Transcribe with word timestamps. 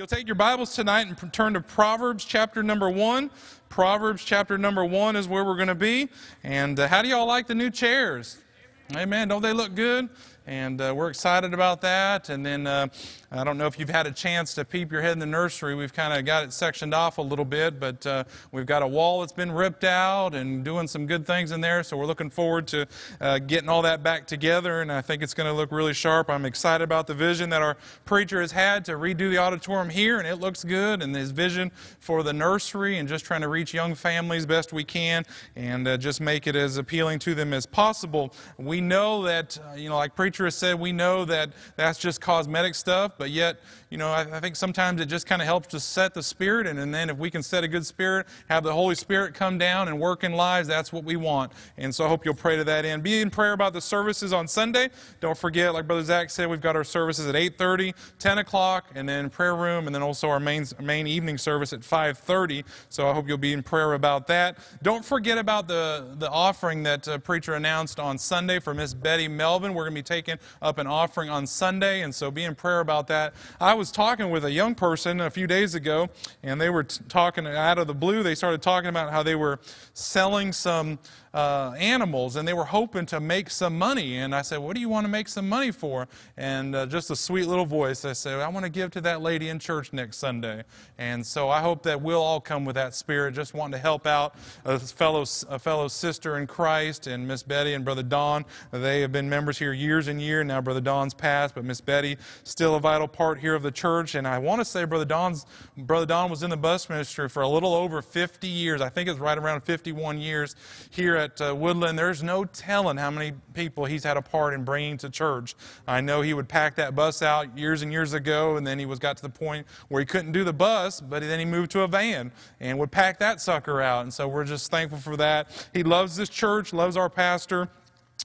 you'll 0.00 0.06
take 0.06 0.26
your 0.26 0.34
Bibles 0.34 0.74
tonight 0.74 1.08
and 1.08 1.30
turn 1.30 1.52
to 1.52 1.60
Proverbs 1.60 2.24
chapter 2.24 2.62
number 2.62 2.88
one. 2.88 3.30
Proverbs 3.68 4.24
chapter 4.24 4.56
number 4.56 4.82
one 4.82 5.14
is 5.14 5.28
where 5.28 5.44
we're 5.44 5.56
going 5.56 5.68
to 5.68 5.74
be. 5.74 6.08
And 6.42 6.80
uh, 6.80 6.88
how 6.88 7.02
do 7.02 7.08
y'all 7.08 7.26
like 7.26 7.46
the 7.46 7.54
new 7.54 7.68
chairs? 7.68 8.38
Amen. 8.96 9.28
Don't 9.28 9.42
they 9.42 9.52
look 9.52 9.74
good? 9.74 10.08
And 10.46 10.80
uh, 10.80 10.94
we're 10.96 11.10
excited 11.10 11.52
about 11.52 11.82
that. 11.82 12.30
And 12.30 12.46
then 12.46 12.66
uh, 12.66 12.86
I 13.32 13.44
don't 13.44 13.58
know 13.58 13.66
if 13.66 13.78
you've 13.78 13.90
had 13.90 14.08
a 14.08 14.10
chance 14.10 14.54
to 14.54 14.64
peep 14.64 14.90
your 14.90 15.02
head 15.02 15.12
in 15.12 15.20
the 15.20 15.26
nursery. 15.26 15.76
We've 15.76 15.92
kind 15.92 16.12
of 16.12 16.24
got 16.24 16.42
it 16.42 16.52
sectioned 16.52 16.92
off 16.92 17.18
a 17.18 17.22
little 17.22 17.44
bit, 17.44 17.78
but 17.78 18.04
uh, 18.04 18.24
we've 18.50 18.66
got 18.66 18.82
a 18.82 18.88
wall 18.88 19.20
that's 19.20 19.30
been 19.32 19.52
ripped 19.52 19.84
out 19.84 20.34
and 20.34 20.64
doing 20.64 20.88
some 20.88 21.06
good 21.06 21.24
things 21.24 21.52
in 21.52 21.60
there. 21.60 21.84
So 21.84 21.96
we're 21.96 22.06
looking 22.06 22.28
forward 22.28 22.66
to 22.68 22.88
uh, 23.20 23.38
getting 23.38 23.68
all 23.68 23.82
that 23.82 24.02
back 24.02 24.26
together, 24.26 24.80
and 24.80 24.90
I 24.90 25.00
think 25.00 25.22
it's 25.22 25.32
going 25.32 25.46
to 25.46 25.52
look 25.52 25.70
really 25.70 25.94
sharp. 25.94 26.28
I'm 26.28 26.44
excited 26.44 26.82
about 26.82 27.06
the 27.06 27.14
vision 27.14 27.50
that 27.50 27.62
our 27.62 27.76
preacher 28.04 28.40
has 28.40 28.50
had 28.50 28.84
to 28.86 28.92
redo 28.94 29.30
the 29.30 29.38
auditorium 29.38 29.90
here, 29.90 30.18
and 30.18 30.26
it 30.26 30.40
looks 30.40 30.64
good, 30.64 31.00
and 31.00 31.14
his 31.14 31.30
vision 31.30 31.70
for 32.00 32.24
the 32.24 32.32
nursery 32.32 32.98
and 32.98 33.08
just 33.08 33.24
trying 33.24 33.42
to 33.42 33.48
reach 33.48 33.72
young 33.72 33.94
families 33.94 34.44
best 34.44 34.72
we 34.72 34.82
can 34.82 35.24
and 35.54 35.86
uh, 35.86 35.96
just 35.96 36.20
make 36.20 36.48
it 36.48 36.56
as 36.56 36.78
appealing 36.78 37.20
to 37.20 37.36
them 37.36 37.52
as 37.52 37.64
possible. 37.64 38.34
We 38.58 38.80
know 38.80 39.22
that, 39.22 39.56
uh, 39.56 39.74
you 39.76 39.88
know, 39.88 39.96
like 39.98 40.16
preacher 40.16 40.46
has 40.46 40.56
said, 40.56 40.80
we 40.80 40.90
know 40.90 41.24
that 41.26 41.52
that's 41.76 42.00
just 42.00 42.20
cosmetic 42.20 42.74
stuff 42.74 43.19
but 43.20 43.28
yet, 43.30 43.58
you 43.90 43.98
know, 43.98 44.08
I, 44.08 44.36
I 44.36 44.40
think 44.40 44.54
sometimes 44.54 45.00
it 45.00 45.06
just 45.06 45.26
kind 45.26 45.42
of 45.42 45.46
helps 45.46 45.66
to 45.68 45.80
set 45.80 46.14
the 46.14 46.22
spirit, 46.22 46.68
and, 46.68 46.78
and 46.78 46.94
then 46.94 47.10
if 47.10 47.18
we 47.18 47.28
can 47.28 47.42
set 47.42 47.64
a 47.64 47.68
good 47.68 47.84
spirit, 47.84 48.28
have 48.48 48.62
the 48.62 48.72
Holy 48.72 48.94
Spirit 48.94 49.34
come 49.34 49.58
down 49.58 49.88
and 49.88 49.98
work 49.98 50.22
in 50.22 50.32
lives, 50.32 50.68
that's 50.68 50.92
what 50.92 51.02
we 51.02 51.16
want. 51.16 51.50
And 51.76 51.92
so 51.92 52.04
I 52.04 52.08
hope 52.08 52.24
you'll 52.24 52.34
pray 52.34 52.56
to 52.56 52.62
that 52.64 52.84
end. 52.84 53.02
Be 53.02 53.20
in 53.20 53.30
prayer 53.30 53.52
about 53.52 53.72
the 53.72 53.80
services 53.80 54.32
on 54.32 54.46
Sunday. 54.46 54.90
Don't 55.20 55.36
forget, 55.36 55.74
like 55.74 55.88
Brother 55.88 56.04
Zach 56.04 56.30
said, 56.30 56.48
we've 56.48 56.60
got 56.60 56.76
our 56.76 56.84
services 56.84 57.26
at 57.26 57.34
8.30, 57.34 57.92
10 58.20 58.38
o'clock, 58.38 58.86
and 58.94 59.08
then 59.08 59.28
prayer 59.28 59.56
room, 59.56 59.86
and 59.86 59.94
then 59.94 60.02
also 60.02 60.28
our 60.28 60.38
main, 60.38 60.64
main 60.80 61.08
evening 61.08 61.36
service 61.36 61.72
at 61.72 61.80
5.30. 61.80 62.64
So 62.90 63.08
I 63.08 63.12
hope 63.12 63.26
you'll 63.26 63.38
be 63.38 63.52
in 63.52 63.64
prayer 63.64 63.94
about 63.94 64.28
that. 64.28 64.58
Don't 64.84 65.04
forget 65.04 65.36
about 65.36 65.66
the, 65.66 66.14
the 66.18 66.30
offering 66.30 66.84
that 66.84 67.08
uh, 67.08 67.18
preacher 67.18 67.54
announced 67.54 67.98
on 67.98 68.18
Sunday 68.18 68.60
for 68.60 68.72
Miss 68.72 68.94
Betty 68.94 69.26
Melvin. 69.26 69.74
We're 69.74 69.84
going 69.84 69.96
to 69.96 69.98
be 69.98 70.02
taking 70.02 70.36
up 70.62 70.78
an 70.78 70.86
offering 70.86 71.28
on 71.28 71.44
Sunday, 71.44 72.02
and 72.02 72.14
so 72.14 72.30
be 72.30 72.44
in 72.44 72.54
prayer 72.54 72.78
about 72.78 73.08
that. 73.08 73.34
I 73.60 73.79
was 73.80 73.90
talking 73.90 74.28
with 74.28 74.44
a 74.44 74.50
young 74.50 74.74
person 74.74 75.22
a 75.22 75.30
few 75.30 75.46
days 75.46 75.74
ago, 75.74 76.10
and 76.42 76.60
they 76.60 76.68
were 76.68 76.82
t- 76.82 77.02
talking 77.08 77.46
out 77.46 77.78
of 77.78 77.86
the 77.86 77.94
blue. 77.94 78.22
They 78.22 78.34
started 78.34 78.60
talking 78.60 78.90
about 78.90 79.10
how 79.10 79.22
they 79.22 79.34
were 79.34 79.58
selling 79.94 80.52
some 80.52 80.98
uh, 81.32 81.72
animals 81.78 82.36
and 82.36 82.46
they 82.46 82.52
were 82.52 82.64
hoping 82.64 83.06
to 83.06 83.20
make 83.20 83.50
some 83.50 83.78
money. 83.78 84.18
And 84.18 84.34
I 84.34 84.42
said, 84.42 84.58
What 84.58 84.74
do 84.74 84.80
you 84.80 84.88
want 84.88 85.04
to 85.04 85.08
make 85.08 85.28
some 85.28 85.48
money 85.48 85.70
for? 85.70 86.08
And 86.36 86.74
uh, 86.74 86.86
just 86.86 87.10
a 87.10 87.16
sweet 87.16 87.46
little 87.46 87.66
voice, 87.66 88.04
I 88.04 88.12
said, 88.12 88.40
I 88.40 88.48
want 88.48 88.64
to 88.64 88.70
give 88.70 88.90
to 88.92 89.00
that 89.02 89.22
lady 89.22 89.48
in 89.48 89.58
church 89.58 89.92
next 89.92 90.16
Sunday. 90.18 90.64
And 90.98 91.24
so 91.24 91.48
I 91.48 91.60
hope 91.60 91.82
that 91.84 92.00
we'll 92.00 92.22
all 92.22 92.40
come 92.40 92.64
with 92.64 92.74
that 92.74 92.94
spirit, 92.94 93.34
just 93.34 93.54
wanting 93.54 93.72
to 93.72 93.78
help 93.78 94.06
out 94.06 94.34
a 94.64 94.78
fellow, 94.78 95.24
a 95.48 95.58
fellow 95.58 95.88
sister 95.88 96.36
in 96.38 96.46
Christ 96.46 97.06
and 97.06 97.26
Miss 97.26 97.42
Betty 97.42 97.74
and 97.74 97.84
Brother 97.84 98.02
Don. 98.02 98.44
They 98.72 99.00
have 99.00 99.12
been 99.12 99.28
members 99.30 99.58
here 99.58 99.72
years 99.72 100.08
and 100.08 100.20
years. 100.20 100.46
Now 100.46 100.60
Brother 100.60 100.80
Don's 100.80 101.14
passed, 101.14 101.54
but 101.54 101.64
Miss 101.64 101.80
Betty 101.80 102.16
still 102.42 102.74
a 102.74 102.80
vital 102.80 103.08
part 103.08 103.38
here 103.38 103.54
of 103.54 103.62
the 103.62 103.69
church. 103.70 104.14
And 104.14 104.26
I 104.26 104.38
want 104.38 104.60
to 104.60 104.64
say 104.64 104.84
Brother 104.84 105.04
Don's 105.04 105.46
Brother 105.76 106.06
Don 106.06 106.30
was 106.30 106.42
in 106.42 106.50
the 106.50 106.56
bus 106.56 106.88
ministry 106.88 107.28
for 107.28 107.42
a 107.42 107.48
little 107.48 107.74
over 107.74 108.02
50 108.02 108.46
years. 108.46 108.80
I 108.80 108.88
think 108.88 109.08
it's 109.08 109.18
right 109.18 109.36
around 109.36 109.62
51 109.62 110.18
years 110.18 110.56
here 110.90 111.16
at 111.16 111.40
uh, 111.40 111.54
Woodland, 111.54 111.98
there's 111.98 112.22
no 112.22 112.44
telling 112.44 112.96
how 112.96 113.10
many 113.10 113.32
people 113.54 113.84
he's 113.84 114.04
had 114.04 114.16
a 114.16 114.22
part 114.22 114.54
in 114.54 114.64
bringing 114.64 114.96
to 114.98 115.10
church. 115.10 115.54
I 115.86 116.00
know 116.00 116.20
he 116.20 116.34
would 116.34 116.48
pack 116.48 116.76
that 116.76 116.94
bus 116.94 117.22
out 117.22 117.56
years 117.56 117.82
and 117.82 117.92
years 117.92 118.12
ago, 118.12 118.56
and 118.56 118.66
then 118.66 118.78
he 118.78 118.86
was 118.86 118.98
got 118.98 119.16
to 119.16 119.22
the 119.22 119.28
point 119.28 119.66
where 119.88 120.00
he 120.00 120.06
couldn't 120.06 120.32
do 120.32 120.44
the 120.44 120.52
bus, 120.52 121.00
but 121.00 121.22
then 121.22 121.38
he 121.38 121.44
moved 121.44 121.70
to 121.72 121.82
a 121.82 121.88
van 121.88 122.32
and 122.60 122.78
would 122.78 122.90
pack 122.90 123.18
that 123.18 123.40
sucker 123.40 123.80
out. 123.80 124.02
And 124.02 124.12
so 124.12 124.28
we're 124.28 124.44
just 124.44 124.70
thankful 124.70 124.98
for 124.98 125.16
that. 125.16 125.68
He 125.72 125.82
loves 125.82 126.16
this 126.16 126.28
church, 126.28 126.72
loves 126.72 126.96
our 126.96 127.08
pastor. 127.08 127.68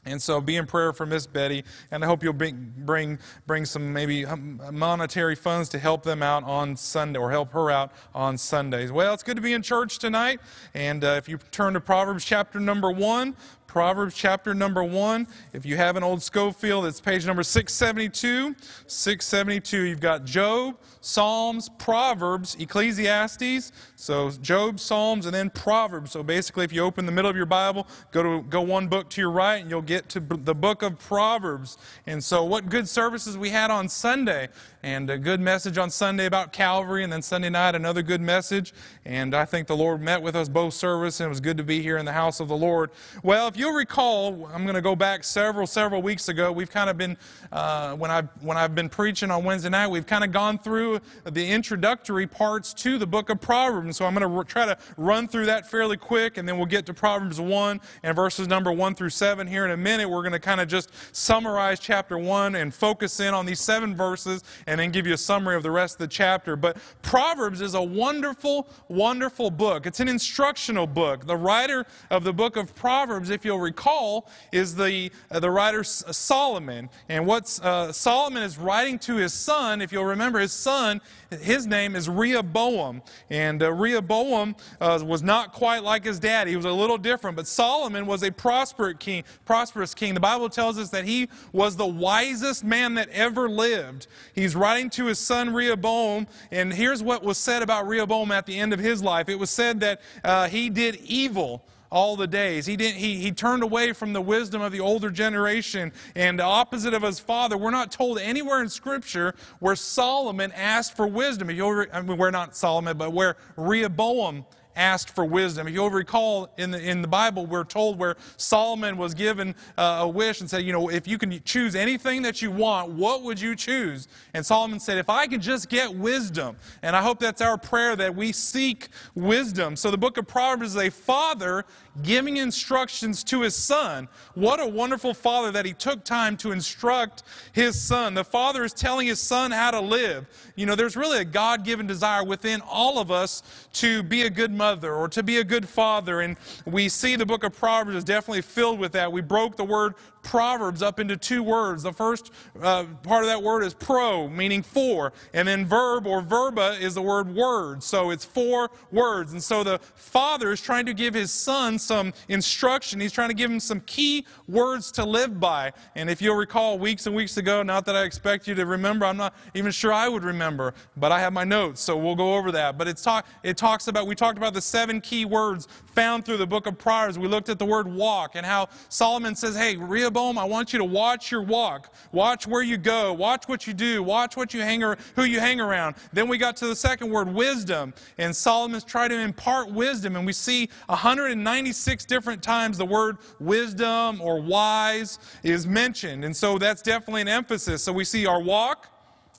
And 0.05 0.21
so 0.21 0.41
be 0.41 0.55
in 0.55 0.65
prayer 0.65 0.93
for 0.93 1.05
Miss 1.05 1.25
Betty, 1.25 1.63
and 1.89 2.03
I 2.03 2.07
hope 2.07 2.23
you'll 2.23 2.33
bring, 2.33 2.73
bring, 2.77 3.19
bring 3.47 3.65
some 3.65 3.93
maybe 3.93 4.25
monetary 4.71 5.35
funds 5.35 5.69
to 5.69 5.79
help 5.79 6.03
them 6.03 6.21
out 6.21 6.43
on 6.43 6.75
Sunday, 6.75 7.19
or 7.19 7.31
help 7.31 7.51
her 7.53 7.71
out 7.71 7.91
on 8.13 8.37
Sundays. 8.37 8.91
Well, 8.91 9.13
it's 9.13 9.23
good 9.23 9.35
to 9.37 9.41
be 9.41 9.53
in 9.53 9.61
church 9.61 9.97
tonight, 9.97 10.41
and 10.73 11.03
uh, 11.03 11.15
if 11.17 11.27
you 11.29 11.39
turn 11.51 11.73
to 11.73 11.79
Proverbs 11.79 12.25
chapter 12.25 12.59
number 12.59 12.91
1, 12.91 13.35
Proverbs 13.75 14.15
chapter 14.15 14.53
number 14.53 14.85
1. 14.85 15.27
If 15.51 15.65
you 15.65 15.75
have 15.75 15.97
an 15.97 16.03
old 16.03 16.23
Scofield, 16.23 16.85
it's 16.85 17.01
page 17.01 17.25
number 17.25 17.43
672. 17.43 18.55
672. 18.87 19.81
You've 19.81 19.99
got 19.99 20.23
Job, 20.23 20.77
Psalms, 21.01 21.67
Proverbs, 21.77 22.55
Ecclesiastes. 22.57 23.73
So 23.97 24.31
Job, 24.31 24.79
Psalms, 24.79 25.25
and 25.25 25.35
then 25.35 25.49
Proverbs. 25.49 26.11
So 26.11 26.23
basically, 26.23 26.63
if 26.63 26.71
you 26.71 26.83
open 26.83 27.05
the 27.05 27.11
middle 27.11 27.29
of 27.29 27.35
your 27.35 27.45
Bible, 27.45 27.85
go 28.11 28.23
to 28.23 28.43
go 28.43 28.61
one 28.61 28.87
book 28.87 29.09
to 29.09 29.19
your 29.19 29.31
right, 29.31 29.57
and 29.57 29.69
you'll 29.69 29.81
get 29.81 30.07
to 30.07 30.21
the 30.21 30.55
book 30.55 30.81
of 30.81 30.97
Proverbs. 30.97 31.77
And 32.07 32.23
so, 32.23 32.45
what 32.45 32.69
good 32.69 32.87
services 32.87 33.37
we 33.37 33.49
had 33.49 33.71
on 33.71 33.89
Sunday, 33.89 34.47
and 34.83 35.09
a 35.09 35.17
good 35.17 35.41
message 35.41 35.77
on 35.77 35.89
Sunday 35.89 36.27
about 36.27 36.53
Calvary, 36.53 37.03
and 37.03 37.11
then 37.11 37.21
Sunday 37.21 37.49
night 37.49 37.75
another 37.75 38.03
good 38.03 38.21
message. 38.21 38.73
And 39.03 39.35
I 39.35 39.43
think 39.43 39.67
the 39.67 39.75
Lord 39.75 40.01
met 40.01 40.21
with 40.21 40.37
us 40.37 40.47
both 40.47 40.73
service, 40.75 41.19
and 41.19 41.25
it 41.25 41.29
was 41.29 41.41
good 41.41 41.57
to 41.57 41.63
be 41.63 41.81
here 41.81 41.97
in 41.97 42.05
the 42.05 42.13
house 42.13 42.39
of 42.39 42.47
the 42.47 42.55
Lord. 42.55 42.91
Well, 43.21 43.49
if 43.49 43.57
you 43.57 43.64
you'll 43.65 43.73
recall, 43.73 44.47
I'm 44.53 44.61
going 44.61 44.75
to 44.75 44.81
go 44.81 44.95
back 44.95 45.23
several, 45.23 45.65
several 45.65 46.03
weeks 46.03 46.29
ago. 46.29 46.51
We've 46.51 46.69
kind 46.69 46.87
of 46.87 46.99
been, 46.99 47.17
uh, 47.51 47.95
when, 47.95 48.11
I've, 48.11 48.29
when 48.43 48.57
I've 48.57 48.75
been 48.75 48.89
preaching 48.89 49.31
on 49.31 49.43
Wednesday 49.43 49.69
night, 49.69 49.87
we've 49.87 50.05
kind 50.05 50.23
of 50.23 50.31
gone 50.31 50.59
through 50.59 50.99
the 51.23 51.43
introductory 51.43 52.27
parts 52.27 52.75
to 52.75 52.99
the 52.99 53.07
book 53.07 53.31
of 53.31 53.41
Proverbs. 53.41 53.97
So 53.97 54.05
I'm 54.05 54.13
going 54.13 54.31
to 54.31 54.43
try 54.43 54.67
to 54.67 54.77
run 54.97 55.27
through 55.27 55.47
that 55.47 55.67
fairly 55.67 55.97
quick, 55.97 56.37
and 56.37 56.47
then 56.47 56.57
we'll 56.57 56.67
get 56.67 56.85
to 56.85 56.93
Proverbs 56.93 57.41
1 57.41 57.81
and 58.03 58.15
verses 58.15 58.47
number 58.47 58.71
1 58.71 58.93
through 58.93 59.09
7 59.09 59.47
here 59.47 59.65
in 59.65 59.71
a 59.71 59.77
minute. 59.77 60.07
We're 60.07 60.21
going 60.21 60.33
to 60.33 60.39
kind 60.39 60.61
of 60.61 60.67
just 60.67 60.91
summarize 61.15 61.79
chapter 61.79 62.19
1 62.19 62.53
and 62.53 62.71
focus 62.71 63.19
in 63.19 63.33
on 63.33 63.47
these 63.47 63.59
seven 63.59 63.95
verses, 63.95 64.43
and 64.67 64.79
then 64.79 64.91
give 64.91 65.07
you 65.07 65.15
a 65.15 65.17
summary 65.17 65.55
of 65.55 65.63
the 65.63 65.71
rest 65.71 65.95
of 65.95 65.99
the 66.01 66.07
chapter. 66.07 66.55
But 66.55 66.77
Proverbs 67.01 67.61
is 67.61 67.73
a 67.73 67.81
wonderful, 67.81 68.67
wonderful 68.89 69.49
book. 69.49 69.87
It's 69.87 70.01
an 70.01 70.07
instructional 70.07 70.85
book. 70.85 71.25
The 71.25 71.35
writer 71.35 71.87
of 72.11 72.23
the 72.23 72.33
book 72.33 72.57
of 72.57 72.75
Proverbs, 72.75 73.31
if 73.31 73.43
you'll 73.43 73.54
you'll 73.55 73.63
recall, 73.63 74.27
is 74.51 74.75
the, 74.75 75.11
uh, 75.31 75.39
the 75.39 75.49
writer 75.49 75.83
Solomon. 75.83 76.89
And 77.09 77.25
what 77.25 77.59
uh, 77.63 77.91
Solomon 77.91 78.43
is 78.43 78.57
writing 78.57 78.99
to 78.99 79.15
his 79.15 79.33
son, 79.33 79.81
if 79.81 79.91
you'll 79.91 80.05
remember, 80.05 80.39
his 80.39 80.51
son, 80.51 81.01
his 81.41 81.65
name 81.65 81.95
is 81.95 82.09
Rehoboam. 82.09 83.01
And 83.29 83.63
uh, 83.63 83.71
Rehoboam 83.71 84.55
uh, 84.81 85.01
was 85.05 85.23
not 85.23 85.53
quite 85.53 85.83
like 85.83 86.03
his 86.03 86.19
dad. 86.19 86.47
He 86.47 86.55
was 86.55 86.65
a 86.65 86.71
little 86.71 86.97
different. 86.97 87.37
But 87.37 87.47
Solomon 87.47 88.05
was 88.05 88.23
a 88.23 88.31
prosperous 88.31 88.97
king, 88.99 89.23
prosperous 89.45 89.93
king. 89.93 90.13
The 90.13 90.19
Bible 90.19 90.49
tells 90.49 90.77
us 90.77 90.89
that 90.89 91.05
he 91.05 91.29
was 91.51 91.75
the 91.75 91.85
wisest 91.85 92.63
man 92.63 92.93
that 92.95 93.09
ever 93.09 93.49
lived. 93.49 94.07
He's 94.33 94.55
writing 94.55 94.89
to 94.91 95.05
his 95.05 95.19
son 95.19 95.53
Rehoboam. 95.53 96.27
And 96.51 96.73
here's 96.73 97.01
what 97.01 97.23
was 97.23 97.37
said 97.37 97.61
about 97.61 97.87
Rehoboam 97.87 98.31
at 98.31 98.45
the 98.45 98.57
end 98.57 98.73
of 98.73 98.79
his 98.79 99.01
life 99.01 99.29
it 99.29 99.39
was 99.39 99.49
said 99.49 99.79
that 99.79 100.01
uh, 100.23 100.47
he 100.47 100.69
did 100.69 100.95
evil 100.97 101.63
all 101.91 102.15
the 102.15 102.27
days. 102.27 102.65
He, 102.65 102.75
didn't, 102.75 102.97
he, 102.97 103.17
he 103.17 103.31
turned 103.31 103.63
away 103.63 103.93
from 103.93 104.13
the 104.13 104.21
wisdom 104.21 104.61
of 104.61 104.71
the 104.71 104.79
older 104.79 105.09
generation 105.09 105.91
and 106.15 106.41
opposite 106.41 106.93
of 106.93 107.03
his 107.03 107.19
father. 107.19 107.57
We're 107.57 107.71
not 107.71 107.91
told 107.91 108.19
anywhere 108.19 108.61
in 108.61 108.69
Scripture 108.69 109.35
where 109.59 109.75
Solomon 109.75 110.51
asked 110.53 110.95
for 110.95 111.07
wisdom. 111.07 111.49
I 111.49 112.01
mean, 112.01 112.17
we're 112.17 112.31
not 112.31 112.55
Solomon, 112.55 112.97
but 112.97 113.13
where 113.13 113.37
Rehoboam 113.55 114.45
asked 114.75 115.09
for 115.09 115.25
wisdom. 115.25 115.67
If 115.67 115.73
you'll 115.73 115.89
recall 115.89 116.49
in 116.57 116.71
the, 116.71 116.79
in 116.79 117.01
the 117.01 117.07
Bible, 117.07 117.45
we're 117.45 117.63
told 117.63 117.97
where 117.97 118.15
Solomon 118.37 118.97
was 118.97 119.13
given 119.13 119.55
uh, 119.77 119.99
a 120.01 120.07
wish 120.07 120.41
and 120.41 120.49
said, 120.49 120.63
You 120.63 120.73
know, 120.73 120.89
if 120.89 121.07
you 121.07 121.17
can 121.17 121.41
choose 121.43 121.75
anything 121.75 122.21
that 122.23 122.41
you 122.41 122.51
want, 122.51 122.91
what 122.91 123.23
would 123.23 123.39
you 123.39 123.55
choose? 123.55 124.07
And 124.33 124.45
Solomon 124.45 124.79
said, 124.79 124.97
If 124.97 125.09
I 125.09 125.27
could 125.27 125.41
just 125.41 125.69
get 125.69 125.93
wisdom. 125.93 126.55
And 126.81 126.95
I 126.95 127.01
hope 127.01 127.19
that's 127.19 127.41
our 127.41 127.57
prayer 127.57 127.95
that 127.95 128.15
we 128.15 128.31
seek 128.31 128.89
wisdom. 129.13 129.75
So 129.75 129.91
the 129.91 129.97
book 129.97 130.17
of 130.17 130.27
Proverbs 130.27 130.75
is 130.75 130.77
a 130.77 130.89
father 130.89 131.65
giving 132.03 132.37
instructions 132.37 133.23
to 133.25 133.41
his 133.41 133.55
son. 133.55 134.07
What 134.33 134.59
a 134.59 134.67
wonderful 134.67 135.13
father 135.13 135.51
that 135.51 135.65
he 135.65 135.73
took 135.73 136.03
time 136.03 136.37
to 136.37 136.51
instruct 136.51 137.23
his 137.53 137.79
son. 137.79 138.13
The 138.13 138.23
father 138.23 138.63
is 138.63 138.73
telling 138.73 139.07
his 139.07 139.19
son 139.19 139.51
how 139.51 139.71
to 139.71 139.79
live. 139.79 140.25
You 140.55 140.65
know, 140.65 140.75
there's 140.75 140.95
really 140.95 141.19
a 141.19 141.25
God 141.25 141.63
given 141.63 141.87
desire 141.87 142.23
within 142.23 142.61
all 142.61 142.99
of 142.99 143.11
us 143.11 143.43
to 143.73 144.03
be 144.03 144.23
a 144.23 144.29
good 144.29 144.51
mother 144.51 144.93
or 144.93 145.07
to 145.09 145.23
be 145.23 145.37
a 145.37 145.43
good 145.43 145.67
father. 145.67 146.21
And 146.21 146.37
we 146.65 146.89
see 146.89 147.15
the 147.15 147.25
book 147.25 147.43
of 147.43 147.55
Proverbs 147.55 147.97
is 147.97 148.03
definitely 148.03 148.41
filled 148.41 148.79
with 148.79 148.91
that. 148.93 149.11
We 149.11 149.21
broke 149.21 149.55
the 149.55 149.63
word 149.63 149.95
Proverbs 150.25 150.81
up 150.81 150.99
into 150.99 151.15
two 151.15 151.43
words. 151.43 151.83
The 151.83 151.93
first 151.93 152.31
uh, 152.61 152.85
part 153.03 153.23
of 153.23 153.29
that 153.29 153.41
word 153.41 153.61
is 153.61 153.75
pro, 153.75 154.27
meaning 154.27 154.63
for, 154.63 155.13
and 155.33 155.47
then 155.47 155.67
verb 155.67 156.07
or 156.07 156.21
verba 156.21 156.77
is 156.81 156.95
the 156.95 157.01
word 157.01 157.33
word. 157.33 157.83
So 157.83 158.09
it's 158.09 158.25
four 158.25 158.71
words. 158.91 159.33
And 159.33 159.41
so 159.41 159.63
the 159.63 159.79
father 159.93 160.51
is 160.51 160.61
trying 160.61 160.87
to 160.87 160.95
give 160.95 161.13
his 161.13 161.31
son 161.31 161.77
some 161.77 162.11
instruction. 162.27 162.99
He's 162.99 163.11
trying 163.11 163.29
to 163.29 163.35
give 163.35 163.51
him 163.51 163.59
some 163.59 163.81
key 163.81 164.25
words 164.47 164.91
to 164.93 165.05
live 165.05 165.39
by. 165.39 165.73
And 165.93 166.09
if 166.09 166.23
you'll 166.23 166.35
recall 166.35 166.79
weeks 166.79 167.05
and 167.05 167.15
weeks 167.15 167.37
ago, 167.37 167.61
not 167.61 167.85
that 167.85 167.95
I 167.95 168.03
expect 168.03 168.47
you 168.47 168.55
to 168.55 168.65
remember, 168.65 169.05
I'm 169.05 169.17
not 169.17 169.35
even 169.53 169.71
sure 169.71 169.93
I 169.93 170.09
would 170.09 170.23
remember, 170.23 170.73
but 170.97 171.11
I 171.11 171.19
have 171.19 171.33
my 171.33 171.43
notes, 171.43 171.81
so 171.81 171.95
we'll 171.95 172.15
go 172.15 172.35
over 172.35 172.51
that. 172.53 172.79
But 172.79 172.87
it's 172.87 173.03
talk, 173.03 173.27
it 173.43 173.57
talks 173.57 173.87
about, 173.87 174.07
we 174.07 174.15
talked 174.15 174.39
about 174.39 174.55
the 174.55 174.61
seven 174.61 175.01
key 175.01 175.25
words 175.25 175.67
found 175.93 176.25
through 176.25 176.37
the 176.37 176.47
book 176.47 176.65
of 176.65 176.79
Proverbs. 176.79 177.19
We 177.19 177.27
looked 177.27 177.49
at 177.49 177.59
the 177.59 177.65
word 177.65 177.87
walk 177.87 178.31
and 178.35 178.45
how 178.45 178.69
Solomon 178.89 179.35
says, 179.35 179.55
Hey, 179.55 179.75
Rehoboam, 180.15 180.37
I 180.37 180.45
want 180.45 180.71
you 180.71 180.79
to 180.79 180.85
watch 180.85 181.29
your 181.29 181.41
walk. 181.41 181.93
Watch 182.13 182.47
where 182.47 182.63
you 182.63 182.77
go. 182.77 183.11
Watch 183.11 183.49
what 183.49 183.67
you 183.67 183.73
do. 183.73 184.01
Watch 184.01 184.37
what 184.37 184.53
you 184.53 184.61
hang 184.61 184.81
or, 184.81 184.97
who 185.15 185.25
you 185.25 185.41
hang 185.41 185.59
around. 185.59 185.95
Then 186.13 186.29
we 186.29 186.37
got 186.37 186.55
to 186.57 186.67
the 186.67 186.75
second 186.75 187.09
word, 187.09 187.27
wisdom. 187.27 187.93
And 188.17 188.33
Solomon's 188.33 188.85
trying 188.85 189.09
to 189.09 189.19
impart 189.19 189.69
wisdom. 189.69 190.15
And 190.15 190.25
we 190.25 190.31
see 190.31 190.69
196 190.85 192.05
different 192.05 192.41
times 192.41 192.77
the 192.77 192.85
word 192.85 193.17
wisdom 193.41 194.21
or 194.21 194.41
wise 194.41 195.19
is 195.43 195.67
mentioned. 195.67 196.23
And 196.23 196.35
so 196.35 196.57
that's 196.57 196.81
definitely 196.81 197.21
an 197.21 197.27
emphasis. 197.27 197.83
So 197.83 197.91
we 197.91 198.05
see 198.05 198.25
our 198.25 198.41
walk, 198.41 198.87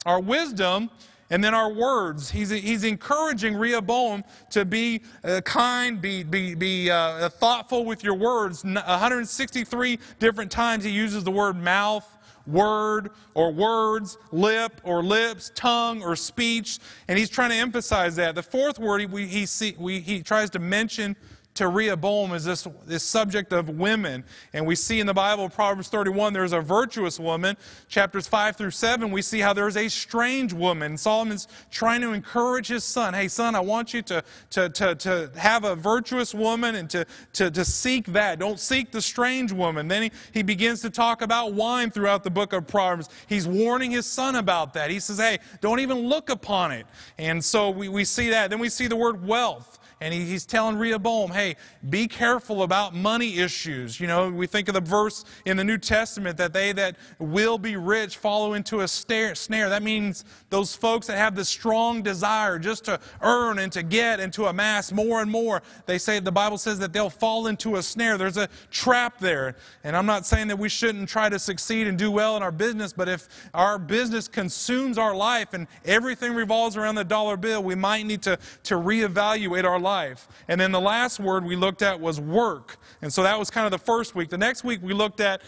our 0.05 0.20
wisdom, 0.20 0.90
and 1.31 1.43
then 1.43 1.55
our 1.55 1.73
words. 1.73 2.31
He's, 2.31 2.50
he's 2.50 2.84
encouraging 2.84 3.56
Rehoboam 3.56 4.25
to 4.50 4.64
be 4.64 5.02
uh, 5.25 5.40
kind, 5.43 6.00
be, 6.00 6.23
be, 6.23 6.55
be 6.55 6.90
uh, 6.90 7.28
thoughtful 7.28 7.84
with 7.84 8.05
your 8.05 8.14
words. 8.14 8.64
163 8.64 9.99
different 10.19 10.50
times 10.50 10.84
he 10.84 10.90
uses 10.90 11.25
the 11.25 11.31
word 11.31 11.56
mouth, 11.56 12.06
word, 12.46 13.11
or 13.34 13.52
words, 13.52 14.19
lip, 14.31 14.81
or 14.84 15.02
lips, 15.02 15.50
tongue, 15.55 16.02
or 16.02 16.14
speech. 16.14 16.78
And 17.08 17.19
he's 17.19 17.31
trying 17.31 17.50
to 17.50 17.56
emphasize 17.56 18.17
that. 18.17 18.34
The 18.34 18.43
fourth 18.43 18.78
word 18.78 19.00
he, 19.00 19.26
he, 19.26 19.46
see, 19.46 19.75
we, 19.78 20.00
he 20.00 20.23
tries 20.23 20.50
to 20.50 20.58
mention 20.58 21.17
to 21.56 21.68
Rehoboam 21.68 22.32
is 22.32 22.44
this, 22.44 22.66
this 22.86 23.02
subject 23.02 23.52
of 23.52 23.68
women. 23.68 24.24
And 24.52 24.66
we 24.66 24.74
see 24.74 25.00
in 25.00 25.06
the 25.06 25.14
Bible, 25.14 25.48
Proverbs 25.48 25.88
31, 25.88 26.32
there's 26.32 26.52
a 26.52 26.60
virtuous 26.60 27.18
woman. 27.18 27.56
Chapters 27.88 28.26
5 28.26 28.56
through 28.56 28.70
7, 28.70 29.10
we 29.10 29.22
see 29.22 29.40
how 29.40 29.52
there's 29.52 29.76
a 29.76 29.88
strange 29.88 30.52
woman. 30.52 30.96
Solomon's 30.96 31.48
trying 31.70 32.00
to 32.02 32.12
encourage 32.12 32.68
his 32.68 32.84
son. 32.84 33.14
Hey, 33.14 33.28
son, 33.28 33.54
I 33.54 33.60
want 33.60 33.94
you 33.94 34.02
to, 34.02 34.22
to, 34.50 34.68
to, 34.68 34.94
to 34.94 35.30
have 35.36 35.64
a 35.64 35.74
virtuous 35.74 36.34
woman 36.34 36.76
and 36.76 36.88
to, 36.90 37.06
to, 37.34 37.50
to 37.50 37.64
seek 37.64 38.06
that. 38.08 38.38
Don't 38.38 38.60
seek 38.60 38.90
the 38.90 39.02
strange 39.02 39.52
woman. 39.52 39.88
Then 39.88 40.02
he, 40.02 40.12
he 40.32 40.42
begins 40.42 40.82
to 40.82 40.90
talk 40.90 41.22
about 41.22 41.54
wine 41.54 41.90
throughout 41.90 42.24
the 42.24 42.30
book 42.30 42.52
of 42.52 42.66
Proverbs. 42.66 43.08
He's 43.26 43.48
warning 43.48 43.90
his 43.90 44.06
son 44.06 44.36
about 44.36 44.74
that. 44.74 44.90
He 44.90 45.00
says, 45.00 45.18
hey, 45.18 45.38
don't 45.60 45.80
even 45.80 46.08
look 46.08 46.30
upon 46.30 46.72
it. 46.72 46.86
And 47.18 47.44
so 47.44 47.70
we, 47.70 47.88
we 47.88 48.04
see 48.04 48.30
that. 48.30 48.50
Then 48.50 48.58
we 48.58 48.68
see 48.68 48.86
the 48.86 48.96
word 48.96 49.26
wealth 49.26 49.78
and 50.00 50.12
he, 50.12 50.25
he's 50.25 50.44
telling 50.44 50.76
Rehoboam, 50.76 51.31
hey, 51.31 51.56
be 51.88 52.06
careful 52.06 52.62
about 52.62 52.94
money 52.94 53.38
issues. 53.38 53.98
You 53.98 54.06
know, 54.06 54.31
we 54.31 54.46
think 54.46 54.69
of 54.69 54.75
the 54.75 54.81
verse 54.81 55.25
in 55.46 55.56
the 55.56 55.64
New 55.64 55.78
Testament 55.78 56.37
that 56.37 56.52
they 56.52 56.72
that 56.72 56.96
will 57.19 57.56
be 57.56 57.76
rich 57.76 58.19
follow 58.19 58.52
into 58.54 58.81
a 58.81 58.88
snare. 58.88 59.34
That 59.70 59.82
means 59.82 60.25
those 60.50 60.76
folks 60.76 61.06
that 61.06 61.16
have 61.16 61.34
this 61.34 61.48
strong 61.48 62.02
desire 62.02 62.58
just 62.58 62.84
to 62.84 63.00
earn 63.22 63.58
and 63.58 63.72
to 63.72 63.82
get 63.82 64.20
and 64.20 64.32
to 64.34 64.46
amass 64.46 64.93
more 64.93 65.22
and 65.22 65.31
more. 65.31 65.62
They 65.87 65.96
say, 65.96 66.20
the 66.20 66.32
Bible 66.32 66.58
says 66.58 66.78
that 66.81 66.92
they'll 66.92 67.08
fall 67.08 67.46
into 67.46 67.76
a 67.76 67.82
snare. 67.82 68.19
There's 68.19 68.37
a 68.37 68.49
trap 68.70 69.19
there. 69.19 69.56
And 69.82 69.96
I'm 69.96 70.06
not 70.06 70.26
saying 70.26 70.49
that 70.49 70.58
we 70.58 70.69
shouldn't 70.69 71.08
try 71.08 71.31
to 71.31 71.38
succeed 71.38 71.87
and 71.87 71.96
do 71.96 72.10
well 72.10 72.37
in 72.37 72.42
our 72.42 72.52
business, 72.52 72.92
but 72.92 73.08
if 73.08 73.28
our 73.54 73.78
business 73.78 74.28
consumes 74.28 74.99
our 74.99 75.14
life 75.14 75.54
and 75.54 75.66
everything 75.87 76.34
revolves 76.34 76.76
around 76.76 76.96
the 76.96 77.04
dollar 77.04 77.38
bill, 77.38 77.62
we 77.62 77.75
might 77.75 78.04
need 78.04 78.20
to, 78.22 78.38
to 78.64 78.75
reevaluate 78.75 79.64
our 79.64 79.81
life. 79.86 80.26
And 80.48 80.60
then 80.60 80.72
the 80.72 80.80
last 80.80 81.20
word 81.20 81.44
we 81.44 81.54
looked 81.54 81.80
at 81.80 82.00
was 82.00 82.20
work. 82.20 82.78
And 83.02 83.12
so 83.12 83.22
that 83.22 83.38
was 83.38 83.50
kind 83.50 83.66
of 83.66 83.70
the 83.70 83.84
first 83.84 84.16
week. 84.16 84.30
The 84.30 84.38
next 84.38 84.64
week 84.64 84.80
we 84.82 84.92
looked 84.92 85.20
at 85.20 85.42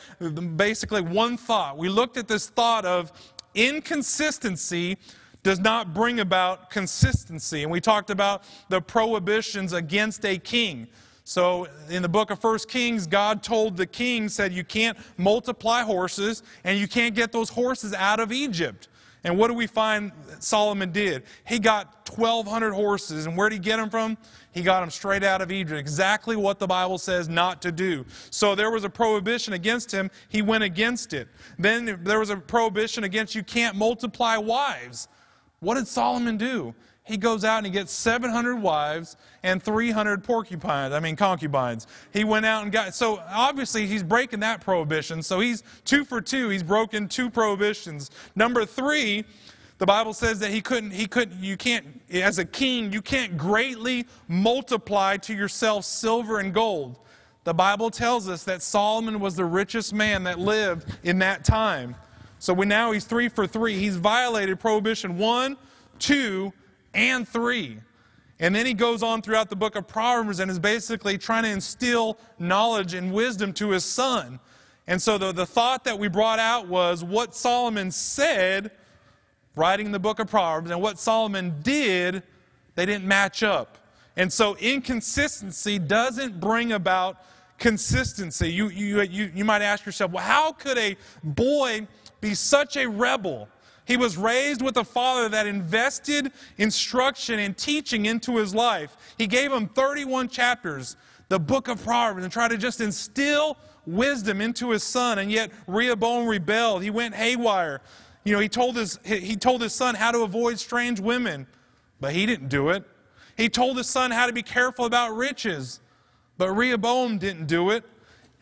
basically 0.56 1.00
one 1.00 1.36
thought. 1.36 1.76
We 1.76 1.88
looked 1.88 2.16
at 2.16 2.28
this 2.28 2.48
thought 2.48 2.84
of 2.84 3.10
inconsistency 3.54 4.96
does 5.42 5.58
not 5.58 5.92
bring 5.92 6.20
about 6.20 6.70
consistency. 6.70 7.62
And 7.64 7.72
we 7.72 7.80
talked 7.80 8.10
about 8.10 8.44
the 8.68 8.80
prohibitions 8.80 9.72
against 9.72 10.24
a 10.24 10.38
king. 10.38 10.86
So 11.24 11.66
in 11.90 12.02
the 12.02 12.08
book 12.08 12.30
of 12.30 12.40
First 12.40 12.68
Kings, 12.68 13.06
God 13.06 13.42
told 13.42 13.76
the 13.76 13.86
king, 13.86 14.28
said, 14.28 14.52
You 14.52 14.64
can't 14.64 14.96
multiply 15.16 15.82
horses 15.82 16.42
and 16.64 16.78
you 16.78 16.86
can't 16.86 17.14
get 17.14 17.32
those 17.32 17.50
horses 17.50 17.92
out 17.92 18.20
of 18.20 18.30
Egypt. 18.30 18.88
And 19.24 19.36
what 19.36 19.48
do 19.48 19.54
we 19.54 19.66
find 19.66 20.12
Solomon 20.38 20.92
did? 20.92 21.24
He 21.46 21.58
got 21.58 22.08
1,200 22.08 22.72
horses. 22.72 23.26
And 23.26 23.36
where 23.36 23.48
did 23.48 23.56
he 23.56 23.60
get 23.60 23.76
them 23.76 23.90
from? 23.90 24.16
He 24.52 24.62
got 24.62 24.80
them 24.80 24.90
straight 24.90 25.22
out 25.22 25.42
of 25.42 25.50
Egypt. 25.52 25.78
Exactly 25.78 26.36
what 26.36 26.58
the 26.58 26.66
Bible 26.66 26.98
says 26.98 27.28
not 27.28 27.60
to 27.62 27.72
do. 27.72 28.04
So 28.30 28.54
there 28.54 28.70
was 28.70 28.84
a 28.84 28.90
prohibition 28.90 29.52
against 29.54 29.90
him. 29.90 30.10
He 30.28 30.42
went 30.42 30.64
against 30.64 31.12
it. 31.12 31.28
Then 31.58 32.00
there 32.02 32.18
was 32.18 32.30
a 32.30 32.36
prohibition 32.36 33.04
against 33.04 33.34
you 33.34 33.42
can't 33.42 33.76
multiply 33.76 34.36
wives. 34.36 35.08
What 35.60 35.74
did 35.74 35.88
Solomon 35.88 36.36
do? 36.36 36.74
He 37.08 37.16
goes 37.16 37.44
out 37.44 37.58
and 37.58 37.66
he 37.66 37.72
gets 37.72 37.90
700 37.92 38.56
wives 38.56 39.16
and 39.42 39.62
300 39.62 40.22
porcupines, 40.22 40.92
I 40.92 41.00
mean 41.00 41.16
concubines. 41.16 41.86
He 42.12 42.24
went 42.24 42.44
out 42.44 42.62
and 42.62 42.70
got, 42.70 42.94
so 42.94 43.22
obviously 43.30 43.86
he's 43.86 44.02
breaking 44.02 44.40
that 44.40 44.60
prohibition. 44.60 45.22
So 45.22 45.40
he's 45.40 45.62
two 45.84 46.04
for 46.04 46.20
two. 46.20 46.50
He's 46.50 46.62
broken 46.62 47.08
two 47.08 47.30
prohibitions. 47.30 48.10
Number 48.36 48.64
three, 48.64 49.24
the 49.78 49.86
Bible 49.86 50.12
says 50.12 50.38
that 50.40 50.50
he 50.50 50.60
couldn't, 50.60 50.90
he 50.90 51.06
couldn't, 51.06 51.42
you 51.42 51.56
can't, 51.56 51.86
as 52.12 52.38
a 52.38 52.44
king, 52.44 52.92
you 52.92 53.00
can't 53.00 53.38
greatly 53.38 54.06
multiply 54.26 55.16
to 55.18 55.34
yourself 55.34 55.84
silver 55.84 56.40
and 56.40 56.52
gold. 56.52 56.98
The 57.44 57.54
Bible 57.54 57.90
tells 57.90 58.28
us 58.28 58.44
that 58.44 58.60
Solomon 58.60 59.20
was 59.20 59.34
the 59.34 59.44
richest 59.44 59.94
man 59.94 60.24
that 60.24 60.38
lived 60.38 60.98
in 61.04 61.18
that 61.20 61.44
time. 61.44 61.94
So 62.40 62.52
when 62.52 62.68
now 62.68 62.92
he's 62.92 63.04
three 63.04 63.28
for 63.28 63.46
three, 63.46 63.78
he's 63.78 63.96
violated 63.96 64.60
prohibition 64.60 65.16
one, 65.16 65.56
two, 65.98 66.52
and 66.98 67.26
3. 67.26 67.78
And 68.40 68.54
then 68.54 68.66
he 68.66 68.74
goes 68.74 69.02
on 69.02 69.22
throughout 69.22 69.50
the 69.50 69.56
book 69.56 69.76
of 69.76 69.86
Proverbs 69.86 70.40
and 70.40 70.50
is 70.50 70.58
basically 70.58 71.16
trying 71.16 71.44
to 71.44 71.50
instill 71.50 72.18
knowledge 72.38 72.94
and 72.94 73.12
wisdom 73.12 73.52
to 73.54 73.70
his 73.70 73.84
son. 73.84 74.38
And 74.86 75.00
so 75.00 75.18
the, 75.18 75.32
the 75.32 75.46
thought 75.46 75.84
that 75.84 75.98
we 75.98 76.08
brought 76.08 76.38
out 76.38 76.66
was 76.66 77.04
what 77.04 77.34
Solomon 77.34 77.90
said, 77.90 78.70
writing 79.54 79.92
the 79.92 79.98
book 79.98 80.18
of 80.18 80.28
Proverbs, 80.28 80.70
and 80.70 80.80
what 80.80 80.98
Solomon 80.98 81.54
did, 81.62 82.22
they 82.74 82.86
didn't 82.86 83.06
match 83.06 83.42
up. 83.42 83.78
And 84.16 84.32
so 84.32 84.56
inconsistency 84.56 85.78
doesn't 85.78 86.40
bring 86.40 86.72
about 86.72 87.22
consistency. 87.58 88.50
You, 88.50 88.68
you, 88.68 89.02
you, 89.02 89.30
you 89.34 89.44
might 89.44 89.62
ask 89.62 89.84
yourself, 89.84 90.12
well, 90.12 90.24
how 90.24 90.52
could 90.52 90.78
a 90.78 90.96
boy 91.22 91.86
be 92.20 92.34
such 92.34 92.76
a 92.76 92.88
rebel? 92.88 93.48
He 93.88 93.96
was 93.96 94.18
raised 94.18 94.60
with 94.60 94.76
a 94.76 94.84
father 94.84 95.30
that 95.30 95.46
invested 95.46 96.30
instruction 96.58 97.38
and 97.38 97.56
teaching 97.56 98.04
into 98.04 98.36
his 98.36 98.54
life. 98.54 98.94
He 99.16 99.26
gave 99.26 99.50
him 99.50 99.66
31 99.66 100.28
chapters, 100.28 100.96
the 101.30 101.40
book 101.40 101.68
of 101.68 101.82
Proverbs, 101.82 102.22
and 102.22 102.30
tried 102.30 102.48
to 102.48 102.58
just 102.58 102.82
instill 102.82 103.56
wisdom 103.86 104.42
into 104.42 104.70
his 104.70 104.82
son. 104.82 105.18
And 105.18 105.32
yet 105.32 105.50
Rehoboam 105.66 106.28
rebelled. 106.28 106.82
He 106.82 106.90
went 106.90 107.14
haywire. 107.14 107.80
You 108.24 108.34
know, 108.34 108.40
he 108.40 108.48
told 108.50 108.76
his, 108.76 109.00
he 109.06 109.36
told 109.36 109.62
his 109.62 109.72
son 109.72 109.94
how 109.94 110.12
to 110.12 110.20
avoid 110.20 110.58
strange 110.58 111.00
women, 111.00 111.46
but 111.98 112.12
he 112.12 112.26
didn't 112.26 112.48
do 112.48 112.68
it. 112.68 112.84
He 113.38 113.48
told 113.48 113.78
his 113.78 113.88
son 113.88 114.10
how 114.10 114.26
to 114.26 114.34
be 114.34 114.42
careful 114.42 114.84
about 114.84 115.16
riches, 115.16 115.80
but 116.36 116.50
Rehoboam 116.50 117.16
didn't 117.16 117.46
do 117.46 117.70
it 117.70 117.84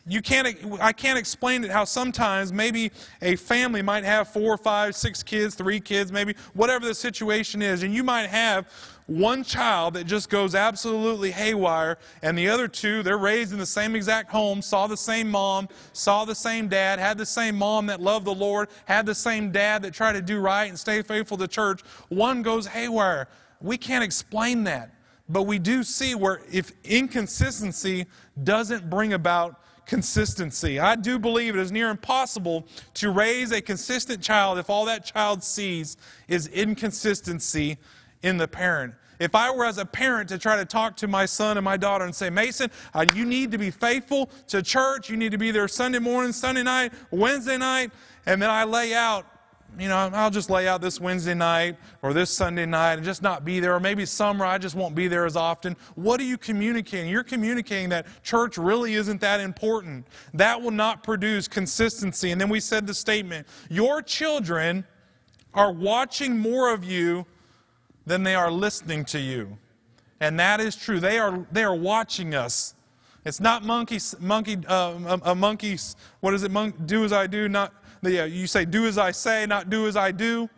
you 0.09 0.23
can't, 0.23 0.57
I 0.81 0.93
can't 0.93 1.19
explain 1.19 1.65
it 1.65 1.71
how 1.71 1.85
sometimes 1.85 2.53
maybe 2.53 2.93
a 3.23 3.35
family 3.35 3.83
might 3.83 4.05
have 4.05 4.29
four, 4.29 4.57
five, 4.57 4.95
six 4.95 5.23
kids, 5.23 5.57
three 5.57 5.81
kids, 5.81 6.13
maybe 6.13 6.37
whatever 6.55 6.87
the 6.87 6.95
situation 6.95 7.61
is, 7.61 7.83
and 7.83 7.93
you 7.93 8.05
might 8.05 8.29
have 8.29 8.69
one 9.07 9.43
child 9.43 9.95
that 9.95 10.05
just 10.05 10.31
goes 10.31 10.55
absolutely 10.55 11.31
haywire, 11.33 11.99
and 12.23 12.39
the 12.39 12.49
other 12.49 12.69
two, 12.69 13.03
they're 13.03 13.19
raised 13.19 13.53
in 13.53 13.59
the 13.59 13.67
same 13.67 13.97
exact 13.97 14.31
home, 14.31 14.63
saw 14.63 14.87
the 14.87 14.97
same 14.97 15.29
mom, 15.29 15.69
saw 15.93 16.25
the 16.25 16.35
same 16.35 16.69
dad, 16.69 16.99
had 16.99 17.19
the 17.19 17.27
same 17.27 17.57
mom 17.57 17.87
that 17.87 18.01
loved 18.01 18.27
the 18.27 18.35
Lord, 18.35 18.69
had 18.85 19.07
the 19.07 19.15
same 19.15 19.51
dad 19.51 19.83
that 19.83 19.93
tried 19.93 20.13
to 20.13 20.23
do 20.23 20.41
right 20.41 20.69
and 20.69 20.79
stay 20.79 21.03
faithful 21.03 21.37
to 21.39 21.49
church. 21.49 21.83
One 22.09 22.43
goes 22.43 22.67
haywire. 22.67 23.29
We 23.61 23.77
can't 23.77 24.05
explain 24.05 24.65
that. 24.65 24.93
But 25.29 25.43
we 25.43 25.59
do 25.59 25.83
see 25.83 26.15
where 26.15 26.43
if 26.53 26.73
inconsistency 26.85 28.07
doesn't 28.45 28.89
bring 28.89 29.13
about 29.13 29.61
consistency. 29.87 30.79
I 30.79 30.97
do 30.97 31.19
believe 31.19 31.55
it 31.55 31.61
is 31.61 31.73
near 31.73 31.91
impossible 31.91 32.67
to 32.95 33.11
raise 33.11 33.53
a 33.53 33.63
consistent 33.63 34.23
child 34.23 34.59
if 34.59 34.69
all 34.69 34.85
that 34.87 35.05
child 35.05 35.43
sees 35.43 35.97
is 36.29 36.49
inconsistency 36.49 37.79
in 38.23 38.37
the 38.37 38.49
parent. 38.49 38.95
If 39.19 39.35
I 39.35 39.51
were 39.51 39.65
as 39.65 39.79
a 39.79 39.87
parent 39.87 40.29
to 40.29 40.39
try 40.39 40.57
to 40.57 40.65
talk 40.65 40.97
to 40.97 41.09
my 41.09 41.25
son 41.25 41.57
and 41.57 41.65
my 41.65 41.77
daughter 41.77 42.05
and 42.05 42.15
say, 42.15 42.29
Mason, 42.29 42.71
uh, 42.93 43.07
you 43.15 43.25
need 43.25 43.51
to 43.53 43.59
be 43.59 43.71
faithful 43.71 44.29
to 44.49 44.63
church. 44.63 45.09
You 45.09 45.17
need 45.17 45.33
to 45.33 45.39
be 45.39 45.51
there 45.51 45.69
Sunday 45.69 46.01
morning, 46.01 46.33
Sunday 46.33 46.63
night, 46.63 46.93
Wednesday 47.11 47.57
night. 47.57 47.93
And 48.27 48.43
then 48.43 48.51
I 48.51 48.65
lay 48.65 48.93
out, 48.93 49.25
you 49.79 49.89
know, 49.89 50.11
I'll 50.13 50.31
just 50.31 50.49
lay 50.49 50.69
out 50.69 50.81
this 50.81 51.01
Wednesday 51.01 51.35
night 51.35 51.77
or 52.03 52.13
this 52.13 52.31
Sunday 52.31 52.65
night 52.67 52.95
and 52.95 53.05
just 53.05 53.23
not 53.23 53.45
be 53.45 53.61
there. 53.61 53.75
Or 53.75 53.81
maybe 53.81 54.07
summer, 54.07 54.45
I 54.45 54.59
just 54.59 54.75
won't 54.75 54.95
be 54.95 55.07
there 55.09 55.27
as 55.27 55.37
often. 55.37 55.77
What 55.95 56.19
are 56.21 56.25
you 56.25 56.39
communicating? 56.39 57.11
You're 57.11 57.25
communicating 57.25 57.91
that 57.91 58.07
church 58.23 58.57
really 58.57 58.95
isn't 58.95 59.21
that 59.21 59.41
important. 59.41 60.07
That 60.33 60.61
will 60.61 60.71
not 60.71 61.03
produce 61.03 61.47
consistency. 61.47 62.31
And 62.31 62.41
then 62.41 62.49
we 62.49 62.61
said 62.61 62.87
the 62.87 62.95
statement 62.95 63.47
Your 63.69 64.01
children 64.03 64.85
are 65.53 65.73
watching 65.73 66.39
more 66.39 66.73
of 66.73 66.85
you 66.85 67.27
than 68.07 68.23
they 68.23 68.35
are 68.35 68.51
listening 68.51 69.05
to 69.07 69.19
you. 69.19 69.59
And 70.21 70.39
that 70.41 70.61
is 70.61 70.77
true. 70.77 71.01
They 71.01 71.19
are, 71.19 71.47
they 71.53 71.65
are 71.65 71.75
watching 71.75 72.35
us. 72.35 72.75
It's 73.25 73.41
not 73.41 73.65
monkeys, 73.65 74.15
monkey, 74.21 74.59
uh, 74.69 74.95
a, 75.05 75.31
a 75.31 75.35
monkey's, 75.35 75.97
what 76.21 76.33
is 76.33 76.45
it, 76.45 76.53
monk, 76.53 76.87
do 76.87 77.05
as 77.05 77.13
I 77.13 77.27
do, 77.27 77.49
not, 77.49 77.75
yeah, 78.13 78.25
you 78.25 78.47
say 78.47 78.65
do 78.65 78.87
as 78.87 78.99
I 78.99 79.11
say, 79.11 79.47
not 79.47 79.71
do 79.71 79.87
as 79.87 79.97
I 79.97 80.13
do. 80.13 80.49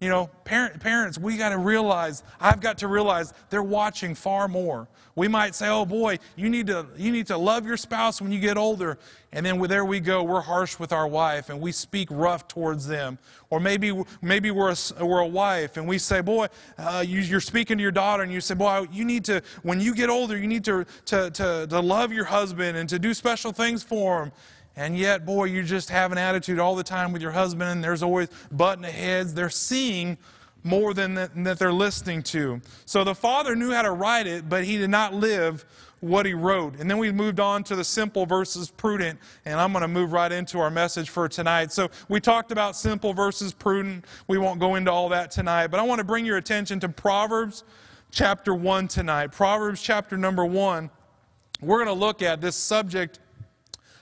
You 0.00 0.08
know, 0.08 0.30
parent, 0.44 0.80
parents, 0.80 1.18
we 1.18 1.36
got 1.36 1.50
to 1.50 1.58
realize, 1.58 2.22
I've 2.40 2.60
got 2.60 2.78
to 2.78 2.88
realize 2.88 3.34
they're 3.50 3.62
watching 3.62 4.14
far 4.14 4.48
more. 4.48 4.88
We 5.14 5.28
might 5.28 5.54
say, 5.54 5.68
oh 5.68 5.84
boy, 5.84 6.18
you 6.36 6.48
need 6.48 6.68
to, 6.68 6.86
you 6.96 7.12
need 7.12 7.26
to 7.26 7.36
love 7.36 7.66
your 7.66 7.76
spouse 7.76 8.22
when 8.22 8.32
you 8.32 8.40
get 8.40 8.56
older. 8.56 8.98
And 9.32 9.44
then 9.44 9.60
there 9.60 9.84
we 9.84 10.00
go, 10.00 10.22
we're 10.22 10.40
harsh 10.40 10.78
with 10.78 10.92
our 10.92 11.06
wife 11.06 11.50
and 11.50 11.60
we 11.60 11.72
speak 11.72 12.08
rough 12.10 12.48
towards 12.48 12.86
them. 12.86 13.18
Or 13.50 13.60
maybe, 13.60 13.92
maybe 14.22 14.50
we're, 14.50 14.70
a, 14.72 15.04
we're 15.04 15.20
a 15.20 15.26
wife 15.26 15.76
and 15.76 15.86
we 15.86 15.98
say, 15.98 16.22
boy, 16.22 16.46
uh, 16.78 17.04
you, 17.06 17.36
are 17.36 17.40
speaking 17.40 17.76
to 17.76 17.82
your 17.82 17.92
daughter 17.92 18.22
and 18.22 18.32
you 18.32 18.40
say, 18.40 18.54
boy, 18.54 18.86
you 18.90 19.04
need 19.04 19.26
to, 19.26 19.42
when 19.62 19.80
you 19.80 19.94
get 19.94 20.08
older, 20.08 20.38
you 20.38 20.46
need 20.46 20.64
to, 20.64 20.86
to, 21.04 21.30
to, 21.32 21.66
to 21.68 21.80
love 21.80 22.10
your 22.10 22.24
husband 22.24 22.78
and 22.78 22.88
to 22.88 22.98
do 22.98 23.12
special 23.12 23.52
things 23.52 23.82
for 23.82 24.22
him. 24.22 24.32
And 24.80 24.96
yet, 24.96 25.26
boy, 25.26 25.44
you 25.44 25.62
just 25.62 25.90
have 25.90 26.10
an 26.10 26.16
attitude 26.16 26.58
all 26.58 26.74
the 26.74 26.82
time 26.82 27.12
with 27.12 27.20
your 27.20 27.32
husband, 27.32 27.70
and 27.70 27.84
there's 27.84 28.02
always 28.02 28.30
butting 28.50 28.84
heads. 28.84 29.34
They're 29.34 29.50
seeing 29.50 30.16
more 30.62 30.94
than 30.94 31.12
that, 31.16 31.32
that 31.44 31.58
they're 31.58 31.70
listening 31.70 32.22
to. 32.22 32.62
So 32.86 33.04
the 33.04 33.14
father 33.14 33.54
knew 33.54 33.72
how 33.72 33.82
to 33.82 33.90
write 33.90 34.26
it, 34.26 34.48
but 34.48 34.64
he 34.64 34.78
did 34.78 34.88
not 34.88 35.12
live 35.12 35.66
what 36.00 36.24
he 36.24 36.32
wrote. 36.32 36.80
And 36.80 36.90
then 36.90 36.96
we 36.96 37.12
moved 37.12 37.40
on 37.40 37.62
to 37.64 37.76
the 37.76 37.84
simple 37.84 38.24
versus 38.24 38.70
prudent, 38.70 39.18
and 39.44 39.60
I'm 39.60 39.72
going 39.72 39.82
to 39.82 39.88
move 39.88 40.14
right 40.14 40.32
into 40.32 40.58
our 40.60 40.70
message 40.70 41.10
for 41.10 41.28
tonight. 41.28 41.72
So 41.72 41.90
we 42.08 42.18
talked 42.18 42.50
about 42.50 42.74
simple 42.74 43.12
versus 43.12 43.52
prudent. 43.52 44.06
We 44.28 44.38
won't 44.38 44.60
go 44.60 44.76
into 44.76 44.90
all 44.90 45.10
that 45.10 45.30
tonight, 45.30 45.66
but 45.66 45.78
I 45.78 45.82
want 45.82 45.98
to 45.98 46.04
bring 46.04 46.24
your 46.24 46.38
attention 46.38 46.80
to 46.80 46.88
Proverbs 46.88 47.64
chapter 48.10 48.54
1 48.54 48.88
tonight. 48.88 49.26
Proverbs 49.30 49.82
chapter 49.82 50.16
number 50.16 50.46
1. 50.46 50.88
We're 51.60 51.84
going 51.84 51.94
to 51.94 52.00
look 52.00 52.22
at 52.22 52.40
this 52.40 52.56
subject 52.56 53.18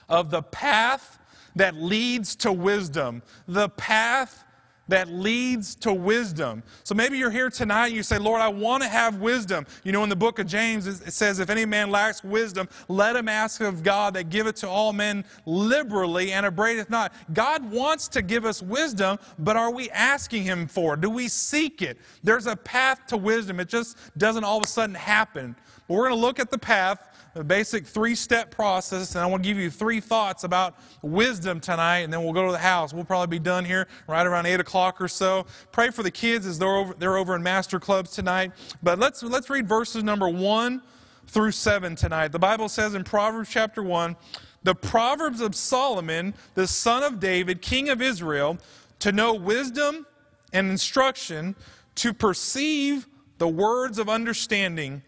of 0.09 0.29
the 0.31 0.41
path 0.41 1.19
that 1.55 1.75
leads 1.75 2.35
to 2.37 2.51
wisdom. 2.51 3.21
The 3.47 3.69
path 3.69 4.43
that 4.89 5.09
leads 5.09 5.75
to 5.75 5.93
wisdom. 5.93 6.61
So 6.83 6.93
maybe 6.93 7.17
you're 7.17 7.31
here 7.31 7.49
tonight 7.49 7.87
and 7.87 7.95
you 7.95 8.03
say, 8.03 8.17
Lord, 8.17 8.41
I 8.41 8.49
want 8.49 8.83
to 8.83 8.89
have 8.89 9.17
wisdom. 9.17 9.65
You 9.83 9.91
know, 9.91 10.03
in 10.03 10.09
the 10.09 10.15
book 10.15 10.39
of 10.39 10.47
James, 10.47 10.87
it 10.87 11.13
says, 11.13 11.39
if 11.39 11.49
any 11.49 11.65
man 11.65 11.89
lacks 11.91 12.23
wisdom, 12.23 12.67
let 12.87 13.15
him 13.15 13.29
ask 13.29 13.61
of 13.61 13.83
God 13.83 14.15
that 14.15 14.29
giveth 14.29 14.55
to 14.57 14.67
all 14.67 14.91
men 14.91 15.23
liberally 15.45 16.33
and 16.33 16.45
abradeth 16.45 16.89
not. 16.89 17.13
God 17.33 17.71
wants 17.71 18.07
to 18.09 18.21
give 18.21 18.45
us 18.45 18.61
wisdom, 18.61 19.17
but 19.37 19.55
are 19.55 19.71
we 19.71 19.89
asking 19.91 20.43
him 20.43 20.67
for 20.67 20.95
it? 20.95 21.01
Do 21.01 21.09
we 21.09 21.27
seek 21.27 21.81
it? 21.81 21.97
There's 22.23 22.47
a 22.47 22.55
path 22.55 23.05
to 23.07 23.17
wisdom. 23.17 23.59
It 23.59 23.69
just 23.69 23.97
doesn't 24.17 24.43
all 24.43 24.57
of 24.57 24.63
a 24.63 24.67
sudden 24.67 24.95
happen. 24.95 25.55
But 25.87 25.93
we're 25.95 26.07
going 26.07 26.19
to 26.19 26.21
look 26.21 26.39
at 26.39 26.51
the 26.51 26.57
path 26.57 27.09
a 27.35 27.43
basic 27.43 27.85
three 27.85 28.15
step 28.15 28.51
process, 28.51 29.15
and 29.15 29.23
I 29.23 29.25
want 29.25 29.43
to 29.43 29.49
give 29.49 29.57
you 29.57 29.69
three 29.69 29.99
thoughts 29.99 30.43
about 30.43 30.75
wisdom 31.01 31.59
tonight, 31.59 31.99
and 31.99 32.11
then 32.11 32.23
we'll 32.23 32.33
go 32.33 32.45
to 32.45 32.51
the 32.51 32.57
house. 32.57 32.93
We'll 32.93 33.05
probably 33.05 33.37
be 33.37 33.41
done 33.41 33.65
here 33.65 33.87
right 34.07 34.25
around 34.25 34.45
8 34.45 34.59
o'clock 34.59 34.78
or 34.99 35.07
so. 35.07 35.45
Pray 35.71 35.89
for 35.89 36.03
the 36.03 36.11
kids 36.11 36.45
as 36.45 36.59
they're 36.59 36.75
over, 36.75 36.93
they're 36.97 37.17
over 37.17 37.35
in 37.35 37.43
master 37.43 37.79
clubs 37.79 38.11
tonight. 38.11 38.51
But 38.81 38.99
let's, 38.99 39.21
let's 39.23 39.49
read 39.49 39.67
verses 39.67 40.03
number 40.03 40.29
1 40.29 40.81
through 41.27 41.51
7 41.51 41.95
tonight. 41.95 42.29
The 42.31 42.39
Bible 42.39 42.69
says 42.69 42.95
in 42.95 43.03
Proverbs 43.03 43.49
chapter 43.49 43.83
1 43.83 44.15
the 44.63 44.75
Proverbs 44.75 45.39
of 45.39 45.55
Solomon, 45.55 46.33
the 46.53 46.67
son 46.67 47.01
of 47.03 47.19
David, 47.19 47.61
king 47.61 47.87
of 47.89 48.01
Israel, 48.01 48.57
to 48.99 49.13
know 49.13 49.33
wisdom 49.33 50.05
and 50.51 50.69
instruction, 50.69 51.55
to 51.95 52.13
perceive 52.13 53.07
the 53.37 53.47
words 53.47 53.99
of 53.99 54.09
understanding 54.09 55.01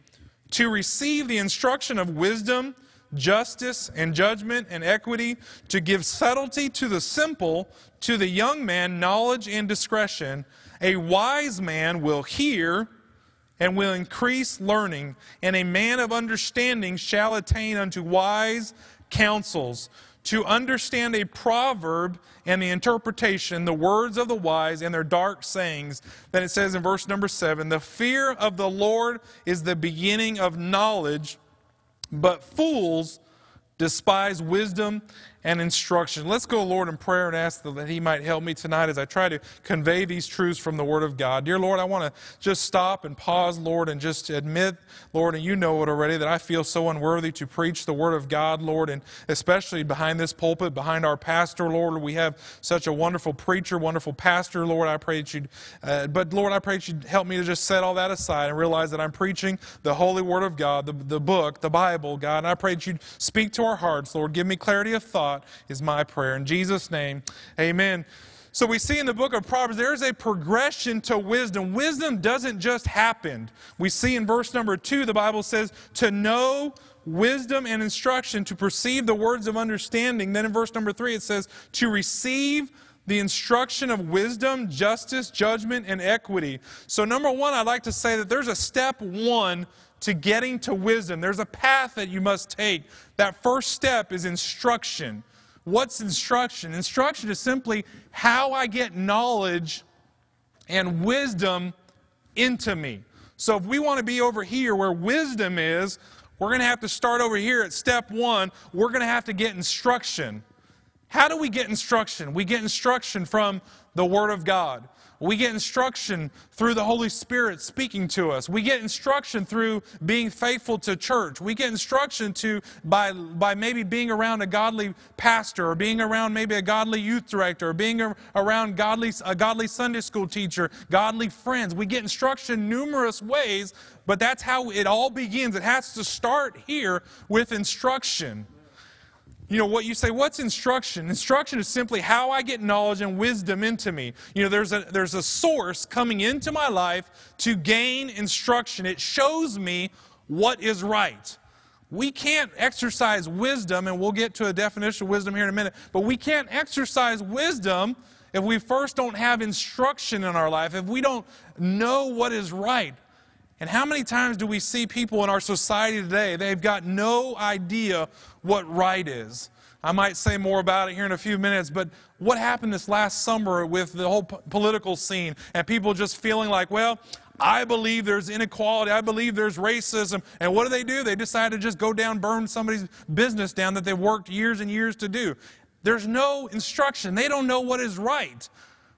to 0.51 0.69
receive 0.69 1.27
the 1.27 1.37
instruction 1.37 1.97
of 1.97 2.11
wisdom, 2.11 2.75
justice, 3.13 3.91
and 3.95 4.13
judgment 4.13 4.67
and 4.69 4.83
equity, 4.83 5.37
to 5.67 5.79
give 5.79 6.05
subtlety 6.05 6.69
to 6.69 6.87
the 6.87 7.01
simple, 7.01 7.67
to 8.01 8.17
the 8.17 8.27
young 8.27 8.65
man, 8.65 8.99
knowledge 8.99 9.47
and 9.47 9.67
discretion. 9.67 10.45
A 10.81 10.95
wise 10.95 11.61
man 11.61 12.01
will 12.01 12.23
hear 12.23 12.87
and 13.59 13.77
will 13.77 13.93
increase 13.93 14.59
learning, 14.59 15.15
and 15.43 15.55
a 15.55 15.63
man 15.63 15.99
of 15.99 16.11
understanding 16.11 16.97
shall 16.97 17.35
attain 17.35 17.77
unto 17.77 18.01
wise 18.01 18.73
counsels 19.11 19.89
to 20.23 20.45
understand 20.45 21.15
a 21.15 21.25
proverb 21.25 22.19
and 22.45 22.61
the 22.61 22.69
interpretation, 22.69 23.65
the 23.65 23.73
words 23.73 24.17
of 24.17 24.27
the 24.27 24.35
wise 24.35 24.81
and 24.81 24.93
their 24.93 25.03
dark 25.03 25.43
sayings. 25.43 26.01
Then 26.31 26.43
it 26.43 26.49
says 26.49 26.75
in 26.75 26.83
verse 26.83 27.07
number 27.07 27.27
seven 27.27 27.69
the 27.69 27.79
fear 27.79 28.31
of 28.31 28.57
the 28.57 28.69
Lord 28.69 29.19
is 29.45 29.63
the 29.63 29.75
beginning 29.75 30.39
of 30.39 30.57
knowledge, 30.57 31.37
but 32.11 32.43
fools 32.43 33.19
despise 33.77 34.41
wisdom 34.41 35.01
and 35.43 35.59
instruction. 35.59 36.27
Let's 36.27 36.45
go, 36.45 36.63
Lord, 36.63 36.87
in 36.87 36.97
prayer 36.97 37.27
and 37.27 37.35
ask 37.35 37.63
that 37.63 37.89
He 37.89 37.99
might 37.99 38.23
help 38.23 38.43
me 38.43 38.53
tonight 38.53 38.89
as 38.89 38.97
I 38.97 39.05
try 39.05 39.29
to 39.29 39.39
convey 39.63 40.05
these 40.05 40.27
truths 40.27 40.59
from 40.59 40.77
the 40.77 40.83
Word 40.83 41.03
of 41.03 41.17
God. 41.17 41.45
Dear 41.45 41.57
Lord, 41.57 41.79
I 41.79 41.83
want 41.83 42.13
to 42.13 42.21
just 42.39 42.63
stop 42.63 43.05
and 43.05 43.17
pause, 43.17 43.57
Lord, 43.57 43.89
and 43.89 43.99
just 43.99 44.29
admit, 44.29 44.77
Lord, 45.13 45.35
and 45.35 45.43
you 45.43 45.55
know 45.55 45.81
it 45.81 45.89
already, 45.89 46.17
that 46.17 46.27
I 46.27 46.37
feel 46.37 46.63
so 46.63 46.89
unworthy 46.89 47.31
to 47.33 47.47
preach 47.47 47.85
the 47.85 47.93
Word 47.93 48.13
of 48.13 48.29
God, 48.29 48.61
Lord, 48.61 48.89
and 48.89 49.01
especially 49.27 49.83
behind 49.83 50.19
this 50.19 50.33
pulpit, 50.33 50.73
behind 50.73 51.05
our 51.05 51.17
pastor, 51.17 51.69
Lord. 51.69 52.01
We 52.01 52.13
have 52.13 52.37
such 52.61 52.85
a 52.85 52.93
wonderful 52.93 53.33
preacher, 53.33 53.77
wonderful 53.77 54.13
pastor, 54.13 54.65
Lord. 54.65 54.87
I 54.87 54.97
pray 54.97 55.21
that 55.21 55.33
you'd, 55.33 55.49
uh, 55.81 56.07
but 56.07 56.33
Lord, 56.33 56.53
I 56.53 56.59
pray 56.59 56.75
that 56.75 56.87
you'd 56.87 57.05
help 57.05 57.27
me 57.27 57.37
to 57.37 57.43
just 57.43 57.63
set 57.63 57.83
all 57.83 57.95
that 57.95 58.11
aside 58.11 58.49
and 58.49 58.57
realize 58.57 58.91
that 58.91 59.01
I'm 59.01 59.11
preaching 59.11 59.57
the 59.81 59.95
holy 59.95 60.21
Word 60.21 60.43
of 60.43 60.55
God, 60.55 60.85
the, 60.85 60.93
the 60.93 61.19
book, 61.19 61.61
the 61.61 61.69
Bible, 61.69 62.17
God. 62.17 62.39
And 62.39 62.47
I 62.47 62.55
pray 62.55 62.75
that 62.75 62.85
you'd 62.85 63.01
speak 63.17 63.51
to 63.53 63.63
our 63.63 63.75
hearts, 63.75 64.13
Lord. 64.13 64.33
Give 64.33 64.45
me 64.45 64.55
clarity 64.55 64.93
of 64.93 65.03
thought 65.03 65.30
is 65.69 65.81
my 65.81 66.03
prayer. 66.03 66.35
In 66.35 66.45
Jesus' 66.45 66.91
name, 66.91 67.23
amen. 67.59 68.05
So 68.53 68.65
we 68.65 68.79
see 68.79 68.99
in 68.99 69.05
the 69.05 69.13
book 69.13 69.33
of 69.33 69.47
Proverbs, 69.47 69.77
there's 69.77 70.01
a 70.01 70.13
progression 70.13 70.99
to 71.01 71.17
wisdom. 71.17 71.73
Wisdom 71.73 72.19
doesn't 72.19 72.59
just 72.59 72.85
happen. 72.85 73.49
We 73.77 73.87
see 73.87 74.17
in 74.17 74.25
verse 74.25 74.53
number 74.53 74.75
two, 74.75 75.05
the 75.05 75.13
Bible 75.13 75.41
says, 75.41 75.71
to 75.95 76.11
know 76.11 76.73
wisdom 77.05 77.65
and 77.65 77.81
instruction, 77.81 78.43
to 78.43 78.55
perceive 78.55 79.05
the 79.05 79.15
words 79.15 79.47
of 79.47 79.55
understanding. 79.55 80.33
Then 80.33 80.45
in 80.45 80.51
verse 80.51 80.73
number 80.73 80.91
three, 80.91 81.15
it 81.15 81.23
says, 81.23 81.47
to 81.73 81.89
receive 81.89 82.71
the 83.07 83.19
instruction 83.19 83.89
of 83.89 84.09
wisdom, 84.09 84.69
justice, 84.69 85.31
judgment, 85.31 85.85
and 85.87 86.01
equity. 86.01 86.59
So, 86.87 87.05
number 87.05 87.31
one, 87.31 87.53
I'd 87.53 87.65
like 87.65 87.83
to 87.83 87.91
say 87.91 88.17
that 88.17 88.29
there's 88.29 88.47
a 88.47 88.55
step 88.55 89.01
one 89.01 89.65
to 90.01 90.13
getting 90.13 90.59
to 90.59 90.73
wisdom. 90.73 91.21
There's 91.21 91.39
a 91.39 91.45
path 91.45 91.95
that 91.95 92.09
you 92.09 92.21
must 92.21 92.49
take. 92.49 92.83
That 93.21 93.43
first 93.43 93.73
step 93.73 94.11
is 94.11 94.25
instruction. 94.25 95.21
What's 95.63 96.01
instruction? 96.01 96.73
Instruction 96.73 97.29
is 97.29 97.39
simply 97.39 97.85
how 98.09 98.51
I 98.51 98.65
get 98.65 98.95
knowledge 98.95 99.83
and 100.67 101.05
wisdom 101.05 101.75
into 102.35 102.75
me. 102.75 103.03
So 103.37 103.57
if 103.57 103.65
we 103.67 103.77
want 103.77 103.99
to 103.99 104.03
be 104.03 104.21
over 104.21 104.41
here 104.41 104.75
where 104.75 104.91
wisdom 104.91 105.59
is, 105.59 105.99
we're 106.39 106.47
going 106.47 106.61
to 106.61 106.65
have 106.65 106.79
to 106.79 106.89
start 106.89 107.21
over 107.21 107.35
here 107.35 107.61
at 107.61 107.73
step 107.73 108.09
one. 108.09 108.51
We're 108.73 108.89
going 108.89 109.01
to 109.01 109.05
have 109.05 109.25
to 109.25 109.33
get 109.33 109.55
instruction. 109.55 110.41
How 111.07 111.27
do 111.27 111.37
we 111.37 111.49
get 111.49 111.69
instruction? 111.69 112.33
We 112.33 112.43
get 112.43 112.63
instruction 112.63 113.25
from 113.25 113.61
the 113.93 114.03
Word 114.03 114.31
of 114.31 114.43
God. 114.43 114.89
We 115.21 115.37
get 115.37 115.53
instruction 115.53 116.31
through 116.49 116.73
the 116.73 116.83
Holy 116.83 117.07
Spirit 117.07 117.61
speaking 117.61 118.07
to 118.09 118.31
us. 118.31 118.49
We 118.49 118.63
get 118.63 118.81
instruction 118.81 119.45
through 119.45 119.83
being 120.03 120.31
faithful 120.31 120.79
to 120.79 120.95
church. 120.95 121.39
We 121.39 121.53
get 121.53 121.69
instruction 121.69 122.33
to 122.33 122.59
by, 122.83 123.11
by 123.13 123.53
maybe 123.53 123.83
being 123.83 124.09
around 124.09 124.41
a 124.41 124.47
godly 124.47 124.95
pastor 125.17 125.69
or 125.69 125.75
being 125.75 126.01
around 126.01 126.33
maybe 126.33 126.55
a 126.55 126.61
godly 126.61 126.99
youth 126.99 127.29
director 127.29 127.69
or 127.69 127.73
being 127.73 128.01
around 128.35 128.75
godly, 128.75 129.13
a 129.23 129.35
godly 129.35 129.67
Sunday 129.67 130.01
school 130.01 130.27
teacher, 130.27 130.71
godly 130.89 131.29
friends. 131.29 131.75
We 131.75 131.85
get 131.85 132.01
instruction 132.01 132.67
numerous 132.67 133.21
ways, 133.21 133.75
but 134.07 134.17
that's 134.17 134.41
how 134.41 134.71
it 134.71 134.87
all 134.87 135.11
begins. 135.11 135.55
It 135.55 135.61
has 135.61 135.93
to 135.93 136.03
start 136.03 136.57
here 136.65 137.03
with 137.29 137.51
instruction. 137.51 138.47
You 139.51 139.57
know 139.57 139.65
what 139.65 139.83
you 139.83 139.93
say 139.93 140.11
what's 140.11 140.39
instruction? 140.39 141.09
Instruction 141.09 141.59
is 141.59 141.67
simply 141.67 141.99
how 141.99 142.31
i 142.31 142.41
get 142.41 142.61
knowledge 142.61 143.01
and 143.01 143.17
wisdom 143.17 143.65
into 143.65 143.91
me. 143.91 144.13
You 144.33 144.43
know 144.43 144.49
there's 144.49 144.71
a 144.71 144.85
there's 144.91 145.13
a 145.13 145.21
source 145.21 145.85
coming 145.85 146.21
into 146.21 146.53
my 146.53 146.69
life 146.69 147.11
to 147.39 147.57
gain 147.57 148.09
instruction. 148.09 148.85
It 148.85 148.97
shows 148.97 149.59
me 149.59 149.91
what 150.27 150.63
is 150.63 150.83
right. 150.83 151.37
We 151.91 152.13
can't 152.13 152.49
exercise 152.55 153.27
wisdom 153.27 153.89
and 153.89 153.99
we'll 153.99 154.13
get 154.13 154.33
to 154.35 154.47
a 154.47 154.53
definition 154.53 155.07
of 155.07 155.09
wisdom 155.09 155.35
here 155.35 155.43
in 155.43 155.49
a 155.49 155.53
minute 155.53 155.73
but 155.91 156.05
we 156.05 156.15
can't 156.15 156.47
exercise 156.49 157.21
wisdom 157.21 157.97
if 158.33 158.41
we 158.41 158.57
first 158.57 158.95
don't 158.95 159.17
have 159.17 159.41
instruction 159.41 160.23
in 160.23 160.33
our 160.37 160.49
life 160.49 160.73
if 160.73 160.85
we 160.85 161.01
don't 161.01 161.25
know 161.59 162.05
what 162.05 162.31
is 162.31 162.53
right 162.53 162.95
and 163.61 163.69
how 163.69 163.85
many 163.85 164.03
times 164.03 164.37
do 164.37 164.47
we 164.47 164.59
see 164.59 164.87
people 164.87 165.23
in 165.23 165.29
our 165.29 165.39
society 165.39 166.01
today? 166.01 166.35
They've 166.35 166.59
got 166.59 166.83
no 166.83 167.37
idea 167.37 168.09
what 168.41 168.67
right 168.67 169.07
is. 169.07 169.51
I 169.83 169.91
might 169.91 170.17
say 170.17 170.37
more 170.37 170.59
about 170.59 170.89
it 170.89 170.95
here 170.95 171.05
in 171.05 171.11
a 171.11 171.17
few 171.17 171.37
minutes, 171.37 171.69
but 171.69 171.87
what 172.17 172.39
happened 172.39 172.73
this 172.73 172.89
last 172.89 173.21
summer 173.21 173.67
with 173.67 173.93
the 173.93 174.07
whole 174.07 174.23
political 174.23 174.95
scene 174.95 175.35
and 175.53 175.65
people 175.67 175.93
just 175.93 176.17
feeling 176.17 176.49
like, 176.49 176.71
well, 176.71 176.99
I 177.39 177.63
believe 177.63 178.03
there's 178.03 178.29
inequality. 178.29 178.89
I 178.89 179.01
believe 179.01 179.35
there's 179.35 179.57
racism. 179.57 180.23
And 180.39 180.55
what 180.55 180.63
do 180.63 180.69
they 180.71 180.83
do? 180.83 181.03
They 181.03 181.15
decide 181.15 181.51
to 181.51 181.59
just 181.59 181.77
go 181.77 181.93
down, 181.93 182.17
burn 182.17 182.47
somebody's 182.47 182.87
business 183.13 183.53
down 183.53 183.75
that 183.75 183.83
they've 183.83 183.97
worked 183.97 184.27
years 184.27 184.59
and 184.59 184.71
years 184.71 184.95
to 184.97 185.07
do. 185.07 185.35
There's 185.83 186.07
no 186.07 186.47
instruction. 186.47 187.13
They 187.13 187.27
don't 187.27 187.45
know 187.45 187.61
what 187.61 187.79
is 187.79 187.99
right. 187.99 188.49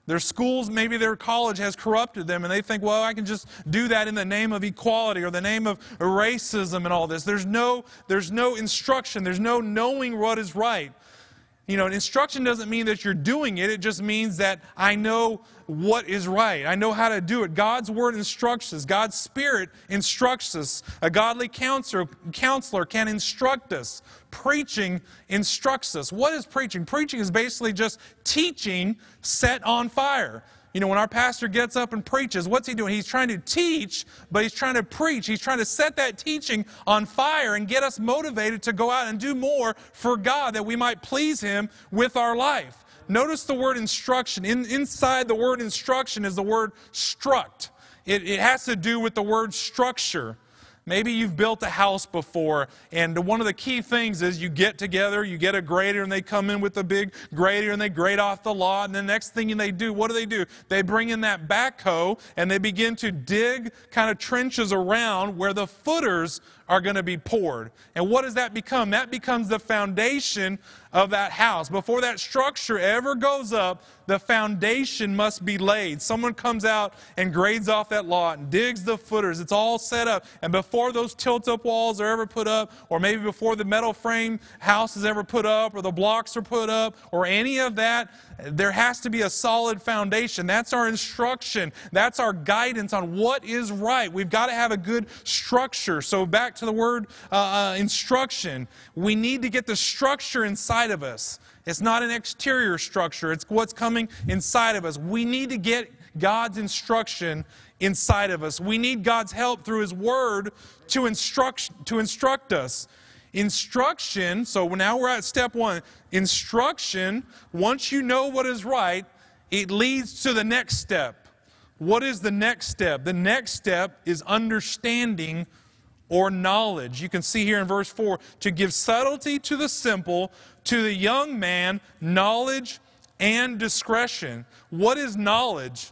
Their 0.06 0.20
schools, 0.20 0.70
maybe 0.70 0.98
their 0.98 1.16
college 1.16 1.58
has 1.60 1.76
corrupted 1.78 2.28
them, 2.28 2.44
and 2.44 2.52
they 2.52 2.62
think, 2.62 2.84
well, 2.84 3.04
I 3.04 3.14
can 3.14 3.26
just 3.26 3.48
do 3.70 3.88
that 3.88 4.08
in 4.08 4.16
the 4.16 4.26
name 4.26 4.52
of 4.52 4.64
equality 4.64 5.24
or 5.24 5.32
the 5.32 5.42
name 5.42 5.66
of 5.66 5.80
racism 6.00 6.84
and 6.84 6.88
all 6.88 7.08
this. 7.08 7.24
There's 7.24 7.46
no, 7.46 7.86
there's 8.10 8.32
no 8.32 8.56
instruction, 8.56 9.24
there's 9.24 9.40
no 9.40 9.62
knowing 9.62 10.20
what 10.20 10.38
is 10.40 10.56
right. 10.56 10.92
You 11.68 11.78
know, 11.78 11.88
instruction 11.88 12.44
doesn't 12.44 12.70
mean 12.70 12.86
that 12.88 13.06
you're 13.06 13.14
doing 13.14 13.60
it, 13.60 13.70
it 13.70 13.80
just 13.80 14.02
means 14.02 14.36
that 14.38 14.62
I 14.76 14.96
know 14.96 15.42
what 15.68 16.10
is 16.10 16.28
right. 16.28 16.66
I 16.66 16.76
know 16.76 16.92
how 16.92 17.08
to 17.08 17.22
do 17.22 17.44
it. 17.44 17.54
God's 17.54 17.90
word 17.90 18.16
instructs 18.16 18.74
us, 18.74 18.84
God's 18.84 19.16
spirit 19.16 19.70
instructs 19.88 20.56
us. 20.56 20.84
A 21.02 21.10
godly 21.10 21.48
counselor, 21.48 22.08
counselor 22.34 22.84
can 22.84 23.08
instruct 23.08 23.72
us. 23.72 24.02
Preaching 24.34 25.00
instructs 25.30 25.96
us. 25.96 26.12
What 26.12 26.34
is 26.34 26.48
preaching? 26.48 26.86
Preaching 26.86 27.20
is 27.20 27.30
basically 27.30 27.72
just 27.72 28.00
teaching 28.24 28.98
set 29.22 29.64
on 29.64 29.90
fire. 29.90 30.44
You 30.74 30.80
know, 30.80 30.88
when 30.88 30.98
our 30.98 31.08
pastor 31.08 31.48
gets 31.48 31.76
up 31.76 31.94
and 31.94 32.04
preaches, 32.04 32.48
what's 32.48 32.68
he 32.68 32.74
doing? 32.74 32.96
He's 32.96 33.06
trying 33.06 33.28
to 33.28 33.38
teach, 33.38 34.08
but 34.32 34.42
he's 34.42 34.52
trying 34.52 34.74
to 34.74 34.82
preach. 34.82 35.28
He's 35.28 35.40
trying 35.40 35.60
to 35.60 35.66
set 35.66 35.96
that 35.98 36.18
teaching 36.18 36.66
on 36.88 37.06
fire 37.06 37.54
and 37.54 37.68
get 37.68 37.84
us 37.84 38.00
motivated 38.00 38.64
to 38.64 38.74
go 38.74 38.90
out 38.90 39.08
and 39.08 39.20
do 39.20 39.36
more 39.36 39.76
for 39.94 40.18
God 40.18 40.56
that 40.56 40.66
we 40.66 40.76
might 40.76 41.04
please 41.04 41.40
him 41.40 41.70
with 41.92 42.18
our 42.18 42.36
life. 42.36 42.84
Notice 43.08 43.44
the 43.44 43.54
word 43.54 43.78
instruction. 43.78 44.46
In, 44.46 44.66
inside 44.66 45.28
the 45.28 45.36
word 45.36 45.62
instruction 45.62 46.26
is 46.26 46.36
the 46.36 46.42
word 46.42 46.72
struct. 46.92 47.70
It, 48.08 48.28
it 48.28 48.40
has 48.40 48.66
to 48.66 48.76
do 48.76 49.00
with 49.00 49.14
the 49.14 49.22
word 49.22 49.54
structure. 49.54 50.38
Maybe 50.86 51.14
you've 51.14 51.38
built 51.38 51.64
a 51.64 51.70
house 51.70 52.06
before, 52.06 52.68
and 52.92 53.18
one 53.26 53.40
of 53.40 53.46
the 53.46 53.54
key 53.54 53.82
things 53.82 54.22
is 54.22 54.42
you 54.42 54.50
get 54.50 54.78
together, 54.78 55.24
you 55.24 55.38
get 55.38 55.56
a 55.56 55.62
grader, 55.62 56.04
and 56.04 56.12
they 56.12 56.22
come 56.22 56.50
in 56.50 56.60
with 56.60 56.76
a 56.78 56.84
big 56.84 57.14
grader 57.34 57.72
and 57.72 57.82
they 57.82 57.90
grade 57.90 58.20
off 58.20 58.44
the 58.44 58.54
lot. 58.54 58.86
And 58.86 58.96
the 58.96 59.02
next 59.02 59.30
thing 59.30 59.56
they 59.58 59.72
do, 59.72 59.94
what 59.94 60.08
do 60.10 60.14
they 60.14 60.26
do? 60.26 60.46
They 60.70 60.82
bring 60.82 61.10
in 61.10 61.22
that 61.22 61.48
backhoe 61.48 62.20
and 62.38 62.50
they 62.50 62.58
begin 62.58 62.96
to 62.98 63.12
dig 63.12 63.72
kind 63.92 64.10
of 64.10 64.18
trenches 64.18 64.74
around 64.74 65.38
where 65.38 65.54
the 65.54 65.68
footers 65.68 66.42
are 66.70 66.82
going 66.82 66.96
to 66.96 67.04
be 67.04 67.18
poured. 67.18 67.72
And 67.96 68.10
what 68.10 68.24
does 68.24 68.34
that 68.36 68.54
become? 68.54 68.90
That 68.92 69.12
becomes 69.12 69.50
the 69.50 69.60
foundation 69.60 70.60
of 70.94 71.10
that 71.10 71.32
house. 71.32 71.70
Before 71.70 72.02
that 72.02 72.20
structure 72.20 72.80
ever 72.80 73.16
goes 73.16 73.52
up, 73.52 73.84
the 74.06 74.20
foundation 74.20 75.16
must 75.16 75.44
be 75.46 75.58
laid. 75.58 76.02
Someone 76.02 76.34
comes 76.34 76.66
out 76.66 76.94
and 77.18 77.34
grades 77.34 77.70
off 77.70 77.90
that 77.90 78.06
lot 78.06 78.38
and 78.38 78.50
digs 78.50 78.84
the 78.84 78.98
footers. 78.98 79.40
It's 79.40 79.52
all 79.52 79.80
set 79.80 80.08
up. 80.08 80.26
And 80.42 80.52
before 80.52 80.92
those 80.92 81.16
tilt 81.16 81.48
up 81.48 81.66
walls 81.66 82.00
are 82.00 82.08
ever 82.08 82.28
put 82.28 82.48
up, 82.48 82.72
or 82.90 83.00
maybe 83.00 83.24
before 83.24 83.56
the 83.56 83.66
metal 83.66 83.94
frame 83.94 84.40
house 84.60 84.96
is 84.98 85.06
ever 85.06 85.24
put 85.24 85.46
up, 85.46 85.74
or 85.74 85.82
the 85.82 85.92
blocks 85.92 86.38
are 86.38 86.42
put 86.42 86.70
up, 86.70 86.96
or 87.12 87.26
any 87.26 87.60
of 87.60 87.76
that, 87.76 88.14
there 88.40 88.72
has 88.72 89.00
to 89.02 89.10
be 89.10 89.22
a 89.22 89.30
solid 89.30 89.82
foundation. 89.82 90.46
That's 90.46 90.74
our 90.74 90.88
instruction. 90.88 91.72
That's 91.92 92.20
our 92.20 92.34
guidance 92.34 92.94
on 92.94 93.16
what 93.16 93.46
is 93.46 93.72
right. 93.72 94.12
We've 94.12 94.30
got 94.30 94.48
to 94.48 94.54
have 94.54 94.72
a 94.72 94.78
good 94.78 95.08
structure. 95.24 96.02
So, 96.02 96.26
back 96.26 96.56
to 96.56 96.66
the 96.66 96.72
word 96.72 97.08
uh, 97.32 97.36
uh, 97.36 97.76
instruction, 97.78 98.68
we 98.96 99.16
need 99.16 99.42
to 99.44 99.50
get 99.50 99.66
the 99.66 99.76
structure 99.76 100.46
inside 100.46 100.83
of 100.92 101.04
us. 101.04 101.40
It's 101.66 101.82
not 101.82 102.04
an 102.04 102.12
exterior 102.12 102.78
structure, 102.78 103.32
it's 103.32 103.46
what's 103.50 103.74
coming 103.74 104.10
inside 104.28 104.76
of 104.76 104.86
us. 104.86 104.98
We 104.98 105.26
need 105.26 105.50
to 105.50 105.58
get 105.58 105.92
God's 106.18 106.58
instruction 106.58 107.46
inside 107.80 108.32
of 108.32 108.44
us. 108.44 108.60
We 108.60 108.78
need 108.78 109.04
God's 109.04 109.32
help 109.32 109.64
through 109.64 109.82
His 109.82 109.94
Word 109.94 110.52
to 110.88 111.06
instruct, 111.06 111.86
to 111.88 112.00
instruct 112.00 112.54
us. 112.54 112.88
Instruction, 113.34 114.46
so 114.46 114.68
now 114.68 114.98
we're 114.98 115.10
at 115.10 115.24
step 115.24 115.56
one. 115.56 115.82
Instruction, 116.12 117.26
once 117.52 117.92
you 117.92 118.04
know 118.04 118.28
what 118.28 118.46
is 118.46 118.64
right, 118.64 119.06
it 119.50 119.72
leads 119.72 120.22
to 120.24 120.34
the 120.34 120.44
next 120.44 120.78
step. 120.78 121.28
What 121.80 122.04
is 122.04 122.22
the 122.22 122.32
next 122.32 122.68
step? 122.68 123.04
The 123.04 123.14
next 123.14 123.54
step 123.54 124.00
is 124.06 124.22
understanding 124.24 125.48
or 126.14 126.30
knowledge. 126.30 127.02
You 127.02 127.10
can 127.10 127.24
see 127.24 127.44
here 127.44 127.60
in 127.60 127.66
verse 127.66 127.90
4 127.90 128.20
to 128.42 128.52
give 128.52 128.72
subtlety 128.72 129.40
to 129.40 129.58
the 129.58 129.68
simple, 129.68 130.32
to 130.66 130.84
the 130.84 130.94
young 130.94 131.40
man, 131.40 131.82
knowledge 132.00 132.80
and 133.20 133.58
discretion. 133.58 134.46
What 134.70 135.00
is 135.00 135.18
knowledge? 135.18 135.92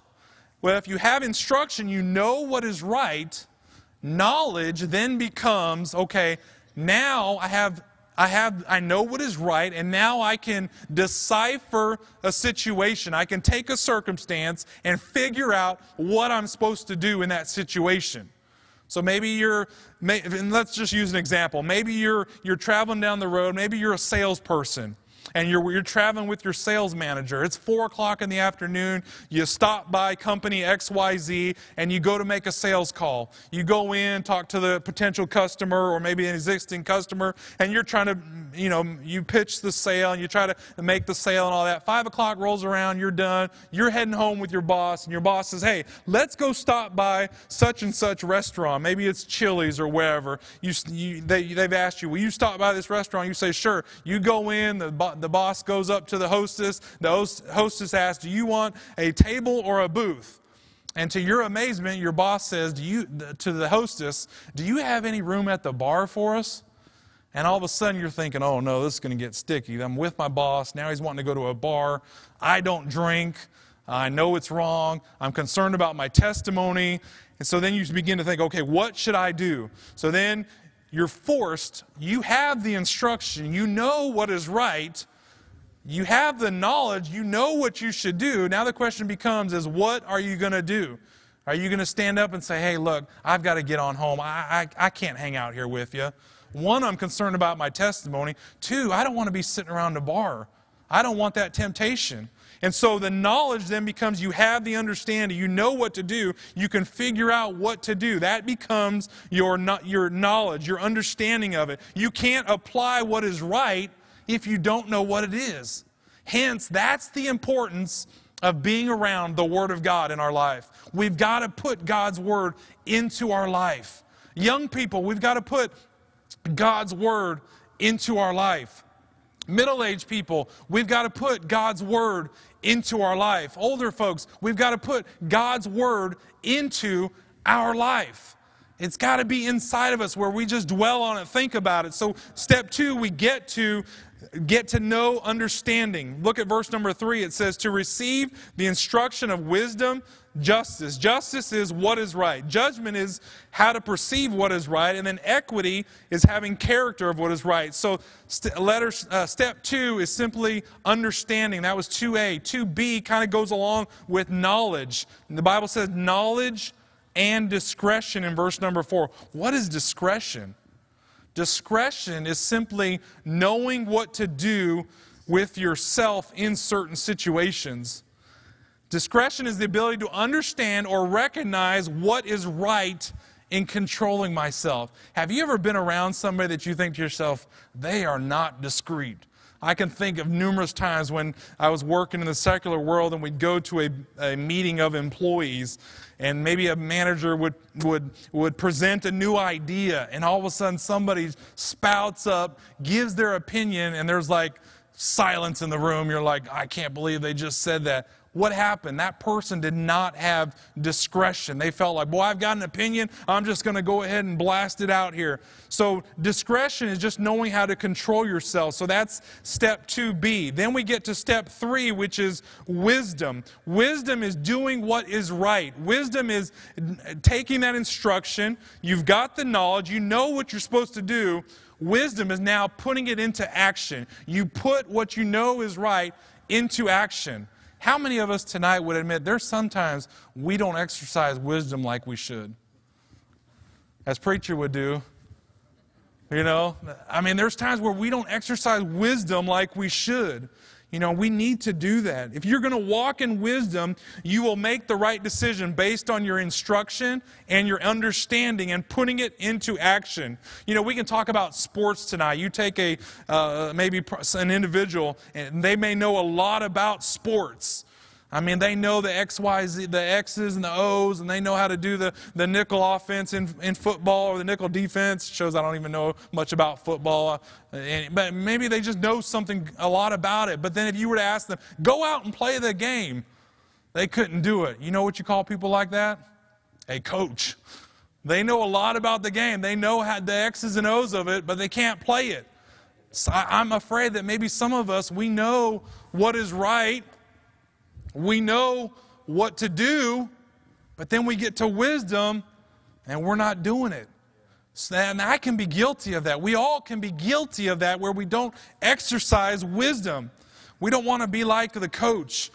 Well, 0.62 0.78
if 0.78 0.88
you 0.88 0.98
have 0.98 1.24
instruction, 1.24 1.90
you 1.90 2.04
know 2.04 2.42
what 2.42 2.64
is 2.64 2.84
right. 2.84 3.48
Knowledge 4.04 4.82
then 4.82 5.18
becomes 5.18 5.96
okay, 5.96 6.38
now 6.76 7.38
I 7.38 7.48
have 7.48 7.84
I 8.16 8.28
have 8.28 8.64
I 8.70 8.80
know 8.80 9.02
what 9.02 9.22
is 9.22 9.38
right 9.38 9.74
and 9.74 9.90
now 9.90 10.22
I 10.22 10.38
can 10.38 10.70
decipher 10.94 11.98
a 12.22 12.32
situation. 12.32 13.16
I 13.16 13.26
can 13.26 13.42
take 13.42 13.72
a 13.72 13.78
circumstance 13.78 14.68
and 14.84 15.02
figure 15.02 15.52
out 15.52 15.82
what 15.98 16.30
I'm 16.30 16.46
supposed 16.46 16.86
to 16.90 16.96
do 16.96 17.24
in 17.24 17.30
that 17.30 17.50
situation. 17.50 18.30
So 18.92 19.02
maybe 19.02 19.30
you're 19.30 19.70
and 20.02 20.52
let's 20.52 20.76
just 20.76 20.92
use 20.92 21.12
an 21.12 21.16
example. 21.18 21.64
Maybe 21.64 21.94
you're 21.94 22.28
you're 22.44 22.58
traveling 22.58 23.00
down 23.00 23.20
the 23.20 23.28
road, 23.30 23.56
maybe 23.56 23.78
you're 23.78 23.94
a 23.94 23.98
salesperson 23.98 24.98
and 25.36 25.50
you're, 25.50 25.72
you're 25.72 25.82
traveling 25.82 26.28
with 26.28 26.44
your 26.44 26.54
sales 26.54 26.96
manager. 26.96 27.44
It's 27.44 27.58
4 27.58 27.86
o'clock 27.86 28.22
in 28.22 28.30
the 28.30 28.39
afternoon. 28.39 29.04
You 29.30 29.46
stop 29.46 29.91
by 29.91 30.15
company 30.15 30.62
XYZ 30.62 31.56
and 31.78 31.91
you 31.91 32.00
go 32.00 32.17
to 32.17 32.26
make 32.26 32.46
a 32.46 32.52
sales 32.52 32.91
call. 32.91 33.32
You 33.52 33.63
go 33.63 33.94
in, 33.94 34.24
talk 34.24 34.48
to 34.50 34.60
the 34.60 34.82
potential 34.82 35.28
customer 35.28 35.91
or 35.91 36.00
maybe 36.00 36.28
an 36.28 36.36
existing 36.36 36.84
customer, 36.84 37.36
and 37.60 37.72
you're 37.72 37.84
trying 37.84 38.08
to, 38.08 38.17
you 38.54 38.70
know, 38.70 38.84
you 39.04 39.24
pitch 39.24 39.62
the 39.62 39.72
sale 39.72 40.12
and 40.12 40.22
you 40.22 40.28
try 40.28 40.48
to 40.48 40.56
make 40.82 41.06
the 41.06 41.15
sale 41.15 41.46
and 41.46 41.54
all 41.54 41.65
that. 41.65 41.86
5 41.86 42.08
o'clock 42.08 42.38
rolls 42.39 42.63
around, 42.63 43.00
you're 43.00 43.12
done. 43.12 43.50
You're 43.72 43.89
heading 43.89 44.13
home 44.13 44.39
with 44.39 44.52
your 44.52 44.62
boss, 44.62 45.06
and 45.06 45.12
your 45.12 45.22
boss 45.22 45.50
says, 45.50 45.62
hey, 45.62 45.86
let's 46.06 46.36
go 46.36 46.54
stop 46.54 46.96
by 46.96 47.30
such 47.48 47.84
and 47.84 47.94
such 47.94 48.24
restaurant. 48.24 48.84
Maybe 48.84 49.08
it's 49.08 49.24
Chili's 49.24 49.80
or 49.80 49.88
wherever. 49.88 50.39
You, 50.62 50.74
you, 50.89 51.22
they, 51.22 51.54
they've 51.54 51.74
asked 51.74 52.02
you, 52.02 52.10
will 52.10 52.20
you 52.20 52.32
stop 52.32 52.60
by 52.60 52.74
this 52.74 52.89
restaurant? 52.89 53.28
You 53.28 53.34
say, 53.34 53.52
sure. 53.52 53.86
You 54.04 54.20
go 54.20 54.52
in, 54.52 54.78
the 54.78 54.91
the 55.22 55.30
boss 55.30 55.64
goes 55.64 55.90
up 55.90 56.08
to 56.08 56.18
the 56.18 56.28
hostess. 56.28 56.82
The 57.00 57.10
hostess 57.52 57.94
asks, 57.94 58.24
Do 58.24 58.30
you 58.30 58.46
want 58.46 58.76
a 58.98 59.12
table 59.12 59.62
or 59.66 59.82
a 59.82 59.90
booth? 59.90 60.40
And 60.96 61.10
to 61.12 61.22
your 61.22 61.42
amazement, 61.42 62.00
your 62.00 62.12
boss 62.12 62.46
says 62.48 62.74
do 62.74 62.84
you, 62.84 63.08
to 63.38 63.54
the 63.54 63.70
hostess, 63.70 64.28
Do 64.56 64.64
you 64.64 64.78
have 64.78 65.06
any 65.06 65.22
room 65.22 65.48
at 65.48 65.64
the 65.64 65.72
bar 65.72 66.08
for 66.08 66.36
us? 66.36 66.64
And 67.34 67.48
all 67.48 67.56
of 67.56 67.64
a 67.64 67.70
sudden 67.70 68.00
you're 68.00 68.10
thinking, 68.10 68.44
oh 68.44 68.60
no, 68.60 68.84
this 68.84 68.96
is 68.96 69.00
going 69.00 69.18
to 69.18 69.24
get 69.24 69.36
sticky. 69.36 69.80
I'm 69.82 69.96
with 69.96 70.18
my 70.18 70.28
boss. 70.28 70.76
Now 70.76 70.90
he's 70.90 71.02
wanting 71.02 71.24
to 71.24 71.24
go 71.24 71.34
to 71.34 71.48
a 71.48 71.54
bar. 71.54 72.02
I 72.42 72.60
don't 72.60 72.90
drink. 72.90 73.38
I 73.88 74.10
know 74.10 74.36
it's 74.36 74.52
wrong. 74.52 75.00
I'm 75.20 75.32
concerned 75.32 75.74
about 75.74 75.96
my 75.96 76.10
testimony. 76.10 77.00
And 77.40 77.48
so 77.48 77.60
then 77.60 77.74
you 77.74 77.86
begin 77.88 78.18
to 78.18 78.24
think, 78.24 78.42
okay, 78.42 78.62
what 78.62 78.98
should 78.98 79.16
I 79.16 79.32
do? 79.32 79.70
So 79.96 80.12
then 80.12 80.46
you're 80.92 81.08
forced, 81.08 81.86
you 82.00 82.22
have 82.22 82.64
the 82.64 82.76
instruction, 82.76 83.54
you 83.54 83.66
know 83.66 84.08
what 84.08 84.30
is 84.30 84.50
right, 84.50 85.06
you 85.86 86.04
have 86.04 86.39
the 86.39 86.52
knowledge, 86.52 87.10
you 87.10 87.24
know 87.24 87.54
what 87.54 87.82
you 87.82 87.91
should 87.91 88.17
do. 88.17 88.48
Now 88.48 88.63
the 88.63 88.74
question 88.74 89.08
becomes 89.08 89.54
is 89.54 89.67
what 89.67 90.08
are 90.08 90.20
you 90.20 90.36
going 90.36 90.52
to 90.52 90.62
do? 90.62 91.00
Are 91.48 91.56
you 91.56 91.70
going 91.70 91.80
to 91.80 91.86
stand 91.86 92.20
up 92.20 92.34
and 92.34 92.44
say, 92.44 92.62
hey, 92.62 92.78
look, 92.78 93.10
I've 93.26 93.41
got 93.41 93.56
to 93.56 93.63
get 93.63 93.80
on 93.80 93.96
home. 93.96 94.20
I, 94.20 94.24
I, 94.26 94.67
I 94.78 94.89
can't 94.91 95.17
hang 95.17 95.36
out 95.36 95.54
here 95.56 95.67
with 95.67 95.96
you. 95.96 96.12
One, 96.54 96.84
I'm 96.84 96.98
concerned 96.98 97.36
about 97.36 97.58
my 97.58 97.70
testimony. 97.70 98.36
Two, 98.60 98.91
I 98.91 99.04
don't 99.04 99.15
want 99.15 99.28
to 99.28 99.32
be 99.32 99.41
sitting 99.41 99.72
around 99.72 99.96
the 99.96 100.02
bar. 100.02 100.48
I 100.89 101.02
don't 101.02 101.17
want 101.17 101.34
that 101.36 101.54
temptation. 101.54 102.30
And 102.62 102.76
so 102.76 103.00
the 103.00 103.10
knowledge 103.10 103.65
then 103.65 103.86
becomes 103.86 104.22
you 104.22 104.32
have 104.32 104.63
the 104.63 104.76
understanding, 104.76 105.38
you 105.38 105.48
know 105.48 105.72
what 105.72 105.96
to 105.96 106.04
do, 106.04 106.34
you 106.54 106.70
can 106.70 106.86
figure 106.86 107.32
out 107.32 107.56
what 107.56 107.82
to 107.84 107.96
do. 107.96 108.20
That 108.20 108.46
becomes 108.46 109.10
your, 109.32 109.58
your 109.84 110.10
knowledge, 110.12 110.67
your 110.67 110.80
understanding 110.80 111.56
of 111.56 111.70
it. 111.70 111.80
You 111.96 112.12
can't 112.12 112.48
apply 112.48 113.02
what 113.02 113.24
is 113.24 113.41
right 113.41 113.89
if 114.28 114.48
you 114.48 114.58
don't 114.58 114.90
know 114.90 115.02
what 115.02 115.24
it 115.24 115.34
is. 115.34 115.86
Hence, 116.24 116.68
that's 116.68 117.10
the 117.10 117.28
importance 117.28 118.08
of 118.42 118.64
being 118.64 118.90
around 118.90 119.36
the 119.36 119.46
Word 119.46 119.72
of 119.72 119.84
God 119.84 120.12
in 120.12 120.20
our 120.20 120.32
life. 120.32 120.70
We've 120.94 121.16
got 121.16 121.40
to 121.40 121.50
put 121.50 121.86
God's 121.86 122.20
Word 122.20 122.56
into 122.86 123.32
our 123.32 123.48
life. 123.48 124.04
Young 124.36 124.68
people, 124.68 125.04
we've 125.04 125.20
got 125.20 125.36
to 125.36 125.42
put 125.42 125.72
God's 126.56 126.94
Word 126.94 127.42
into 127.80 128.18
our 128.18 128.34
life. 128.34 128.84
Middle 129.48 129.84
aged 129.84 130.08
people, 130.08 130.50
we've 130.70 130.88
got 130.88 131.04
to 131.04 131.10
put 131.10 131.48
God's 131.48 131.84
Word 131.84 132.30
into 132.64 133.02
our 133.02 133.16
life. 133.16 133.54
Older 133.58 133.92
folks, 133.92 134.28
we've 134.40 134.56
got 134.56 134.72
to 134.72 134.78
put 134.78 135.06
God's 135.28 135.68
Word 135.68 136.16
into 136.44 137.10
our 137.46 137.76
life. 137.76 138.36
It's 138.80 138.98
got 138.98 139.18
to 139.18 139.26
be 139.26 139.46
inside 139.46 139.94
of 139.94 140.02
us 140.02 140.18
where 140.18 140.30
we 140.32 140.46
just 140.46 140.68
dwell 140.68 141.04
on 141.04 141.18
it, 141.18 141.28
think 141.28 141.54
about 141.54 141.86
it. 141.86 141.94
So, 141.94 142.16
step 142.34 142.72
two, 142.72 142.96
we 142.96 143.12
get 143.12 143.48
to 143.50 143.84
get 144.46 144.68
to 144.70 144.80
know 144.80 145.20
understanding. 145.20 146.20
Look 146.22 146.40
at 146.40 146.48
verse 146.48 146.72
number 146.72 146.94
three. 146.94 147.24
It 147.24 147.34
says, 147.34 147.58
To 147.58 147.72
receive 147.72 148.52
the 148.56 148.68
instruction 148.68 149.30
of 149.30 149.48
wisdom, 149.48 150.04
justice. 150.40 150.98
Justice 150.98 151.52
is 151.52 151.74
what 151.74 151.98
is 151.98 152.16
right. 152.16 152.48
Judgment 152.48 152.96
is 152.96 153.20
how 153.52 153.74
to 153.74 153.82
perceive 153.82 154.34
what 154.34 154.52
is 154.52 154.68
right. 154.68 154.96
And 154.96 155.06
then 155.06 155.20
equity 155.24 155.86
is 156.10 156.24
having 156.24 156.56
character 156.56 157.10
of 157.10 157.20
what 157.20 157.32
is 157.32 157.44
right. 157.44 157.74
So, 157.74 158.00
st- 158.28 158.60
letter, 158.60 158.92
uh, 159.10 159.26
step 159.26 159.62
two 159.64 160.00
is 160.00 160.12
simply 160.12 160.64
understanding. 160.86 161.64
That 161.64 161.76
was 161.76 161.88
2a. 161.90 162.42
2b 162.42 163.04
kind 163.06 163.24
of 163.24 163.30
goes 163.30 163.52
along 163.52 163.88
with 164.08 164.30
knowledge. 164.30 165.06
And 165.30 165.38
the 165.38 165.44
Bible 165.44 165.68
says 165.68 165.90
knowledge 165.90 166.74
and 167.16 167.50
discretion 167.50 168.24
in 168.24 168.36
verse 168.36 168.62
number 168.62 168.84
four. 168.84 169.10
What 169.34 169.54
is 169.54 169.68
discretion? 169.68 170.56
Discretion 171.34 172.28
is 172.28 172.39
simply 172.39 173.00
knowing 173.24 173.86
what 173.86 174.13
to 174.15 174.28
do 174.28 174.86
with 175.28 175.58
yourself 175.58 176.32
in 176.36 176.56
certain 176.56 176.96
situations. 176.96 178.04
Discretion 178.89 179.48
is 179.48 179.58
the 179.58 179.65
ability 179.65 179.98
to 179.98 180.10
understand 180.10 180.86
or 180.86 181.06
recognize 181.06 181.89
what 181.89 182.26
is 182.26 182.46
right 182.46 183.12
in 183.50 183.65
controlling 183.65 184.34
myself. 184.34 184.91
Have 185.13 185.32
you 185.32 185.44
ever 185.44 185.58
been 185.58 185.78
around 185.78 186.13
somebody 186.13 186.48
that 186.48 186.65
you 186.65 186.76
think 186.76 186.96
to 186.96 187.02
yourself, 187.02 187.48
they 187.74 188.04
are 188.06 188.20
not 188.20 188.62
discreet? 188.62 189.17
I 189.62 189.76
can 189.76 189.89
think 189.89 190.17
of 190.17 190.28
numerous 190.28 190.74
times 190.74 191.12
when 191.12 191.36
I 191.60 191.69
was 191.69 191.84
working 191.84 192.19
in 192.19 192.26
the 192.26 192.34
secular 192.34 192.80
world 192.80 193.13
and 193.13 193.21
we'd 193.21 193.38
go 193.38 193.60
to 193.60 193.82
a, 193.82 193.89
a 194.17 194.36
meeting 194.36 194.80
of 194.80 194.95
employees 194.95 195.78
and 196.19 196.43
maybe 196.43 196.67
a 196.67 196.76
manager 196.76 197.36
would, 197.36 197.54
would, 197.84 198.10
would 198.32 198.58
present 198.58 199.06
a 199.06 199.12
new 199.12 199.36
idea 199.36 200.10
and 200.12 200.26
all 200.26 200.39
of 200.39 200.45
a 200.45 200.52
sudden 200.52 200.80
somebody 200.80 201.30
spouts 201.56 202.26
up, 202.26 202.60
gives 202.82 203.13
their 203.13 203.36
opinion, 203.36 203.93
and 203.93 204.10
there's 204.10 204.30
like 204.30 204.60
silence 204.93 205.62
in 205.62 205.69
the 205.69 205.80
room. 205.80 206.10
You're 206.10 206.21
like, 206.21 206.52
I 206.52 206.65
can't 206.65 206.93
believe 206.93 207.21
they 207.21 207.34
just 207.34 207.62
said 207.62 207.84
that. 207.86 208.08
What 208.34 208.54
happened? 208.54 208.98
That 208.98 209.20
person 209.20 209.60
did 209.60 209.74
not 209.74 210.15
have 210.15 210.56
discretion. 210.80 211.58
They 211.58 211.70
felt 211.70 211.98
like, 211.98 212.10
boy, 212.10 212.22
I've 212.22 212.39
got 212.39 212.56
an 212.56 212.63
opinion. 212.63 213.10
I'm 213.28 213.44
just 213.44 213.65
going 213.65 213.76
to 213.76 213.82
go 213.82 214.04
ahead 214.04 214.24
and 214.24 214.38
blast 214.38 214.80
it 214.80 214.89
out 214.89 215.13
here. 215.13 215.41
So, 215.67 216.04
discretion 216.22 216.88
is 216.88 216.98
just 216.98 217.20
knowing 217.20 217.52
how 217.52 217.65
to 217.65 217.76
control 217.76 218.26
yourself. 218.26 218.74
So, 218.76 218.86
that's 218.86 219.22
step 219.44 219.86
2B. 219.86 220.56
Then 220.56 220.72
we 220.72 220.84
get 220.84 221.04
to 221.06 221.15
step 221.15 221.50
3, 221.50 221.91
which 221.91 222.20
is 222.20 222.41
wisdom. 222.67 223.44
Wisdom 223.65 224.24
is 224.24 224.38
doing 224.38 224.82
what 224.82 225.10
is 225.10 225.30
right. 225.30 225.78
Wisdom 225.82 226.30
is 226.30 226.54
taking 227.24 227.60
that 227.62 227.76
instruction. 227.76 228.58
You've 228.82 229.04
got 229.04 229.36
the 229.36 229.44
knowledge, 229.44 229.89
you 229.89 230.00
know 230.00 230.30
what 230.30 230.54
you're 230.54 230.62
supposed 230.62 230.94
to 230.94 231.02
do. 231.02 231.44
Wisdom 231.82 232.32
is 232.32 232.39
now 232.39 232.67
putting 232.67 233.08
it 233.08 233.20
into 233.20 233.58
action. 233.58 234.08
You 234.26 234.46
put 234.46 234.88
what 234.89 235.17
you 235.17 235.26
know 235.26 235.62
is 235.62 235.78
right 235.78 236.13
into 236.48 236.88
action. 236.88 237.48
How 237.82 237.98
many 237.98 238.20
of 238.20 238.30
us 238.30 238.44
tonight 238.44 238.82
would 238.82 238.96
admit 238.96 239.26
there's 239.26 239.44
sometimes 239.44 240.08
we 240.36 240.56
don't 240.56 240.78
exercise 240.78 241.39
wisdom 241.39 241.82
like 241.82 242.06
we 242.06 242.15
should? 242.15 242.54
As 244.06 244.20
preacher 244.20 244.56
would 244.56 244.72
do. 244.72 245.02
You 246.30 246.44
know, 246.44 246.78
I 247.10 247.22
mean, 247.22 247.38
there's 247.38 247.56
times 247.56 247.82
where 247.82 247.91
we 247.91 248.12
don't 248.12 248.30
exercise 248.30 248.84
wisdom 248.84 249.48
like 249.48 249.76
we 249.76 249.89
should. 249.89 250.48
You 250.92 251.00
know, 251.00 251.12
we 251.12 251.30
need 251.30 251.62
to 251.62 251.74
do 251.74 252.02
that. 252.02 252.36
If 252.36 252.44
you're 252.44 252.60
going 252.60 252.72
to 252.74 252.78
walk 252.78 253.22
in 253.22 253.40
wisdom, 253.40 253.96
you 254.24 254.44
will 254.44 254.58
make 254.58 254.88
the 254.88 254.96
right 254.96 255.24
decision 255.24 255.72
based 255.72 256.10
on 256.10 256.26
your 256.26 256.40
instruction 256.40 257.22
and 257.48 257.68
your 257.68 257.82
understanding 257.82 258.74
and 258.74 258.88
putting 258.88 259.20
it 259.20 259.34
into 259.40 259.80
action. 259.80 260.38
You 260.68 260.76
know, 260.76 260.82
we 260.82 260.94
can 260.94 261.06
talk 261.06 261.30
about 261.30 261.56
sports 261.56 262.06
tonight. 262.06 262.34
You 262.34 262.50
take 262.50 262.78
a 262.78 262.98
uh, 263.30 263.72
maybe 263.74 264.04
an 264.36 264.52
individual 264.52 265.18
and 265.34 265.64
they 265.64 265.78
may 265.78 265.96
know 265.96 266.20
a 266.20 266.22
lot 266.22 266.62
about 266.62 267.04
sports. 267.04 267.86
I 268.34 268.39
mean, 268.39 268.60
they 268.60 268.76
know 268.76 269.02
the 269.02 269.13
X, 269.13 269.39
Y, 269.39 269.67
Z, 269.67 269.86
the 269.88 270.02
X's 270.02 270.56
and 270.56 270.63
the 270.63 270.74
O's, 270.74 271.20
and 271.20 271.30
they 271.30 271.41
know 271.41 271.56
how 271.56 271.67
to 271.67 271.76
do 271.76 271.98
the, 271.98 272.13
the 272.34 272.48
nickel 272.48 272.82
offense 272.94 273.34
in, 273.34 273.54
in 273.62 273.76
football 273.76 274.28
or 274.28 274.38
the 274.38 274.44
nickel 274.46 274.70
defense. 274.70 275.28
Shows 275.28 275.54
I 275.54 275.62
don't 275.62 275.76
even 275.76 275.91
know 275.91 276.15
much 276.32 276.54
about 276.54 276.84
football. 276.86 277.41
Uh, 277.74 277.80
but 278.12 278.34
maybe 278.34 278.70
they 278.70 278.80
just 278.80 279.00
know 279.00 279.20
something, 279.20 279.70
a 279.80 279.89
lot 279.89 280.13
about 280.13 280.48
it. 280.48 280.62
But 280.62 280.74
then 280.74 280.88
if 280.88 280.96
you 280.96 281.10
were 281.10 281.17
to 281.17 281.22
ask 281.22 281.48
them, 281.48 281.60
go 281.82 282.06
out 282.06 282.24
and 282.24 282.34
play 282.34 282.58
the 282.58 282.74
game, 282.74 283.26
they 283.91 284.08
couldn't 284.08 284.41
do 284.41 284.63
it. 284.63 284.80
You 284.80 284.91
know 284.91 285.04
what 285.04 285.20
you 285.20 285.26
call 285.26 285.44
people 285.44 285.70
like 285.70 285.91
that? 285.91 286.20
A 286.88 287.02
coach. 287.02 287.58
They 288.24 288.44
know 288.44 288.63
a 288.63 288.65
lot 288.65 288.96
about 288.96 289.24
the 289.24 289.32
game. 289.32 289.60
They 289.60 289.76
know 289.76 290.02
how 290.02 290.22
the 290.22 290.34
X's 290.34 290.78
and 290.78 290.88
O's 290.88 291.13
of 291.13 291.28
it, 291.28 291.46
but 291.46 291.58
they 291.58 291.67
can't 291.67 292.00
play 292.00 292.30
it. 292.30 292.48
So 293.12 293.32
I'm 293.34 293.74
afraid 293.74 294.13
that 294.13 294.24
maybe 294.24 294.48
some 294.48 294.72
of 294.72 294.89
us, 294.89 295.12
we 295.12 295.28
know 295.28 295.84
what 296.12 296.38
is 296.38 296.54
right 296.54 297.04
we 298.13 298.41
know 298.41 298.93
what 299.26 299.58
to 299.58 299.69
do, 299.69 300.30
but 300.95 301.10
then 301.10 301.26
we 301.26 301.36
get 301.36 301.58
to 301.58 301.67
wisdom 301.67 302.43
and 303.08 303.24
we're 303.24 303.36
not 303.36 303.63
doing 303.63 303.91
it. 303.91 304.08
And 304.93 305.21
I 305.21 305.38
can 305.38 305.58
be 305.58 305.65
guilty 305.65 306.13
of 306.13 306.24
that. 306.24 306.41
We 306.41 306.56
all 306.56 306.82
can 306.82 307.00
be 307.00 307.12
guilty 307.12 307.67
of 307.67 307.80
that 307.80 308.00
where 308.00 308.12
we 308.12 308.26
don't 308.26 308.54
exercise 308.82 309.65
wisdom. 309.65 310.32
We 310.80 310.89
don't 310.89 311.06
want 311.06 311.21
to 311.21 311.28
be 311.28 311.43
like 311.43 311.74
the 311.74 311.89
coach. 311.89 312.52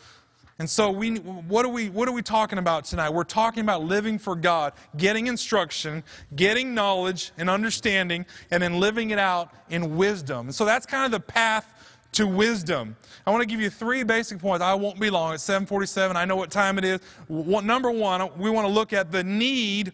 And 0.58 0.68
so 0.68 0.90
we 0.90 1.16
what 1.16 1.66
are 1.66 1.68
we 1.68 1.90
what 1.90 2.08
are 2.08 2.12
we 2.12 2.22
talking 2.22 2.58
about 2.58 2.86
tonight? 2.86 3.10
We're 3.10 3.24
talking 3.24 3.60
about 3.60 3.82
living 3.82 4.18
for 4.18 4.34
God, 4.34 4.72
getting 4.96 5.26
instruction, 5.26 6.02
getting 6.34 6.72
knowledge 6.72 7.32
and 7.36 7.50
understanding 7.50 8.24
and 8.50 8.62
then 8.62 8.80
living 8.80 9.10
it 9.10 9.18
out 9.18 9.52
in 9.68 9.96
wisdom. 9.96 10.46
And 10.46 10.54
so 10.54 10.64
that's 10.64 10.86
kind 10.86 11.04
of 11.04 11.10
the 11.10 11.20
path 11.20 11.95
to 12.16 12.26
wisdom. 12.26 12.96
I 13.26 13.30
want 13.30 13.42
to 13.42 13.46
give 13.46 13.60
you 13.60 13.68
three 13.68 14.02
basic 14.02 14.38
points. 14.38 14.62
I 14.62 14.72
won't 14.74 14.98
be 14.98 15.10
long. 15.10 15.34
It's 15.34 15.42
747. 15.42 16.16
I 16.16 16.24
know 16.24 16.36
what 16.36 16.50
time 16.50 16.78
it 16.78 16.84
is. 16.84 17.00
Number 17.28 17.90
one, 17.90 18.30
we 18.38 18.48
want 18.48 18.66
to 18.66 18.72
look 18.72 18.94
at 18.94 19.12
the 19.12 19.22
need 19.22 19.92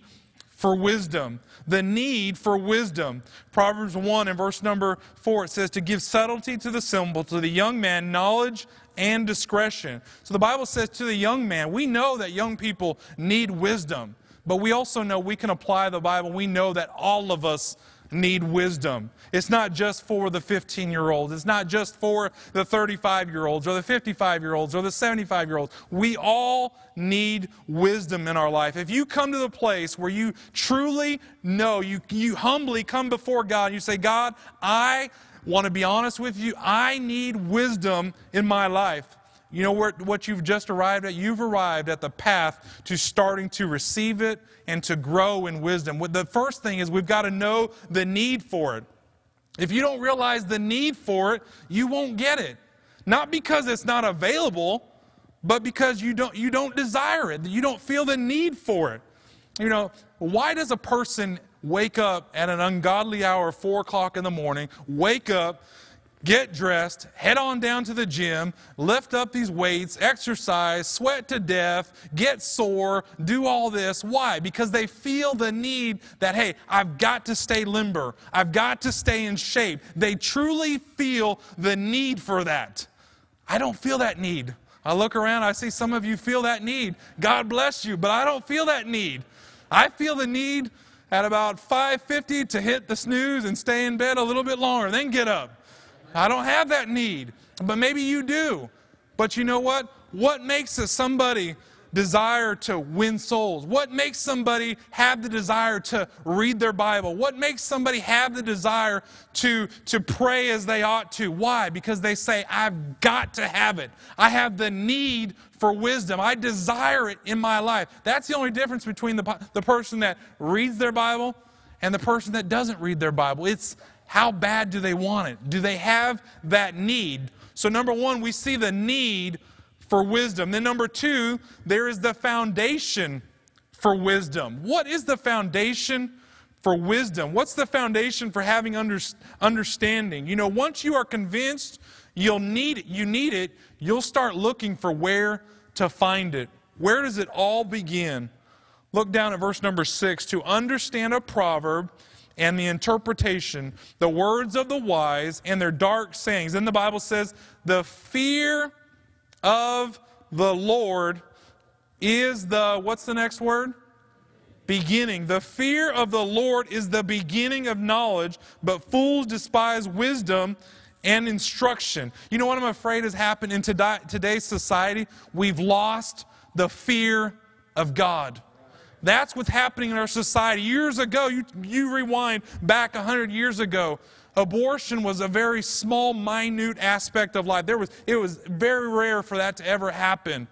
for 0.51 0.77
wisdom. 0.77 1.41
The 1.67 1.83
need 1.83 2.39
for 2.39 2.57
wisdom. 2.57 3.25
Proverbs 3.51 3.97
1 3.97 4.29
and 4.29 4.39
verse 4.39 4.63
number 4.63 4.99
4, 5.17 5.47
it 5.47 5.51
says, 5.51 5.71
To 5.71 5.81
give 5.81 6.01
subtlety 6.01 6.57
to 6.59 6.71
the 6.71 6.81
simple, 6.81 7.25
to 7.25 7.41
the 7.41 7.49
young 7.49 7.81
man, 7.81 8.13
knowledge 8.13 8.69
and 8.97 9.27
discretion. 9.27 10.01
So 10.23 10.33
the 10.33 10.39
Bible 10.39 10.67
says 10.67 10.91
to 10.91 11.05
the 11.05 11.15
young 11.15 11.49
man, 11.49 11.73
we 11.73 11.87
know 11.87 12.17
that 12.19 12.31
young 12.31 12.57
people 12.57 13.01
need 13.17 13.51
wisdom, 13.51 14.15
but 14.47 14.57
we 14.57 14.71
also 14.71 15.03
know 15.03 15.19
we 15.19 15.35
can 15.35 15.51
apply 15.51 15.91
the 15.91 16.01
Bible. 16.01 16.31
We 16.31 16.47
know 16.47 16.73
that 16.73 16.91
all 16.97 17.33
of 17.33 17.45
us 17.45 17.77
need 18.13 18.43
wisdom. 18.43 19.11
It's 19.33 19.51
not 19.51 19.73
just 19.73 20.07
for 20.07 20.31
the 20.31 20.41
15 20.41 20.91
year 20.91 21.11
olds, 21.11 21.33
it's 21.33 21.47
not 21.47 21.67
just 21.67 21.97
for 21.97 22.31
the 22.53 22.65
35 22.65 23.31
year 23.31 23.47
olds 23.47 23.67
or 23.67 23.75
the 23.75 23.83
55 23.83 24.43
year 24.43 24.55
olds 24.55 24.75
or 24.75 24.83
the 24.83 24.93
75 24.93 25.49
year 25.49 25.59
olds. 25.59 25.75
We 25.91 26.17
all 26.17 26.75
need 26.97 27.49
wisdom 27.69 28.29
in 28.29 28.37
our 28.37 28.51
life. 28.51 28.77
If 28.77 28.91
you 28.91 29.07
come 29.07 29.33
to 29.33 29.39
the 29.39 29.51
place 29.51 29.99
where 29.99 30.11
you 30.11 30.33
truly 30.53 31.21
know, 31.43 31.81
you, 31.81 32.01
you 32.11 32.37
humbly 32.37 32.85
come 32.85 33.09
before 33.09 33.45
God 33.45 33.67
and 33.67 33.75
you 33.75 33.81
say, 33.81 33.97
God, 33.97 34.35
I 34.61 35.11
want 35.47 35.65
to 35.65 35.71
be 35.71 35.85
honest 35.85 36.21
with 36.21 36.37
you, 36.37 36.55
I 36.59 36.99
need 36.99 37.37
wisdom 37.37 38.15
in 38.33 38.47
my 38.47 38.67
life. 38.67 39.17
You 39.53 39.63
know 39.63 39.73
what 39.73 40.27
you've 40.27 40.43
just 40.43 40.71
arrived 40.71 41.05
at? 41.05 41.15
You've 41.15 41.41
arrived 41.41 41.91
at 41.91 42.01
the 42.01 42.11
path 42.11 42.83
to 42.85 42.97
starting 42.97 43.51
to 43.51 43.67
receive 43.67 44.23
it 44.23 44.41
and 44.67 44.83
to 44.85 44.97
grow 44.97 45.47
in 45.47 45.61
wisdom. 45.61 45.99
The 45.99 46.25
first 46.25 46.63
thing 46.63 46.79
is 46.79 46.91
we've 46.91 47.07
got 47.07 47.23
to 47.23 47.31
know 47.31 47.71
the 47.91 48.07
need 48.07 48.43
for 48.43 48.79
it. 48.79 48.85
If 49.59 49.71
you 49.71 49.83
don't 49.83 50.01
realize 50.01 50.47
the 50.47 50.59
need 50.59 50.97
for 50.97 51.35
it, 51.35 51.43
you 51.69 51.87
won't 51.87 52.17
get 52.17 52.41
it. 52.41 52.57
Not 53.05 53.31
because 53.31 53.67
it's 53.69 53.85
not 53.85 54.05
available, 54.05 54.89
but 55.45 55.63
because 55.63 56.01
you 56.01 56.15
don't, 56.15 56.35
you 56.35 56.51
don't 56.51 56.75
desire 56.75 57.31
it. 57.33 57.45
You 57.45 57.61
don't 57.61 57.81
feel 57.81 58.07
the 58.07 58.17
need 58.17 58.57
for 58.57 58.95
it. 58.95 59.03
You 59.61 59.69
know, 59.69 59.91
why 60.19 60.55
does 60.55 60.71
a 60.71 60.77
person 60.79 61.39
wake 61.63 61.99
up 61.99 62.31
at 62.33 62.49
an 62.49 62.61
ungodly 62.61 63.25
hour, 63.25 63.53
4 63.53 63.83
o'clock 63.83 64.17
in 64.17 64.25
the 64.25 64.31
morning, 64.31 64.69
wake 64.89 65.29
up, 65.29 65.63
get 66.25 66.53
dressed, 66.53 67.09
head 67.15 67.39
on 67.39 67.61
down 67.61 67.85
to 67.85 67.95
the 67.95 68.07
gym, 68.07 68.53
lift 68.77 69.15
up 69.15 69.33
these 69.33 69.51
weights, 69.51 69.99
exercise, 70.01 70.87
sweat 70.87 71.29
to 71.29 71.41
death, 71.41 72.09
get 72.15 72.43
sore, 72.43 73.05
do 73.25 73.47
all 73.47 73.71
this. 73.71 74.05
Why? 74.05 74.39
Because 74.39 74.71
they 74.71 74.87
feel 74.87 75.35
the 75.35 75.53
need 75.53 76.01
that, 76.21 76.35
hey, 76.35 76.55
I've 76.69 76.99
got 76.99 77.27
to 77.27 77.35
stay 77.35 77.65
limber, 77.65 78.15
I've 78.33 78.53
got 78.53 78.81
to 78.83 78.93
stay 78.93 79.27
in 79.27 79.37
shape. 79.37 79.81
They 79.97 80.15
truly 80.15 80.79
feel 80.79 81.41
the 81.59 81.77
need 81.77 82.21
for 82.21 82.45
that. 82.45 82.87
I 83.49 83.59
don't 83.59 83.77
feel 83.77 83.99
that 83.99 84.19
need. 84.19 84.55
I 84.85 84.95
look 84.95 85.15
around, 85.15 85.45
I 85.45 85.53
see 85.53 85.71
some 85.71 85.93
of 85.93 86.05
you 86.05 86.17
feel 86.17 86.43
that 86.43 86.63
need. 86.63 86.97
God 87.21 87.49
bless 87.49 87.85
you, 87.85 87.97
but 87.97 88.11
I 88.11 88.25
don't 88.25 88.47
feel 88.47 88.67
that 88.67 88.87
need. 88.87 89.23
I 89.71 89.89
feel 89.89 90.15
the 90.17 90.27
need 90.27 90.71
at 91.11 91.25
about 91.25 91.59
5:50 91.61 92.45
to 92.47 92.61
hit 92.61 92.89
the 92.89 92.97
snooze 92.97 93.45
and 93.45 93.57
stay 93.57 93.87
in 93.87 93.97
bed 93.97 94.17
a 94.17 94.23
little 94.23 94.43
bit 94.43 94.59
longer, 94.59 94.91
then 94.91 95.11
get 95.11 95.29
up. 95.29 95.62
I 96.15 96.29
don't 96.29 96.45
have 96.45 96.69
that 96.71 96.89
need, 96.89 97.33
but 97.63 97.77
maybe 97.77 98.03
you 98.03 98.23
do. 98.23 98.69
But 99.17 99.37
you 99.37 99.45
know 99.45 99.61
what? 99.61 99.93
What 100.13 100.43
makes 100.43 100.79
a 100.79 100.87
somebody 100.87 101.57
desire 101.95 102.55
to 102.55 102.79
win 102.79 103.19
souls? 103.19 103.67
What 103.67 103.91
makes 103.91 104.19
somebody 104.19 104.77
have 104.91 105.23
the 105.23 105.29
desire 105.29 105.79
to 105.81 106.09
read 106.25 106.59
their 106.59 106.73
Bible? 106.73 107.15
What 107.15 107.37
makes 107.37 107.63
somebody 107.63 107.99
have 108.01 108.35
the 108.35 108.43
desire 108.43 109.03
to, 109.35 109.69
to 109.87 110.01
pray 110.01 110.51
as 110.51 110.65
they 110.67 110.83
ought 110.83 111.13
to? 111.13 111.31
Why? 111.31 111.69
Because 111.71 112.01
they 112.01 112.15
say, 112.15 112.45
I've 112.49 113.01
got 113.01 113.35
to 113.35 113.47
have 113.47 113.79
it. 113.79 113.91
I 114.17 114.31
have 114.31 114.57
the 114.57 114.71
need 114.71 115.35
for 115.59 115.73
wisdom. 115.73 116.19
I 116.21 116.35
desire 116.35 117.11
it 117.11 117.19
in 117.25 117.39
my 117.39 117.59
life. 117.59 117.89
That's 118.05 118.27
the 118.27 118.37
only 118.37 118.51
difference 118.51 118.85
between 118.85 119.17
the, 119.17 119.39
the 119.53 119.63
person 119.63 120.01
that 120.01 120.19
reads 120.39 120.79
their 120.79 120.93
Bible 120.93 121.37
and 121.83 121.95
the 121.95 121.99
person 121.99 122.33
that 122.33 122.49
doesn't 122.49 122.81
read 122.81 123.01
their 123.01 123.13
Bible. 123.13 123.47
It's 123.47 123.77
how 124.13 124.31
bad 124.31 124.69
do 124.69 124.79
they 124.79 124.93
want 124.93 125.27
it? 125.27 125.39
Do 125.49 125.59
they 125.59 125.79
have 125.79 126.23
that 126.45 126.75
need? 126.75 127.31
So, 127.55 127.71
number 127.71 127.95
one, 127.95 128.21
we 128.21 128.31
see 128.31 128.57
the 128.57 128.71
need 128.71 129.39
for 129.89 130.05
wisdom. 130.05 130.51
Then, 130.51 130.65
number 130.65 130.87
two, 130.87 131.41
there 131.65 131.89
is 131.89 131.99
the 131.99 132.13
foundation 132.13 133.23
for 133.73 133.95
wisdom. 133.95 134.61
What 134.65 134.87
is 134.87 135.07
the 135.07 135.17
foundation 135.17 136.13
for 136.61 136.77
wisdom? 136.77 137.33
What's 137.33 137.55
the 137.55 137.65
foundation 137.65 138.31
for 138.31 138.43
having 138.43 138.77
under, 138.77 138.99
understanding? 139.41 140.27
You 140.27 140.37
know, 140.37 140.47
once 140.47 140.85
you 140.85 140.95
are 140.95 141.07
convinced 141.07 141.81
you'll 142.15 142.39
need 142.39 142.77
it, 142.77 142.85
you 142.85 143.07
need 143.07 143.33
it, 143.33 143.53
you'll 143.79 144.03
start 144.03 144.37
looking 144.37 144.77
for 144.77 144.93
where 144.93 145.43
to 145.77 145.89
find 145.89 146.35
it. 146.35 146.51
Where 146.77 147.01
does 147.01 147.17
it 147.17 147.29
all 147.29 147.65
begin? 147.65 148.29
Look 148.93 149.11
down 149.11 149.33
at 149.33 149.41
verse 149.41 149.63
number 149.63 149.87
six. 149.87 150.27
To 150.27 150.43
understand 150.43 151.15
a 151.15 151.21
proverb, 151.23 151.91
and 152.39 152.59
the 152.59 152.67
interpretation, 152.67 153.73
the 153.99 154.09
words 154.09 154.57
of 154.57 154.69
the 154.69 154.79
wise 154.79 155.43
and 155.45 155.61
their 155.61 155.73
dark 155.73 156.15
sayings. 156.15 156.53
Then 156.53 156.65
the 156.65 156.73
Bible 156.73 157.01
says, 157.01 157.35
the 157.65 157.85
fear 157.85 158.73
of 159.43 160.01
the 160.31 160.55
Lord 160.55 161.23
is 162.01 162.47
the, 162.47 162.81
what's 162.83 163.05
the 163.05 163.15
next 163.15 163.41
word? 163.41 163.75
Beginning. 164.67 165.27
The 165.27 165.41
fear 165.41 165.91
of 165.91 166.11
the 166.11 166.25
Lord 166.25 166.73
is 166.73 166.89
the 166.89 167.03
beginning 167.03 167.67
of 167.67 167.79
knowledge, 167.79 168.39
but 168.63 168.91
fools 168.91 169.27
despise 169.27 169.89
wisdom 169.89 170.57
and 171.05 171.29
instruction. 171.29 172.13
You 172.31 172.39
know 172.39 172.47
what 172.47 172.59
I'm 172.59 172.65
afraid 172.65 173.05
has 173.05 173.13
happened 173.13 173.53
in 173.53 173.61
today's 173.61 174.45
society? 174.45 175.07
We've 175.35 175.59
lost 175.59 176.27
the 176.55 176.69
fear 176.69 177.35
of 177.77 177.95
God. 177.95 178.41
That's 179.03 179.35
what's 179.35 179.49
happening 179.49 179.91
in 179.91 179.97
our 179.97 180.07
society. 180.07 180.63
Years 180.63 180.99
ago, 180.99 181.29
you, 181.29 181.45
you 181.63 181.95
rewind 181.95 182.43
back 182.63 182.95
100 182.95 183.33
years 183.33 183.59
ago, 183.59 183.99
abortion 184.37 185.03
was 185.03 185.21
a 185.21 185.29
very 185.29 185.63
small, 185.63 186.15
minute 186.15 186.79
aspect 186.79 187.35
of 187.35 187.47
life. 187.47 187.67
There 187.67 187.79
was, 187.79 187.91
it 188.07 188.17
was 188.17 188.37
very 188.47 188.89
rare 188.89 189.23
for 189.23 189.37
that 189.39 189.57
to 189.57 189.67
ever 189.67 189.91
happen. 189.91 190.47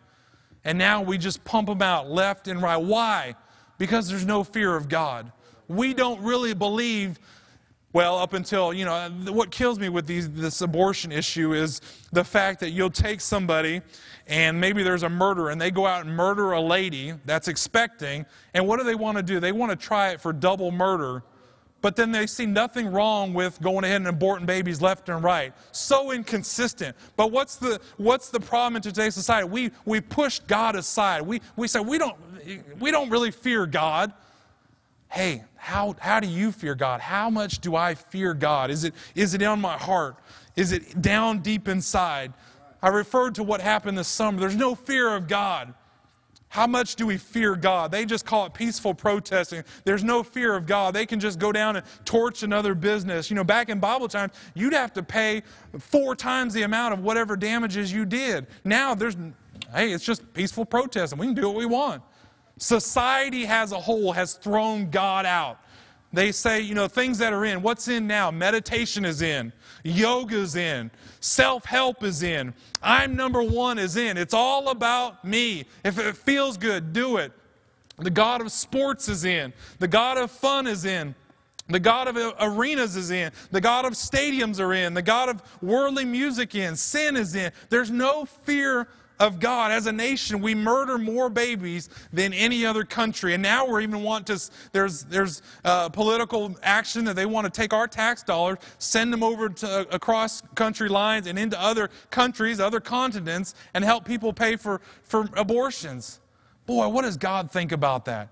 And 0.64 0.78
now 0.78 1.00
we 1.02 1.16
just 1.16 1.44
pump 1.44 1.68
them 1.68 1.80
out 1.80 2.10
left 2.10 2.48
and 2.48 2.60
right. 2.60 2.76
Why? 2.76 3.36
Because 3.78 4.08
there's 4.08 4.26
no 4.26 4.44
fear 4.44 4.76
of 4.76 4.88
God. 4.88 5.30
We 5.68 5.94
don't 5.94 6.20
really 6.22 6.52
believe 6.52 7.18
well, 7.92 8.18
up 8.18 8.34
until, 8.34 8.72
you 8.72 8.84
know, 8.84 9.10
what 9.28 9.50
kills 9.50 9.78
me 9.78 9.88
with 9.88 10.06
these, 10.06 10.30
this 10.30 10.60
abortion 10.60 11.10
issue 11.10 11.54
is 11.54 11.80
the 12.12 12.22
fact 12.22 12.60
that 12.60 12.70
you'll 12.70 12.90
take 12.90 13.20
somebody 13.20 13.82
and 14.28 14.60
maybe 14.60 14.84
there's 14.84 15.02
a 15.02 15.08
murder 15.08 15.48
and 15.48 15.60
they 15.60 15.72
go 15.72 15.86
out 15.86 16.06
and 16.06 16.16
murder 16.16 16.52
a 16.52 16.60
lady 16.60 17.14
that's 17.24 17.48
expecting, 17.48 18.24
and 18.54 18.66
what 18.66 18.78
do 18.78 18.84
they 18.84 18.94
want 18.94 19.16
to 19.16 19.24
do? 19.24 19.40
They 19.40 19.50
want 19.50 19.70
to 19.70 19.76
try 19.76 20.10
it 20.10 20.20
for 20.20 20.32
double 20.32 20.70
murder, 20.70 21.24
but 21.80 21.96
then 21.96 22.12
they 22.12 22.28
see 22.28 22.46
nothing 22.46 22.92
wrong 22.92 23.34
with 23.34 23.60
going 23.60 23.82
ahead 23.82 24.02
and 24.02 24.20
aborting 24.20 24.46
babies 24.46 24.80
left 24.80 25.08
and 25.08 25.24
right. 25.24 25.52
So 25.72 26.12
inconsistent. 26.12 26.96
But 27.16 27.32
what's 27.32 27.56
the, 27.56 27.80
what's 27.96 28.28
the 28.28 28.38
problem 28.38 28.76
in 28.76 28.82
today's 28.82 29.14
society? 29.14 29.48
We, 29.48 29.72
we 29.84 30.00
push 30.00 30.38
God 30.40 30.76
aside. 30.76 31.22
We, 31.22 31.40
we 31.56 31.66
say, 31.66 31.80
we 31.80 31.98
don't, 31.98 32.16
we 32.78 32.92
don't 32.92 33.10
really 33.10 33.32
fear 33.32 33.66
God 33.66 34.12
hey, 35.10 35.44
how, 35.56 35.94
how 35.98 36.20
do 36.20 36.28
you 36.28 36.52
fear 36.52 36.74
God? 36.74 37.00
How 37.00 37.28
much 37.28 37.58
do 37.58 37.76
I 37.76 37.94
fear 37.94 38.32
God? 38.32 38.70
Is 38.70 38.84
it, 38.84 38.94
is 39.14 39.34
it 39.34 39.42
on 39.42 39.60
my 39.60 39.76
heart? 39.76 40.16
Is 40.56 40.72
it 40.72 41.02
down 41.02 41.40
deep 41.40 41.68
inside? 41.68 42.32
I 42.82 42.88
referred 42.88 43.34
to 43.34 43.42
what 43.42 43.60
happened 43.60 43.98
this 43.98 44.08
summer. 44.08 44.40
There's 44.40 44.56
no 44.56 44.74
fear 44.74 45.14
of 45.14 45.28
God. 45.28 45.74
How 46.48 46.66
much 46.66 46.96
do 46.96 47.06
we 47.06 47.16
fear 47.16 47.54
God? 47.54 47.92
They 47.92 48.04
just 48.04 48.26
call 48.26 48.46
it 48.46 48.54
peaceful 48.54 48.92
protesting. 48.92 49.62
There's 49.84 50.02
no 50.02 50.24
fear 50.24 50.56
of 50.56 50.66
God. 50.66 50.94
They 50.94 51.06
can 51.06 51.20
just 51.20 51.38
go 51.38 51.52
down 51.52 51.76
and 51.76 51.86
torch 52.04 52.42
another 52.42 52.74
business. 52.74 53.30
You 53.30 53.36
know, 53.36 53.44
back 53.44 53.68
in 53.68 53.78
Bible 53.78 54.08
times, 54.08 54.32
you'd 54.54 54.72
have 54.72 54.92
to 54.94 55.02
pay 55.02 55.42
four 55.78 56.16
times 56.16 56.52
the 56.52 56.62
amount 56.62 56.94
of 56.94 57.00
whatever 57.00 57.36
damages 57.36 57.92
you 57.92 58.04
did. 58.04 58.48
Now 58.64 58.96
there's, 58.96 59.16
hey, 59.72 59.92
it's 59.92 60.04
just 60.04 60.32
peaceful 60.34 60.64
protesting. 60.64 61.18
We 61.20 61.26
can 61.26 61.34
do 61.34 61.46
what 61.46 61.56
we 61.56 61.66
want. 61.66 62.02
Society 62.60 63.46
as 63.46 63.72
a 63.72 63.80
whole 63.80 64.12
has 64.12 64.34
thrown 64.34 64.90
God 64.90 65.24
out. 65.24 65.58
They 66.12 66.30
say, 66.30 66.60
you 66.60 66.74
know, 66.74 66.88
things 66.88 67.16
that 67.18 67.32
are 67.32 67.46
in. 67.46 67.62
What's 67.62 67.88
in 67.88 68.06
now? 68.06 68.30
Meditation 68.30 69.06
is 69.06 69.22
in. 69.22 69.50
Yoga's 69.82 70.56
in. 70.56 70.90
Self 71.20 71.64
help 71.64 72.04
is 72.04 72.22
in. 72.22 72.52
I'm 72.82 73.16
number 73.16 73.42
one 73.42 73.78
is 73.78 73.96
in. 73.96 74.18
It's 74.18 74.34
all 74.34 74.68
about 74.68 75.24
me. 75.24 75.64
If 75.84 75.98
it 75.98 76.14
feels 76.18 76.58
good, 76.58 76.92
do 76.92 77.16
it. 77.16 77.32
The 77.96 78.10
God 78.10 78.42
of 78.42 78.52
sports 78.52 79.08
is 79.08 79.24
in. 79.24 79.54
The 79.78 79.88
God 79.88 80.18
of 80.18 80.30
fun 80.30 80.66
is 80.66 80.84
in. 80.84 81.14
The 81.68 81.80
God 81.80 82.08
of 82.08 82.34
arenas 82.40 82.94
is 82.94 83.10
in. 83.10 83.32
The 83.52 83.60
God 83.60 83.86
of 83.86 83.94
stadiums 83.94 84.60
are 84.60 84.74
in. 84.74 84.92
The 84.92 85.02
God 85.02 85.30
of 85.30 85.42
worldly 85.62 86.04
music 86.04 86.54
in. 86.54 86.76
Sin 86.76 87.16
is 87.16 87.34
in. 87.34 87.52
There's 87.70 87.90
no 87.90 88.26
fear 88.26 88.88
of 89.20 89.38
God. 89.38 89.70
As 89.70 89.86
a 89.86 89.92
nation, 89.92 90.40
we 90.40 90.54
murder 90.54 90.98
more 90.98 91.28
babies 91.28 91.90
than 92.12 92.32
any 92.32 92.66
other 92.66 92.84
country. 92.84 93.34
And 93.34 93.42
now 93.42 93.68
we're 93.68 93.82
even 93.82 94.02
want 94.02 94.26
to, 94.28 94.40
there's, 94.72 95.04
there's 95.04 95.42
uh, 95.64 95.90
political 95.90 96.56
action 96.62 97.04
that 97.04 97.14
they 97.14 97.26
want 97.26 97.44
to 97.44 97.60
take 97.60 97.72
our 97.72 97.86
tax 97.86 98.22
dollars, 98.22 98.58
send 98.78 99.12
them 99.12 99.22
over 99.22 99.50
to, 99.50 99.68
uh, 99.68 99.84
across 99.92 100.40
country 100.54 100.88
lines 100.88 101.26
and 101.26 101.38
into 101.38 101.60
other 101.60 101.90
countries, 102.10 102.58
other 102.58 102.80
continents, 102.80 103.54
and 103.74 103.84
help 103.84 104.04
people 104.04 104.32
pay 104.32 104.56
for, 104.56 104.80
for 105.04 105.28
abortions. 105.36 106.20
Boy, 106.66 106.88
what 106.88 107.02
does 107.02 107.18
God 107.18 107.50
think 107.50 107.72
about 107.72 108.06
that? 108.06 108.30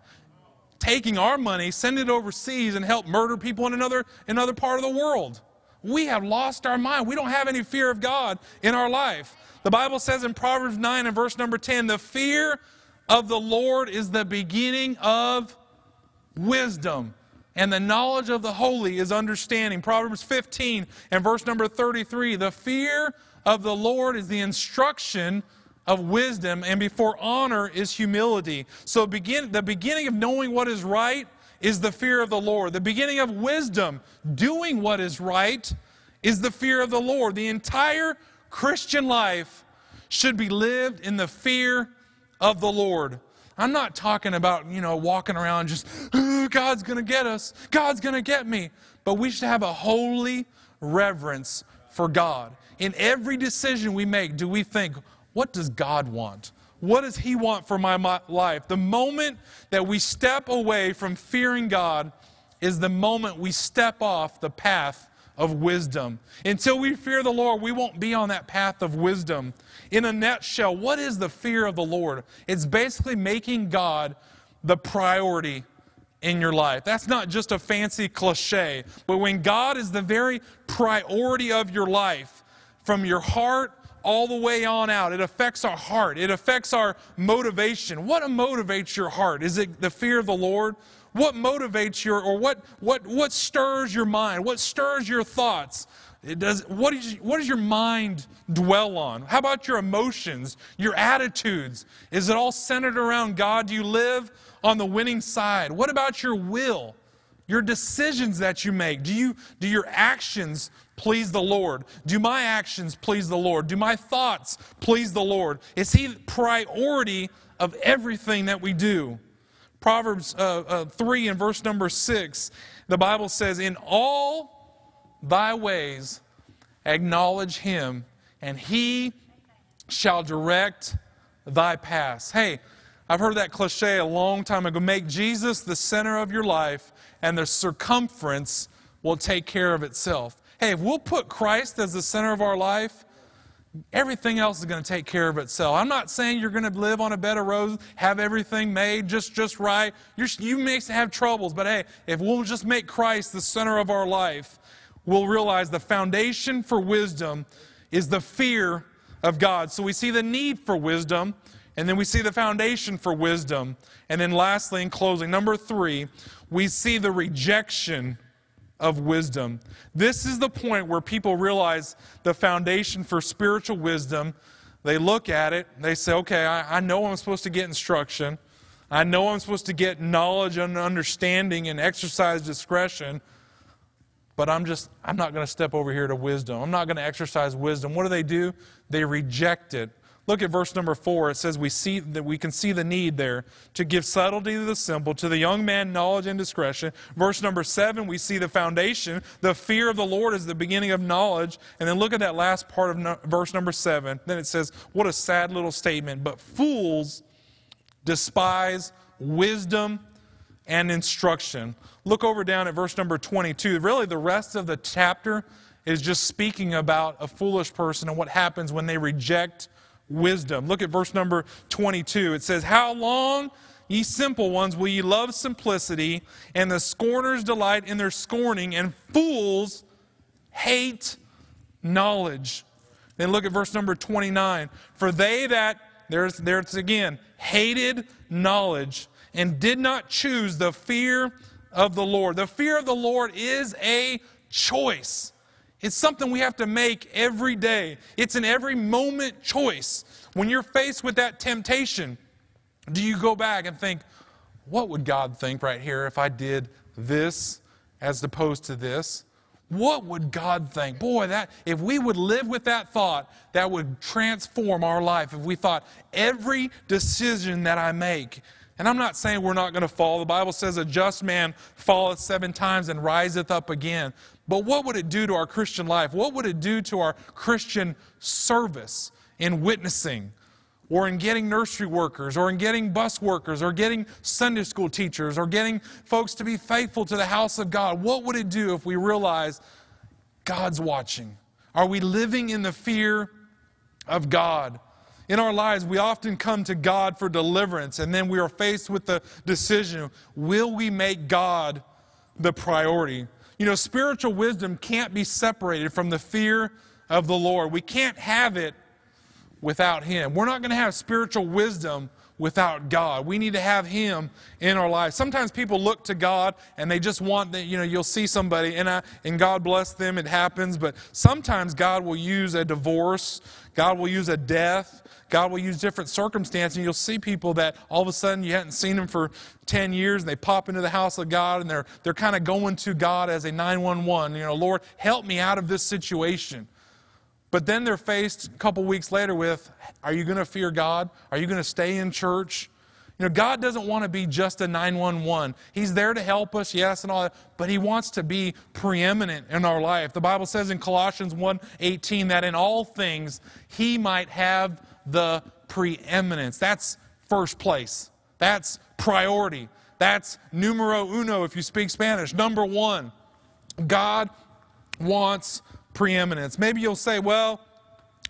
Taking 0.78 1.18
our 1.18 1.36
money, 1.36 1.70
send 1.70 1.98
it 1.98 2.08
overseas, 2.08 2.76
and 2.76 2.84
help 2.84 3.06
murder 3.06 3.36
people 3.36 3.66
in 3.66 3.74
another, 3.74 4.04
another 4.26 4.54
part 4.54 4.78
of 4.78 4.82
the 4.82 4.98
world. 4.98 5.42
We 5.82 6.06
have 6.06 6.24
lost 6.24 6.66
our 6.66 6.78
mind. 6.78 7.06
We 7.06 7.14
don't 7.14 7.30
have 7.30 7.46
any 7.46 7.62
fear 7.62 7.90
of 7.90 8.00
God 8.00 8.38
in 8.62 8.74
our 8.74 8.88
life. 8.88 9.36
The 9.62 9.70
Bible 9.70 9.98
says 9.98 10.24
in 10.24 10.34
Proverbs 10.34 10.78
9 10.78 11.06
and 11.06 11.14
verse 11.14 11.36
number 11.36 11.58
10 11.58 11.86
the 11.86 11.98
fear 11.98 12.60
of 13.08 13.28
the 13.28 13.38
Lord 13.38 13.88
is 13.88 14.10
the 14.10 14.24
beginning 14.24 14.96
of 14.98 15.56
wisdom, 16.36 17.14
and 17.56 17.72
the 17.72 17.80
knowledge 17.80 18.28
of 18.28 18.42
the 18.42 18.52
holy 18.52 18.98
is 18.98 19.10
understanding. 19.10 19.82
Proverbs 19.82 20.22
15 20.22 20.86
and 21.10 21.24
verse 21.24 21.44
number 21.46 21.66
33 21.66 22.36
the 22.36 22.52
fear 22.52 23.14
of 23.44 23.62
the 23.62 23.74
Lord 23.74 24.16
is 24.16 24.28
the 24.28 24.40
instruction 24.40 25.42
of 25.86 26.00
wisdom, 26.00 26.62
and 26.64 26.78
before 26.78 27.16
honor 27.18 27.68
is 27.68 27.90
humility. 27.92 28.66
So, 28.84 29.06
begin, 29.06 29.50
the 29.50 29.62
beginning 29.62 30.06
of 30.06 30.14
knowing 30.14 30.52
what 30.52 30.68
is 30.68 30.84
right 30.84 31.26
is 31.62 31.80
the 31.80 31.90
fear 31.90 32.20
of 32.20 32.28
the 32.28 32.40
Lord. 32.40 32.74
The 32.74 32.80
beginning 32.80 33.20
of 33.20 33.30
wisdom, 33.30 34.00
doing 34.34 34.82
what 34.82 35.00
is 35.00 35.18
right, 35.18 35.72
is 36.22 36.42
the 36.42 36.50
fear 36.50 36.82
of 36.82 36.90
the 36.90 37.00
Lord. 37.00 37.34
The 37.34 37.48
entire 37.48 38.18
Christian 38.50 39.06
life 39.06 39.64
should 40.08 40.36
be 40.36 40.48
lived 40.48 41.00
in 41.00 41.16
the 41.16 41.28
fear 41.28 41.90
of 42.40 42.60
the 42.60 42.70
Lord. 42.70 43.20
I'm 43.56 43.72
not 43.72 43.96
talking 43.96 44.34
about, 44.34 44.70
you 44.70 44.80
know, 44.80 44.96
walking 44.96 45.36
around 45.36 45.68
just, 45.68 45.86
God's 46.50 46.82
going 46.82 46.96
to 46.96 47.02
get 47.02 47.26
us, 47.26 47.52
God's 47.70 48.00
going 48.00 48.14
to 48.14 48.22
get 48.22 48.46
me. 48.46 48.70
But 49.04 49.14
we 49.14 49.30
should 49.30 49.48
have 49.48 49.62
a 49.62 49.72
holy 49.72 50.46
reverence 50.80 51.64
for 51.90 52.08
God. 52.08 52.56
In 52.78 52.94
every 52.96 53.36
decision 53.36 53.94
we 53.94 54.04
make, 54.04 54.36
do 54.36 54.48
we 54.48 54.62
think, 54.62 54.96
what 55.32 55.52
does 55.52 55.68
God 55.68 56.08
want? 56.08 56.52
What 56.80 57.00
does 57.00 57.16
He 57.16 57.34
want 57.34 57.66
for 57.66 57.78
my 57.78 58.20
life? 58.28 58.68
The 58.68 58.76
moment 58.76 59.38
that 59.70 59.84
we 59.84 59.98
step 59.98 60.48
away 60.48 60.92
from 60.92 61.16
fearing 61.16 61.66
God 61.66 62.12
is 62.60 62.78
the 62.78 62.88
moment 62.88 63.38
we 63.38 63.50
step 63.50 64.00
off 64.00 64.40
the 64.40 64.50
path 64.50 65.10
of 65.38 65.54
wisdom. 65.54 66.18
Until 66.44 66.78
we 66.78 66.94
fear 66.94 67.22
the 67.22 67.30
Lord, 67.30 67.62
we 67.62 67.72
won't 67.72 67.98
be 67.98 68.12
on 68.12 68.28
that 68.28 68.46
path 68.46 68.82
of 68.82 68.96
wisdom. 68.96 69.54
In 69.90 70.04
a 70.04 70.12
nutshell, 70.12 70.76
what 70.76 70.98
is 70.98 71.18
the 71.18 71.28
fear 71.28 71.64
of 71.64 71.76
the 71.76 71.84
Lord? 71.84 72.24
It's 72.46 72.66
basically 72.66 73.16
making 73.16 73.70
God 73.70 74.16
the 74.64 74.76
priority 74.76 75.64
in 76.20 76.40
your 76.40 76.52
life. 76.52 76.84
That's 76.84 77.06
not 77.06 77.28
just 77.28 77.52
a 77.52 77.58
fancy 77.58 78.08
cliche, 78.08 78.82
but 79.06 79.18
when 79.18 79.40
God 79.40 79.78
is 79.78 79.92
the 79.92 80.02
very 80.02 80.40
priority 80.66 81.52
of 81.52 81.70
your 81.70 81.86
life, 81.86 82.42
from 82.82 83.04
your 83.04 83.20
heart 83.20 83.72
all 84.02 84.26
the 84.26 84.36
way 84.36 84.64
on 84.64 84.90
out, 84.90 85.12
it 85.12 85.20
affects 85.20 85.64
our 85.64 85.76
heart, 85.76 86.18
it 86.18 86.30
affects 86.30 86.72
our 86.72 86.96
motivation. 87.16 88.06
What 88.06 88.22
motivates 88.24 88.96
your 88.96 89.10
heart? 89.10 89.42
Is 89.42 89.58
it 89.58 89.80
the 89.80 89.90
fear 89.90 90.18
of 90.18 90.26
the 90.26 90.34
Lord? 90.34 90.74
What 91.12 91.34
motivates 91.34 92.04
your, 92.04 92.20
or 92.20 92.38
what, 92.38 92.64
what, 92.80 93.06
what 93.06 93.32
stirs 93.32 93.94
your 93.94 94.04
mind? 94.04 94.44
What 94.44 94.60
stirs 94.60 95.08
your 95.08 95.24
thoughts? 95.24 95.86
It 96.22 96.38
does, 96.38 96.66
what, 96.68 96.92
is, 96.94 97.14
what 97.20 97.38
does 97.38 97.48
your 97.48 97.56
mind 97.56 98.26
dwell 98.52 98.98
on? 98.98 99.22
How 99.22 99.38
about 99.38 99.68
your 99.68 99.78
emotions, 99.78 100.56
your 100.76 100.94
attitudes? 100.96 101.86
Is 102.10 102.28
it 102.28 102.36
all 102.36 102.52
centered 102.52 102.98
around 102.98 103.36
God? 103.36 103.68
Do 103.68 103.74
you 103.74 103.84
live 103.84 104.30
on 104.64 104.78
the 104.78 104.86
winning 104.86 105.20
side? 105.20 105.70
What 105.70 105.90
about 105.90 106.22
your 106.22 106.34
will? 106.34 106.96
Your 107.46 107.62
decisions 107.62 108.38
that 108.40 108.64
you 108.64 108.72
make? 108.72 109.02
Do, 109.02 109.14
you, 109.14 109.34
do 109.58 109.68
your 109.68 109.86
actions 109.88 110.70
please 110.96 111.32
the 111.32 111.40
Lord? 111.40 111.84
Do 112.04 112.18
my 112.18 112.42
actions 112.42 112.94
please 112.94 113.28
the 113.28 113.38
Lord? 113.38 113.68
Do 113.68 113.76
my 113.76 113.96
thoughts 113.96 114.58
please 114.80 115.12
the 115.12 115.22
Lord? 115.22 115.60
Is 115.76 115.92
He 115.92 116.08
the 116.08 116.20
priority 116.26 117.30
of 117.58 117.74
everything 117.76 118.46
that 118.46 118.60
we 118.60 118.72
do? 118.74 119.18
Proverbs 119.80 120.34
uh, 120.38 120.64
uh, 120.66 120.84
3 120.86 121.28
and 121.28 121.38
verse 121.38 121.64
number 121.64 121.88
6, 121.88 122.50
the 122.88 122.98
Bible 122.98 123.28
says, 123.28 123.58
In 123.58 123.76
all 123.76 125.16
thy 125.22 125.54
ways 125.54 126.20
acknowledge 126.84 127.58
him, 127.58 128.04
and 128.42 128.58
he 128.58 129.12
shall 129.88 130.22
direct 130.22 130.96
thy 131.46 131.76
paths. 131.76 132.30
Hey, 132.30 132.60
I've 133.08 133.20
heard 133.20 133.36
that 133.36 133.52
cliche 133.52 133.98
a 133.98 134.04
long 134.04 134.44
time 134.44 134.66
ago. 134.66 134.80
Make 134.80 135.06
Jesus 135.06 135.60
the 135.60 135.76
center 135.76 136.18
of 136.18 136.30
your 136.30 136.44
life, 136.44 136.92
and 137.22 137.38
the 137.38 137.46
circumference 137.46 138.68
will 139.02 139.16
take 139.16 139.46
care 139.46 139.74
of 139.74 139.82
itself. 139.82 140.42
Hey, 140.60 140.72
if 140.72 140.80
we'll 140.80 140.98
put 140.98 141.28
Christ 141.28 141.78
as 141.78 141.92
the 141.92 142.02
center 142.02 142.32
of 142.32 142.42
our 142.42 142.56
life, 142.56 143.04
everything 143.92 144.38
else 144.38 144.58
is 144.58 144.64
going 144.64 144.82
to 144.82 144.88
take 144.88 145.06
care 145.06 145.28
of 145.28 145.38
itself. 145.38 145.76
I'm 145.76 145.88
not 145.88 146.10
saying 146.10 146.40
you're 146.40 146.50
going 146.50 146.70
to 146.70 146.78
live 146.78 147.00
on 147.00 147.12
a 147.12 147.16
bed 147.16 147.38
of 147.38 147.46
roses, 147.46 147.78
have 147.96 148.18
everything 148.18 148.72
made 148.72 149.08
just, 149.08 149.34
just 149.34 149.60
right. 149.60 149.94
You're, 150.16 150.28
you 150.38 150.58
may 150.58 150.80
have 150.88 151.10
troubles, 151.10 151.52
but 151.52 151.66
hey, 151.66 151.84
if 152.06 152.20
we'll 152.20 152.42
just 152.42 152.64
make 152.64 152.86
Christ 152.86 153.32
the 153.32 153.40
center 153.40 153.78
of 153.78 153.90
our 153.90 154.06
life, 154.06 154.58
we'll 155.04 155.26
realize 155.26 155.70
the 155.70 155.80
foundation 155.80 156.62
for 156.62 156.80
wisdom 156.80 157.46
is 157.90 158.08
the 158.08 158.20
fear 158.20 158.84
of 159.22 159.38
God. 159.38 159.70
So 159.70 159.82
we 159.82 159.92
see 159.92 160.10
the 160.10 160.22
need 160.22 160.58
for 160.58 160.76
wisdom, 160.76 161.34
and 161.76 161.88
then 161.88 161.96
we 161.96 162.04
see 162.04 162.22
the 162.22 162.32
foundation 162.32 162.98
for 162.98 163.12
wisdom. 163.14 163.76
And 164.08 164.20
then 164.20 164.32
lastly, 164.32 164.82
in 164.82 164.90
closing, 164.90 165.30
number 165.30 165.56
three, 165.56 166.08
we 166.50 166.68
see 166.68 166.98
the 166.98 167.12
rejection 167.12 168.18
of 168.80 169.00
wisdom. 169.00 169.60
This 169.94 170.24
is 170.24 170.38
the 170.38 170.48
point 170.48 170.86
where 170.86 171.00
people 171.00 171.36
realize 171.36 171.96
the 172.22 172.32
foundation 172.32 173.02
for 173.02 173.20
spiritual 173.20 173.76
wisdom. 173.76 174.34
They 174.84 174.98
look 174.98 175.28
at 175.28 175.52
it, 175.52 175.66
they 175.80 175.94
say, 175.94 176.12
okay, 176.14 176.46
I, 176.46 176.76
I, 176.76 176.80
know 176.80 177.06
I'm 177.06 177.16
supposed 177.16 177.42
to 177.44 177.50
get 177.50 177.64
instruction. 177.64 178.38
I 178.90 179.04
know 179.04 179.28
I'm 179.28 179.40
supposed 179.40 179.66
to 179.66 179.72
get 179.72 180.00
knowledge 180.00 180.56
and 180.56 180.78
understanding 180.78 181.68
and 181.68 181.78
exercise 181.80 182.42
discretion, 182.42 183.20
but 184.36 184.48
I'm 184.48 184.64
just, 184.64 184.90
I'm 185.04 185.16
not 185.16 185.34
going 185.34 185.44
to 185.44 185.50
step 185.50 185.74
over 185.74 185.92
here 185.92 186.06
to 186.06 186.14
wisdom. 186.14 186.62
I'm 186.62 186.70
not 186.70 186.86
going 186.86 186.96
to 186.96 187.02
exercise 187.02 187.56
wisdom. 187.56 187.94
What 187.94 188.04
do 188.04 188.08
they 188.08 188.22
do? 188.22 188.54
They 188.88 189.04
reject 189.04 189.74
it. 189.74 189.90
Look 190.28 190.42
at 190.42 190.50
verse 190.50 190.74
number 190.74 190.94
four. 190.94 191.30
It 191.30 191.36
says 191.38 191.58
we 191.58 191.70
see 191.70 192.00
that 192.00 192.22
we 192.22 192.36
can 192.36 192.52
see 192.52 192.72
the 192.72 192.84
need 192.84 193.16
there 193.16 193.46
to 193.72 193.82
give 193.82 194.04
subtlety 194.04 194.52
to 194.52 194.64
the 194.66 194.76
simple, 194.76 195.14
to 195.14 195.26
the 195.26 195.38
young 195.38 195.64
man 195.64 195.90
knowledge 195.90 196.26
and 196.26 196.38
discretion. 196.38 196.92
Verse 197.16 197.42
number 197.42 197.64
seven, 197.64 198.06
we 198.06 198.18
see 198.18 198.36
the 198.36 198.48
foundation. 198.48 199.22
The 199.40 199.54
fear 199.54 199.88
of 199.88 199.96
the 199.96 200.04
Lord 200.04 200.34
is 200.34 200.44
the 200.44 200.54
beginning 200.54 200.90
of 200.90 201.00
knowledge. 201.00 201.58
And 201.80 201.88
then 201.88 201.98
look 201.98 202.12
at 202.12 202.20
that 202.20 202.34
last 202.34 202.68
part 202.68 202.90
of 202.90 202.98
no, 202.98 203.18
verse 203.24 203.54
number 203.54 203.72
seven. 203.72 204.20
Then 204.26 204.36
it 204.36 204.46
says, 204.46 204.70
what 204.92 205.06
a 205.06 205.14
sad 205.14 205.50
little 205.50 205.72
statement. 205.72 206.22
But 206.22 206.38
fools 206.38 207.22
despise 208.04 208.92
wisdom 209.18 209.98
and 210.66 210.90
instruction. 210.90 211.74
Look 212.04 212.22
over 212.22 212.44
down 212.44 212.68
at 212.68 212.74
verse 212.74 212.98
number 212.98 213.16
22. 213.16 213.80
Really, 213.80 214.04
the 214.04 214.18
rest 214.18 214.56
of 214.56 214.66
the 214.66 214.76
chapter 214.76 215.46
is 215.86 216.02
just 216.02 216.24
speaking 216.24 216.74
about 216.74 217.16
a 217.18 217.26
foolish 217.26 217.72
person 217.72 218.10
and 218.10 218.18
what 218.18 218.28
happens 218.28 218.74
when 218.74 218.84
they 218.84 218.98
reject 218.98 219.70
wisdom. 220.08 220.66
Look 220.66 220.82
at 220.82 220.90
verse 220.90 221.14
number 221.14 221.44
22. 221.68 222.34
It 222.34 222.42
says, 222.42 222.64
How 222.64 222.92
long, 222.92 223.50
ye 223.88 224.02
simple 224.02 224.50
ones, 224.50 224.76
will 224.76 224.88
ye 224.88 225.02
love 225.02 225.34
simplicity, 225.34 226.22
and 226.54 226.70
the 226.70 226.80
scorners 226.80 227.44
delight 227.44 227.86
in 227.86 227.96
their 227.96 228.10
scorning, 228.10 228.74
and 228.74 228.94
fools 229.12 229.84
hate 230.50 231.16
knowledge? 231.82 232.64
Then 233.16 233.32
look 233.32 233.44
at 233.44 233.52
verse 233.52 233.74
number 233.74 233.94
29. 233.94 234.70
For 234.94 235.12
they 235.12 235.46
that, 235.48 235.80
there's, 236.08 236.38
there's 236.38 236.74
again, 236.74 237.18
hated 237.36 238.06
knowledge 238.30 239.08
and 239.34 239.58
did 239.60 239.78
not 239.78 240.08
choose 240.08 240.58
the 240.58 240.72
fear 240.72 241.32
of 241.72 241.94
the 241.94 242.04
Lord. 242.04 242.36
The 242.36 242.46
fear 242.46 242.78
of 242.78 242.86
the 242.86 242.94
Lord 242.94 243.32
is 243.34 243.74
a 243.82 244.20
choice. 244.48 245.32
It's 245.80 245.96
something 245.96 246.30
we 246.30 246.40
have 246.40 246.56
to 246.56 246.66
make 246.66 247.08
every 247.14 247.54
day. 247.54 247.98
It's 248.16 248.34
an 248.34 248.44
every 248.44 248.74
moment 248.74 249.42
choice. 249.42 250.04
When 250.34 250.48
you're 250.48 250.62
faced 250.62 251.04
with 251.04 251.16
that 251.16 251.38
temptation, 251.38 252.18
do 252.92 253.02
you 253.02 253.16
go 253.16 253.36
back 253.36 253.66
and 253.66 253.78
think, 253.78 254.00
what 254.64 254.88
would 254.88 255.04
God 255.04 255.38
think 255.38 255.62
right 255.62 255.80
here 255.80 256.06
if 256.06 256.18
I 256.18 256.28
did 256.28 256.68
this 256.96 257.60
as 258.00 258.22
opposed 258.22 258.64
to 258.64 258.76
this? 258.76 259.24
What 259.68 260.04
would 260.04 260.30
God 260.30 260.72
think? 260.72 260.98
Boy, 260.98 261.26
that 261.26 261.50
if 261.66 261.80
we 261.80 261.98
would 261.98 262.16
live 262.16 262.48
with 262.48 262.64
that 262.64 262.92
thought, 262.92 263.30
that 263.52 263.70
would 263.70 264.00
transform 264.00 264.82
our 264.82 265.02
life. 265.02 265.32
If 265.34 265.40
we 265.40 265.56
thought 265.56 265.86
every 266.12 266.70
decision 266.88 267.62
that 267.64 267.78
I 267.78 267.92
make, 267.92 268.40
and 268.78 268.88
I'm 268.88 268.96
not 268.96 269.16
saying 269.16 269.42
we're 269.42 269.54
not 269.54 269.72
going 269.72 269.82
to 269.82 269.88
fall. 269.88 270.18
The 270.20 270.24
Bible 270.24 270.52
says 270.52 270.76
a 270.76 270.84
just 270.84 271.22
man 271.22 271.54
falleth 271.74 272.18
seven 272.18 272.52
times 272.52 272.88
and 272.88 273.02
riseth 273.02 273.50
up 273.50 273.70
again. 273.70 274.12
But 274.46 274.64
what 274.64 274.84
would 274.84 274.96
it 274.96 275.08
do 275.08 275.26
to 275.26 275.34
our 275.34 275.46
Christian 275.46 275.86
life? 275.86 276.14
What 276.14 276.32
would 276.34 276.46
it 276.46 276.60
do 276.60 276.80
to 276.82 277.00
our 277.00 277.14
Christian 277.34 277.96
service 278.18 279.12
in 279.38 279.60
witnessing? 279.60 280.32
Or 280.90 281.06
in 281.06 281.18
getting 281.18 281.50
nursery 281.50 281.86
workers, 281.86 282.38
or 282.38 282.48
in 282.48 282.56
getting 282.56 282.94
bus 282.94 283.20
workers, 283.20 283.60
or 283.60 283.74
getting 283.74 284.06
Sunday 284.22 284.64
school 284.64 284.88
teachers, 284.88 285.36
or 285.36 285.46
getting 285.46 285.80
folks 286.06 286.34
to 286.36 286.44
be 286.44 286.56
faithful 286.56 287.04
to 287.04 287.14
the 287.14 287.26
house 287.26 287.58
of 287.58 287.68
God. 287.68 288.02
What 288.02 288.24
would 288.24 288.36
it 288.36 288.48
do 288.48 288.72
if 288.72 288.86
we 288.86 288.96
realize 288.96 289.60
God's 290.46 290.80
watching? 290.80 291.36
Are 291.74 291.84
we 291.84 292.00
living 292.00 292.48
in 292.48 292.62
the 292.62 292.72
fear 292.72 293.30
of 294.06 294.30
God? 294.30 294.80
In 295.28 295.38
our 295.38 295.52
lives, 295.52 295.84
we 295.84 295.98
often 295.98 296.36
come 296.38 296.64
to 296.64 296.74
God 296.74 297.18
for 297.18 297.28
deliverance, 297.28 297.98
and 297.98 298.14
then 298.14 298.28
we 298.28 298.38
are 298.38 298.48
faced 298.48 298.88
with 298.88 299.04
the 299.04 299.22
decision 299.44 300.10
will 300.34 300.74
we 300.74 300.88
make 300.88 301.28
God 301.28 301.82
the 302.38 302.52
priority? 302.52 303.26
You 303.58 303.66
know, 303.66 303.74
spiritual 303.74 304.32
wisdom 304.32 304.78
can't 304.78 305.12
be 305.12 305.24
separated 305.24 305.92
from 305.92 306.08
the 306.08 306.18
fear 306.18 306.72
of 307.10 307.26
the 307.26 307.36
Lord. 307.36 307.72
We 307.72 307.80
can't 307.80 308.16
have 308.18 308.56
it 308.56 308.74
without 309.60 310.04
Him. 310.04 310.34
We're 310.34 310.46
not 310.46 310.62
going 310.62 310.70
to 310.70 310.76
have 310.76 310.94
spiritual 310.94 311.46
wisdom 311.46 312.08
without 312.38 312.88
God. 312.88 313.26
We 313.26 313.38
need 313.38 313.52
to 313.52 313.60
have 313.60 313.86
Him 313.86 314.30
in 314.60 314.76
our 314.76 314.88
lives. 314.88 315.16
Sometimes 315.16 315.50
people 315.50 315.80
look 315.80 316.04
to 316.04 316.14
God 316.14 316.54
and 316.76 316.90
they 316.90 316.98
just 316.98 317.20
want 317.20 317.52
that, 317.52 317.64
you 317.64 317.76
know, 317.76 317.82
you'll 317.82 318.04
see 318.04 318.26
somebody 318.26 318.76
and, 318.76 318.88
I, 318.88 319.02
and 319.24 319.38
God 319.38 319.62
bless 319.62 319.92
them, 319.92 320.18
it 320.18 320.26
happens, 320.26 320.78
but 320.78 320.94
sometimes 321.12 321.74
God 321.74 322.04
will 322.04 322.16
use 322.16 322.54
a 322.54 322.64
divorce, 322.64 323.40
God 323.74 323.98
will 323.98 324.08
use 324.08 324.28
a 324.28 324.36
death, 324.36 325.02
God 325.30 325.50
will 325.50 325.58
use 325.58 325.78
different 325.78 326.08
circumstances, 326.08 326.76
and 326.76 326.84
you'll 326.84 326.92
see 326.92 327.18
people 327.18 327.54
that 327.54 327.76
all 327.90 328.02
of 328.02 328.08
a 328.08 328.12
sudden 328.12 328.42
you 328.42 328.52
hadn't 328.52 328.72
seen 328.72 328.96
them 328.96 329.06
for 329.06 329.30
10 329.66 329.92
years, 329.92 330.22
and 330.22 330.28
they 330.28 330.36
pop 330.36 330.68
into 330.68 330.80
the 330.80 330.88
house 330.88 331.18
of 331.18 331.28
God, 331.28 331.60
and 331.60 331.70
they're, 331.70 331.84
they're 332.02 332.14
kind 332.14 332.34
of 332.34 332.44
going 332.44 332.76
to 332.76 332.94
God 332.94 333.28
as 333.28 333.44
a 333.44 333.52
911. 333.52 334.36
You 334.36 334.44
know, 334.44 334.54
Lord, 334.54 334.80
help 334.96 335.26
me 335.26 335.38
out 335.38 335.58
of 335.58 335.68
this 335.68 335.82
situation. 335.82 336.66
But 337.50 337.66
then 337.66 337.84
they're 337.84 337.96
faced 337.96 338.48
a 338.48 338.50
couple 338.50 338.84
weeks 338.84 339.10
later 339.10 339.34
with, 339.34 339.70
are 340.02 340.12
you 340.12 340.24
going 340.24 340.36
to 340.38 340.44
fear 340.44 340.70
God? 340.70 341.08
Are 341.32 341.38
you 341.38 341.46
going 341.46 341.58
to 341.58 341.64
stay 341.64 341.96
in 341.96 342.10
church? 342.10 342.70
You 343.18 343.24
know, 343.24 343.30
God 343.30 343.60
doesn't 343.60 343.84
want 343.84 344.04
to 344.04 344.08
be 344.08 344.26
just 344.26 344.60
a 344.60 344.68
911. 344.68 345.56
He's 345.72 345.92
there 345.92 346.14
to 346.14 346.22
help 346.22 346.54
us, 346.54 346.72
yes, 346.72 347.02
and 347.02 347.10
all 347.10 347.22
that, 347.22 347.34
but 347.56 347.68
He 347.68 347.76
wants 347.76 348.10
to 348.10 348.22
be 348.22 348.54
preeminent 348.74 349.46
in 349.50 349.64
our 349.64 349.80
life. 349.80 350.12
The 350.12 350.20
Bible 350.20 350.46
says 350.46 350.70
in 350.70 350.78
Colossians 350.78 351.34
1:18 351.34 352.28
that 352.28 352.44
in 352.44 352.54
all 352.54 352.84
things 352.84 353.40
He 353.66 353.98
might 353.98 354.28
have 354.28 354.80
the 355.04 355.42
preeminence. 355.66 356.58
That's 356.58 356.96
first 357.28 357.58
place. 357.58 358.10
That's 358.38 358.78
priority. 358.98 359.68
That's 359.98 360.38
numero 360.52 361.08
uno 361.08 361.42
if 361.42 361.56
you 361.56 361.62
speak 361.62 361.90
Spanish. 361.90 362.32
Number 362.32 362.64
one, 362.64 363.10
God 363.84 364.30
wants 365.00 365.62
preeminence. 365.98 366.60
Maybe 366.60 366.80
you'll 366.80 366.94
say, 366.94 367.18
well, 367.18 367.60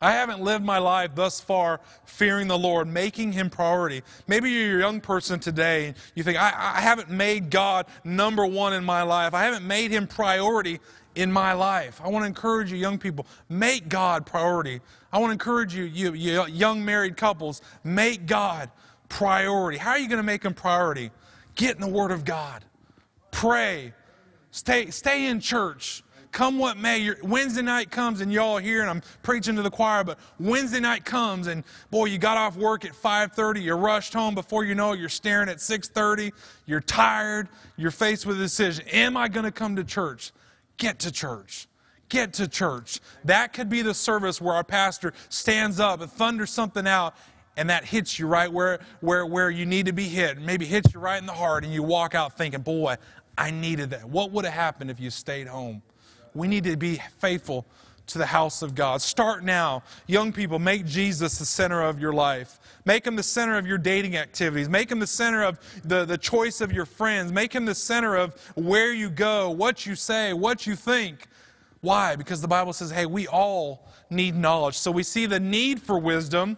I 0.01 0.13
haven't 0.13 0.41
lived 0.41 0.65
my 0.65 0.79
life 0.79 1.11
thus 1.15 1.39
far 1.39 1.81
fearing 2.07 2.49
the 2.49 2.57
Lord, 2.57 2.89
making 2.89 3.33
Him 3.33 3.51
priority. 3.51 4.03
Maybe 4.27 4.51
you're 4.51 4.79
a 4.79 4.81
young 4.81 5.03
person 5.03 5.39
today 5.39 5.89
and 5.89 5.97
you 6.15 6.23
think, 6.23 6.39
I, 6.39 6.49
I, 6.49 6.81
haven't 6.81 7.11
made 7.11 7.51
God 7.51 7.85
number 8.05 8.47
one 8.47 8.73
in 8.73 8.87
my 8.87 9.03
life. 9.03 9.35
I 9.35 9.45
haven't 9.45 9.67
made 9.67 9.91
Him 9.91 10.07
priority 10.07 10.81
in 11.15 11.31
my 11.31 11.53
life. 11.53 12.01
I 12.03 12.09
want 12.09 12.23
to 12.23 12.27
encourage 12.27 12.73
you, 12.73 12.79
young 12.79 12.97
people, 12.97 13.27
make 13.51 13.91
God 13.91 14.25
priority. 14.25 14.81
I 15.13 15.19
want 15.19 15.29
to 15.29 15.33
encourage 15.33 15.75
you, 15.75 15.85
you, 15.85 16.15
you 16.15 16.47
young 16.47 16.83
married 16.83 17.19
couples, 17.19 17.61
make 17.85 18.25
God 18.25 18.71
priority. 19.11 19.77
How 19.77 19.91
are 19.91 19.99
you 19.99 20.09
going 20.09 20.17
to 20.17 20.23
make 20.23 20.43
Him 20.43 20.55
priority? 20.55 21.11
Get 21.55 21.75
in 21.75 21.83
the 21.83 21.89
Word 21.89 22.13
of 22.13 22.25
God, 22.25 22.65
pray, 23.31 23.93
stay, 24.53 24.89
stay 24.89 25.27
in 25.27 25.41
church 25.41 26.03
come 26.33 26.59
what 26.59 26.77
may, 26.77 27.13
Wednesday 27.23 27.63
night 27.63 27.91
comes 27.91 28.21
and 28.21 28.33
y'all 28.33 28.59
here 28.59 28.81
and 28.81 28.91
I'm 28.91 29.03
preaching 29.23 29.57
to 29.57 29.63
the 29.63 29.71
choir, 29.71 30.05
but 30.05 30.19
Wednesday 30.39 30.81
night 30.81 31.05
comes 31.05 31.47
and 31.47 31.65
boy, 31.91 32.07
you 32.07 32.19
got 32.19 32.37
off 32.37 32.57
work 32.57 32.85
at 32.85 32.93
5:30, 32.93 33.63
you 33.63 33.75
rushed 33.75 34.13
home 34.13 34.35
before 34.35 34.65
you 34.65 34.75
know 34.75 34.93
it, 34.93 35.01
you're 35.01 35.09
staring 35.09 35.49
at 35.49 35.59
6:30, 35.59 36.33
you're 36.67 36.81
tired, 36.81 37.49
you're 37.77 37.91
faced 37.91 38.27
with 38.27 38.37
a 38.37 38.43
decision. 38.43 38.87
Am 38.89 39.17
I 39.17 39.29
going 39.29 39.45
to 39.45 39.53
come 39.53 39.77
to 39.77 39.85
church? 39.85 40.33
Get 40.77 40.99
to 41.01 41.13
church. 41.13 41.67
Get 42.09 42.33
to 42.35 42.49
church. 42.49 43.01
That 43.25 43.53
could 43.53 43.69
be 43.69 43.83
the 43.83 43.95
service 43.95 44.41
where 44.41 44.55
our 44.55 44.65
pastor 44.65 45.13
stands 45.29 45.79
up 45.79 46.01
and 46.01 46.11
thunders 46.11 46.51
something 46.51 46.87
out 46.87 47.15
and 47.59 47.69
that 47.71 47.85
hits 47.85 48.19
you 48.19 48.27
right 48.29 48.51
where, 48.51 48.79
where, 49.01 49.27
where 49.27 49.51
you 49.51 49.67
need 49.67 49.87
to 49.87 49.93
be 49.93 50.05
hit. 50.05 50.41
Maybe 50.41 50.65
hits 50.65 50.95
you 50.95 51.01
right 51.01 51.21
in 51.21 51.27
the 51.27 51.33
heart, 51.33 51.65
and 51.65 51.75
you 51.75 51.83
walk 51.83 52.15
out 52.15 52.39
thinking, 52.39 52.63
Boy, 52.63 52.97
I 53.37 53.51
needed 53.51 53.91
that. 53.91 54.09
What 54.09 54.31
would 54.31 54.45
have 54.45 54.55
happened 54.55 54.91
if 54.91 55.01
you 55.01 55.11
stayed 55.11 55.49
home? 55.49 55.83
We 56.35 56.49
need 56.49 56.65
to 56.65 56.77
be 56.77 57.01
faithful 57.19 57.67
to 58.09 58.19
the 58.19 58.27
house 58.27 58.63
of 58.63 58.75
God. 58.75 59.03
Start 59.03 59.45
now. 59.45 59.83
Young 60.07 60.33
people, 60.33 60.59
make 60.59 60.87
Jesus 60.87 61.39
the 61.39 61.45
center 61.45 61.83
of 61.83 62.01
your 62.01 62.13
life. 62.13 62.59
Make 62.85 63.07
him 63.07 63.17
the 63.17 63.23
center 63.23 63.59
of 63.59 63.67
your 63.67 63.77
dating 63.77 64.17
activities. 64.17 64.69
Make 64.69 64.91
him 64.91 64.99
the 64.99 65.07
center 65.07 65.45
of 65.45 65.61
the, 65.85 66.05
the 66.07 66.17
choice 66.17 66.61
of 66.61 66.73
your 66.73 66.87
friends. 66.87 67.33
Make 67.33 67.53
him 67.53 67.67
the 67.67 67.75
center 67.75 68.17
of 68.17 68.35
where 68.55 68.93
you 68.93 69.11
go, 69.11 69.51
what 69.51 69.85
you 69.85 69.95
say, 69.95 70.33
what 70.33 70.67
you 70.67 70.75
think. 70.75 71.27
Why? 71.81 72.17
Because 72.17 72.41
the 72.41 72.49
Bible 72.49 72.73
says, 72.73 72.91
hey, 72.91 73.07
we 73.07 73.27
all 73.27 73.87
need 74.11 74.35
knowledge. 74.35 74.79
So 74.79 74.91
we 74.91 75.03
see 75.03 75.27
the 75.27 75.39
need 75.39 75.81
for 75.81 75.99
wisdom. 75.99 76.57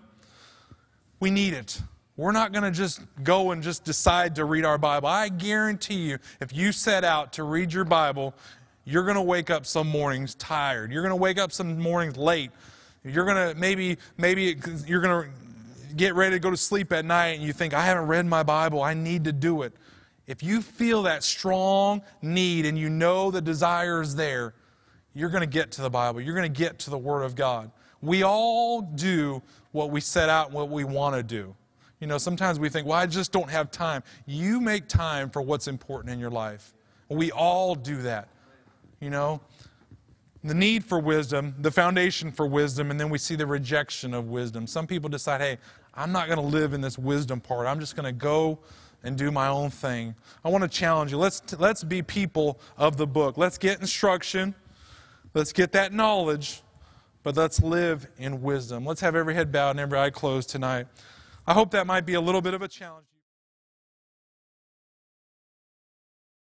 We 1.19 1.31
need 1.31 1.53
it. 1.53 1.83
We're 2.17 2.33
not 2.33 2.53
going 2.53 2.65
to 2.65 2.71
just 2.71 3.01
go 3.23 3.51
and 3.51 3.63
just 3.63 3.83
decide 3.85 4.35
to 4.37 4.45
read 4.45 4.65
our 4.65 4.79
Bible. 4.79 5.09
I 5.09 5.31
guarantee 5.31 6.11
you, 6.11 6.19
if 6.41 6.55
you 6.55 6.71
set 6.71 7.03
out 7.03 7.33
to 7.35 7.45
read 7.45 7.73
your 7.73 7.85
Bible, 7.85 8.35
you're 8.85 9.05
going 9.05 9.17
to 9.17 9.23
wake 9.23 9.51
up 9.51 9.67
some 9.67 9.89
mornings 9.89 10.35
tired. 10.35 10.93
You're 10.93 11.03
going 11.03 11.11
to 11.11 11.17
wake 11.17 11.39
up 11.39 11.53
some 11.53 11.79
mornings 11.79 12.17
late. 12.17 12.51
You're 13.05 13.25
going 13.25 13.55
to 13.55 13.59
maybe 13.59 13.99
maybe 14.17 14.57
you're 14.87 15.01
going 15.01 15.25
to 15.25 15.95
get 15.97 16.15
ready 16.15 16.37
to 16.37 16.39
go 16.39 16.51
to 16.51 16.57
sleep 16.57 16.93
at 16.93 17.05
night 17.05 17.39
and 17.39 17.43
you 17.43 17.53
think 17.53 17.75
I 17.75 17.85
haven't 17.85 18.07
read 18.07 18.27
my 18.27 18.43
Bible. 18.43 18.83
I 18.83 18.95
need 18.95 19.25
to 19.25 19.33
do 19.33 19.63
it. 19.63 19.73
If 20.27 20.43
you 20.43 20.63
feel 20.63 21.03
that 21.05 21.25
strong 21.25 22.03
need 22.23 22.67
and 22.67 22.79
you 22.79 22.89
know 22.89 23.31
the 23.31 23.41
desire 23.41 24.01
is 24.01 24.15
there, 24.15 24.55
you're 25.15 25.31
going 25.31 25.41
to 25.41 25.47
get 25.47 25.73
to 25.73 25.83
the 25.83 25.91
Bible. 25.91 26.21
You're 26.21 26.37
going 26.37 26.53
to 26.53 26.59
get 26.59 26.79
to 26.81 26.91
the 26.91 26.99
Word 26.99 27.23
of 27.23 27.35
God. 27.35 27.71
We 28.01 28.23
all 28.23 28.81
do 28.81 29.43
what 29.73 29.91
we 29.91 30.01
set 30.01 30.29
out 30.29 30.47
and 30.47 30.55
what 30.55 30.69
we 30.69 30.85
want 30.85 31.17
to 31.17 31.23
do. 31.23 31.55
You 32.01 32.07
know, 32.07 32.17
sometimes 32.17 32.59
we 32.59 32.69
think, 32.69 32.87
well, 32.87 32.99
I 32.99 33.07
just 33.07 33.33
don't 33.33 33.51
have 33.51 33.71
time. 33.71 34.03
You 34.25 34.61
make 34.61 34.89
time 34.89 35.31
for 35.31 35.43
what's 35.43 35.69
important 35.69 36.13
in 36.13 36.21
your 36.21 36.31
life. 36.31 36.75
We 37.09 37.33
all 37.33 37.75
do 37.75 38.01
that 38.03 38.29
you 39.01 39.11
know? 39.11 39.41
The 40.43 40.55
need 40.55 40.85
for 40.85 40.99
wisdom, 40.99 41.55
the 41.59 41.71
foundation 41.71 42.33
for 42.33 42.47
wisdom, 42.47 42.91
and 42.91 42.99
then 42.99 43.11
we 43.11 43.19
see 43.19 43.37
the 43.37 43.47
rejection 43.47 44.15
of 44.15 44.29
wisdom. 44.29 44.67
Some 44.67 44.87
people 44.87 45.11
decide, 45.11 45.41
hey, 45.43 45.59
I'm 45.93 46.13
not 46.13 46.29
going 46.29 46.39
to 46.39 46.45
live 46.45 46.73
in 46.73 46.81
this 46.81 46.99
wisdom 46.99 47.41
part. 47.41 47.67
I'm 47.67 47.79
just 47.79 47.95
going 47.95 48.07
to 48.07 48.13
go 48.13 48.59
and 49.03 49.19
do 49.19 49.31
my 49.31 49.49
own 49.49 49.71
thing. 49.71 50.15
I 50.45 50.49
want 50.49 50.63
to 50.63 50.69
challenge 50.69 51.11
you. 51.11 51.19
Let's, 51.19 51.43
let's 51.59 51.85
be 51.85 52.01
people 52.01 52.59
of 52.79 52.97
the 52.97 53.07
book. 53.07 53.37
Let's 53.37 53.59
get 53.59 53.81
instruction. 53.81 54.55
Let's 55.35 55.53
get 55.53 55.73
that 55.73 55.93
knowledge, 55.93 56.63
but 57.23 57.37
let's 57.37 57.61
live 57.61 58.07
in 58.19 58.41
wisdom. 58.43 58.85
Let's 58.85 59.01
have 59.03 59.15
every 59.15 59.35
head 59.35 59.53
bowed 59.53 59.73
and 59.73 59.81
every 59.81 59.99
eye 59.99 60.11
closed 60.11 60.49
tonight. 60.49 60.87
I 61.47 61.53
hope 61.53 61.71
that 61.73 61.87
might 61.87 62.07
be 62.07 62.15
a 62.15 62.21
little 62.21 62.41
bit 62.41 62.55
of 62.55 62.63
a 62.63 62.69
challenge. 62.69 63.07